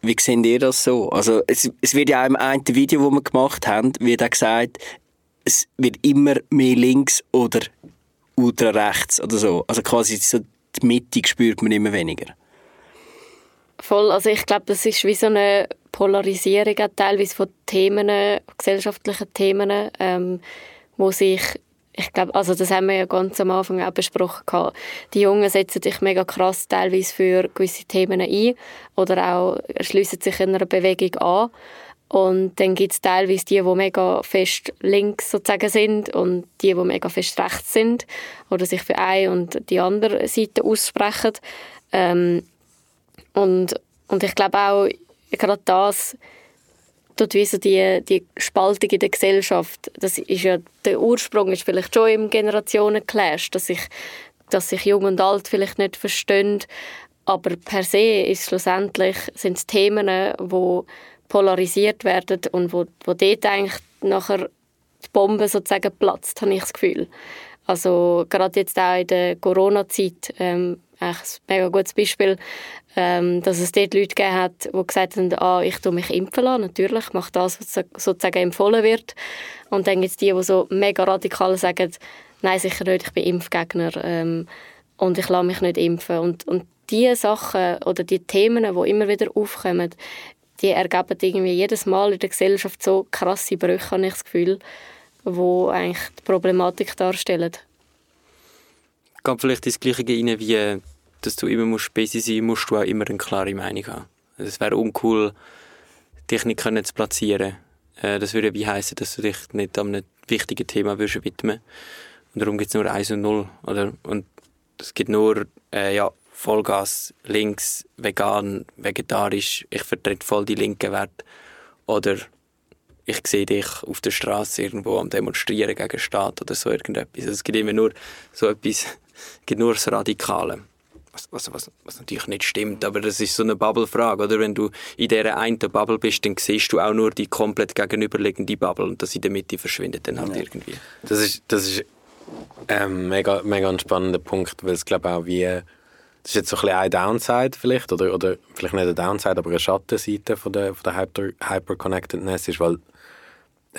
[0.00, 1.10] Wie seht ihr das so?
[1.10, 4.30] Also, es, es wird ja auch im einen Video, das wir gemacht haben, wird auch
[4.30, 4.78] gesagt,
[5.44, 7.60] es wird immer mehr links oder
[8.36, 9.64] ultra rechts oder so.
[9.66, 10.38] Also quasi so
[10.76, 12.34] die Mitte spürt man immer weniger.
[13.80, 19.90] Voll, also ich glaube, das ist wie so eine Polarisierung teilweise von Themen, gesellschaftlichen Themen,
[20.00, 20.40] ähm,
[20.96, 21.60] wo sich
[21.94, 24.70] ich glaube, also das haben wir ja ganz am Anfang auch besprochen.
[25.12, 28.54] Die Jungen setzen sich mega krass teilweise für gewisse Themen ein
[28.96, 31.50] oder auch schließen sich in einer Bewegung an.
[32.08, 36.84] Und dann gibt es teilweise die, die mega fest links sozusagen sind und die, die
[36.84, 38.06] mega fest rechts sind
[38.50, 41.32] oder sich für eine und die andere Seite aussprechen.
[41.90, 42.42] Ähm,
[43.32, 43.74] und,
[44.08, 44.88] und ich glaube auch,
[45.36, 46.16] gerade das
[47.16, 51.62] tut wie so die, die Spaltung in der Gesellschaft, das ist ja, der Ursprung ist
[51.62, 53.80] vielleicht schon im Generationenclash, dass sich,
[54.50, 56.60] dass sich Jung und Alt vielleicht nicht verstehen,
[57.24, 60.06] aber per se ist schlussendlich sind es Themen,
[60.40, 60.80] die
[61.28, 64.48] polarisiert werden und wo, wo dort eigentlich nachher
[65.04, 67.08] die Bombe sozusagen platzt, habe ich das Gefühl.
[67.66, 71.16] Also gerade jetzt auch in der Corona-Zeit ähm, ein
[71.48, 72.36] mega gutes Beispiel,
[72.96, 76.44] ähm, dass es dort Leute gegeben hat, die gesagt haben, ah, ich tue mich impfen
[76.44, 79.14] lassen, natürlich, mache das, was sozusagen empfohlen wird.
[79.70, 81.92] Und dann gibt es die, die so mega radikal sagen,
[82.42, 84.46] nein, sicher nicht, ich bin Impfgegner ähm,
[84.96, 86.18] und ich lasse mich nicht impfen.
[86.18, 89.94] Und, und diese Sachen oder die Themen, die immer wieder aufkommen,
[90.60, 94.58] die ergeben irgendwie jedes Mal in der Gesellschaft so krasse Brüche, habe ich das Gefühl,
[95.24, 97.52] wo eigentlich die Problematik darstellen.
[99.22, 100.80] Kommt vielleicht das Gleiche rein wie
[101.22, 104.04] dass du immer musst busy sein musst du auch immer eine klare Meinung haben.
[104.36, 105.32] Also es wäre uncool,
[106.30, 107.56] dich nicht können zu platzieren.
[108.00, 111.60] Äh, das würde wie heißen, dass du dich nicht einem wichtigen Thema würdest widmen
[112.34, 113.48] Und darum gibt es nur eins und null.
[113.62, 113.92] Oder?
[114.02, 114.26] Und
[114.78, 121.24] es gibt nur äh, ja, Vollgas, links, vegan, vegetarisch, ich vertrete voll die linken Werte.
[121.86, 122.16] Oder
[123.04, 127.22] ich sehe dich auf der Straße irgendwo am Demonstrieren gegen den Staat oder so irgendetwas.
[127.22, 127.92] Also es gibt immer nur
[128.32, 128.84] so etwas,
[129.14, 130.62] es gibt nur das Radikale
[131.12, 134.38] was, was, was, was natürlich nicht stimmt, aber das ist so eine Bubble-Frage, oder?
[134.38, 138.56] Wenn du in dieser einen Bubble bist, dann siehst du auch nur die komplett gegenüberliegende
[138.56, 140.42] Bubble und das in der Mitte verschwindet dann halt ja.
[140.42, 140.74] irgendwie.
[141.02, 141.84] Das ist, das ist
[142.68, 145.62] ähm, mega, mega ein spannender Punkt, weil es glaube auch wie
[146.22, 149.38] das ist jetzt so ein bisschen eine Downside vielleicht, oder, oder vielleicht nicht eine Downside,
[149.38, 152.78] aber eine Schattenseite von der, von der Hyper, Hyperconnectedness ist, weil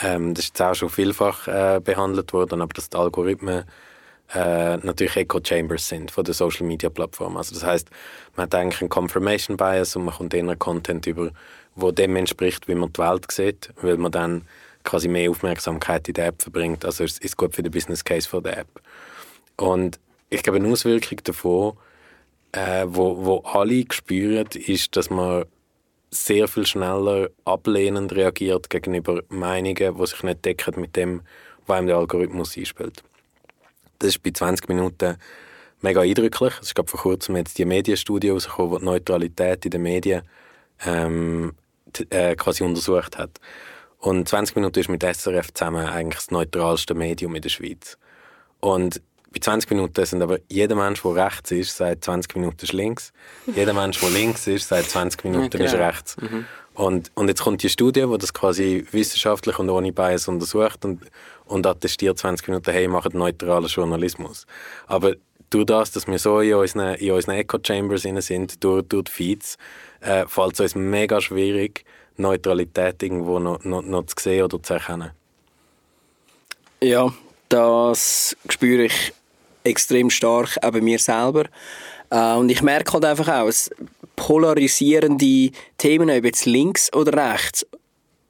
[0.01, 3.63] ähm, das ist jetzt auch schon vielfach äh, behandelt worden, aber dass die Algorithmen
[4.33, 7.37] äh, natürlich Echo Chambers sind von der Social Media Plattform.
[7.37, 7.89] Also das heißt,
[8.35, 11.31] man hat eigentlich einen Confirmation Bias und man kommt eher Content über,
[11.75, 14.47] wo dem entspricht, wie man die Welt sieht, weil man dann
[14.83, 16.83] quasi mehr Aufmerksamkeit in der App verbringt.
[16.83, 18.81] Also es ist gut für den Business Case von der App.
[19.57, 19.99] Und
[20.29, 21.77] ich glaube, eine Auswirkung davon,
[22.53, 25.45] äh, wo, wo alle spüren, ist, dass man
[26.09, 31.21] sehr viel schneller ablehnend reagiert gegenüber Meinungen, die sich nicht decken mit dem,
[31.65, 33.03] was einem der Algorithmus einspielt.
[33.99, 35.17] Das ist bei 20 Minuten
[35.81, 36.53] mega eindrücklich.
[36.61, 40.23] Es ist gerade vor kurzem jetzt die Medienstudie rausgekommen, die die Neutralität in den Medien
[40.85, 41.53] ähm,
[42.09, 43.39] äh, quasi untersucht hat.
[43.99, 47.97] Und 20 Minuten ist mit SRF zusammen eigentlich das neutralste Medium in der Schweiz.
[48.59, 49.01] Und
[49.33, 53.11] bei 20 Minuten sind aber jeder Mensch, der rechts ist, sagt 20 Minuten ist links.
[53.47, 55.85] Jeder Mensch, der links ist, sagt 20 Minuten Ja, ist genau.
[55.85, 56.15] rechts.
[56.75, 61.01] Und, und jetzt kommt die Studie, die das quasi wissenschaftlich und ohne Bias untersucht und,
[61.45, 64.45] und attestiert 20 Minuten, hey, macht neutralen Journalismus.
[64.87, 65.15] Aber
[65.49, 69.57] durch das, dass wir so in unseren, in unseren Echo-Chambers sind, durch, durch die Feeds,
[70.01, 71.85] äh, fällt es uns mega schwierig,
[72.17, 75.11] Neutralität irgendwo noch, noch, noch zu sehen oder zu erkennen.
[76.81, 77.13] Ja,
[77.49, 79.13] das spüre ich
[79.63, 81.45] extrem stark bei mir selber.
[82.09, 83.51] Äh, Und ich merke halt einfach auch,
[84.15, 87.65] polarisierende Themen, ob jetzt links oder rechts,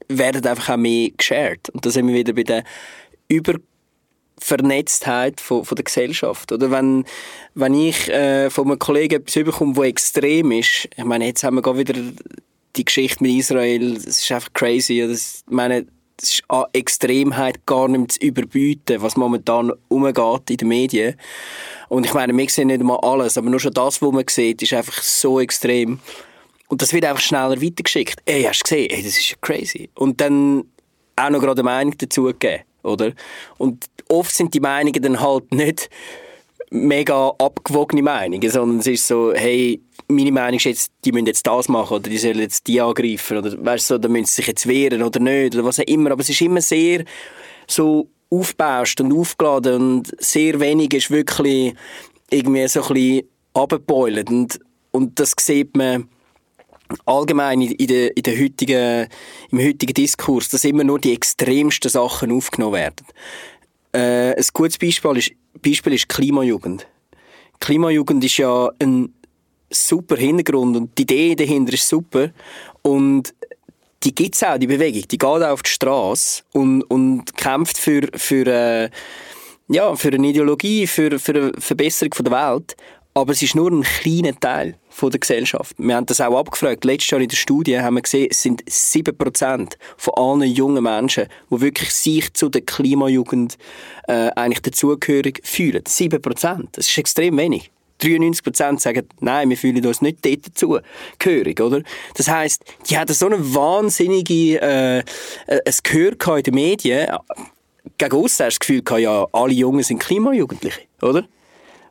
[0.07, 1.69] werden einfach auch mehr geshared.
[1.69, 2.64] Und da sind wir wieder bei
[3.29, 3.59] der
[4.37, 6.51] Übervernetztheit von, von der Gesellschaft.
[6.51, 7.05] Oder wenn,
[7.55, 11.55] wenn ich äh, von einem Kollegen etwas bekomme, das extrem ist, ich meine, jetzt haben
[11.55, 11.93] wir gerade wieder
[12.75, 15.05] die Geschichte mit Israel, das ist einfach crazy.
[15.07, 15.85] Das, ich meine,
[16.21, 21.15] es ist an Extremheit gar nicht zu überbieten, was momentan umgeht in den Medien.
[21.89, 24.61] Und ich meine, wir sehen nicht mal alles, aber nur schon das, was man sieht,
[24.61, 25.99] ist einfach so extrem.
[26.67, 28.21] Und das wird einfach schneller weitergeschickt.
[28.25, 28.89] Ey, hast du gesehen?
[28.89, 29.89] Ey, das ist crazy.
[29.95, 30.65] Und dann
[31.15, 33.14] auch noch gerade eine Meinung dazu gegeben, oder?
[33.57, 35.89] Und oft sind die Meinungen dann halt nicht
[36.69, 41.45] mega abgewogene Meinungen, sondern es ist so, hey, meine Meinung ist jetzt, die müssen jetzt
[41.45, 44.47] das machen oder die sollen jetzt die angreifen oder weißt du, da müssen sie sich
[44.47, 46.11] jetzt wehren oder nicht oder was auch immer.
[46.11, 47.05] Aber es ist immer sehr
[47.68, 51.76] so aufgebauscht und aufgeladen und sehr wenig ist wirklich
[52.31, 54.60] irgendwie so ein bisschen abgebeult und,
[54.91, 56.10] und das sieht man
[57.05, 59.07] allgemein in, der, in der heutigen,
[59.51, 63.05] im heutigen Diskurs, dass immer nur die extremsten Sachen aufgenommen werden.
[63.93, 66.87] Äh, ein gutes Beispiel ist, Beispiel ist Klimajugend.
[67.59, 69.13] Klimajugend ist ja ein
[69.69, 72.29] super Hintergrund und die Idee dahinter ist super
[72.81, 73.33] und
[74.03, 75.07] die gibt es auch, die Bewegung.
[75.07, 78.89] Die geht auf die Straße und, und kämpft für, für, äh,
[79.69, 82.75] ja, für eine Ideologie, für, für eine Verbesserung der Welt.
[83.13, 85.75] Aber es ist nur ein kleiner Teil von der Gesellschaft.
[85.79, 86.85] Wir haben das auch abgefragt.
[86.85, 91.25] Letztes Jahr in der Studie haben wir gesehen, es sind 7% von allen jungen Menschen,
[91.49, 93.57] die wirklich sich zu der Klimajugend
[94.07, 95.83] äh, eigentlich dazugehörig fühlen.
[95.83, 96.67] 7%.
[96.73, 97.71] Das ist extrem wenig.
[98.01, 101.81] 93% sagen, nein, wir fühlen uns nicht dort dazugehörig, oder?
[102.15, 105.03] Das heisst, die hatten so eine wahnsinnige, äh, äh,
[105.47, 107.17] ein Gehör in den Medien.
[107.97, 111.25] Gegen uns das Gefühl ja, alle Jungen sind Klimajugendliche, oder?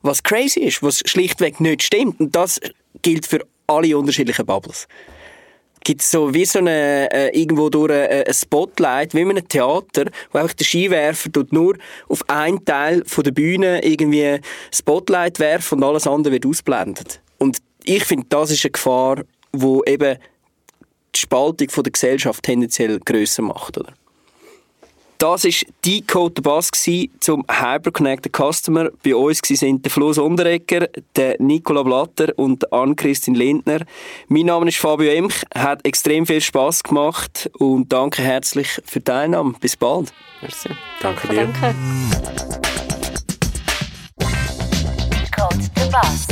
[0.02, 2.18] Was crazy ist, was schlichtweg nicht stimmt.
[2.20, 2.60] Und das
[3.00, 4.86] gilt für alle unterschiedlichen Bubbles.
[5.84, 10.04] Gibt so wie so eine, äh, irgendwo durch äh, ein Spotlight, wie in einem Theater,
[10.30, 11.76] wo einfach der Skiwerfer tut nur
[12.08, 14.40] auf einen Teil von der Bühne irgendwie
[14.72, 17.20] Spotlight werfen und alles andere wird ausblendet.
[17.38, 20.18] Und ich finde, das ist eine Gefahr, wo eben
[21.14, 23.92] die Spaltung von der Gesellschaft tendenziell grösser macht, oder?
[25.22, 25.52] Das war
[25.84, 26.72] die Code der Bass
[27.20, 28.90] zum Hyperconnected Customer.
[29.04, 33.82] Bei uns waren der Flo Sonderegger, der Nicola Blatter und Ann-Christine Lindner.
[34.26, 39.04] Mein Name ist Fabio Emch, hat extrem viel Spass gemacht und danke herzlich für die
[39.04, 39.54] Teilnahme.
[39.60, 40.12] Bis bald.
[40.40, 40.70] Merci.
[41.00, 41.46] Danke dir.
[41.46, 41.72] Danke.
[45.36, 46.26] Code the Bus.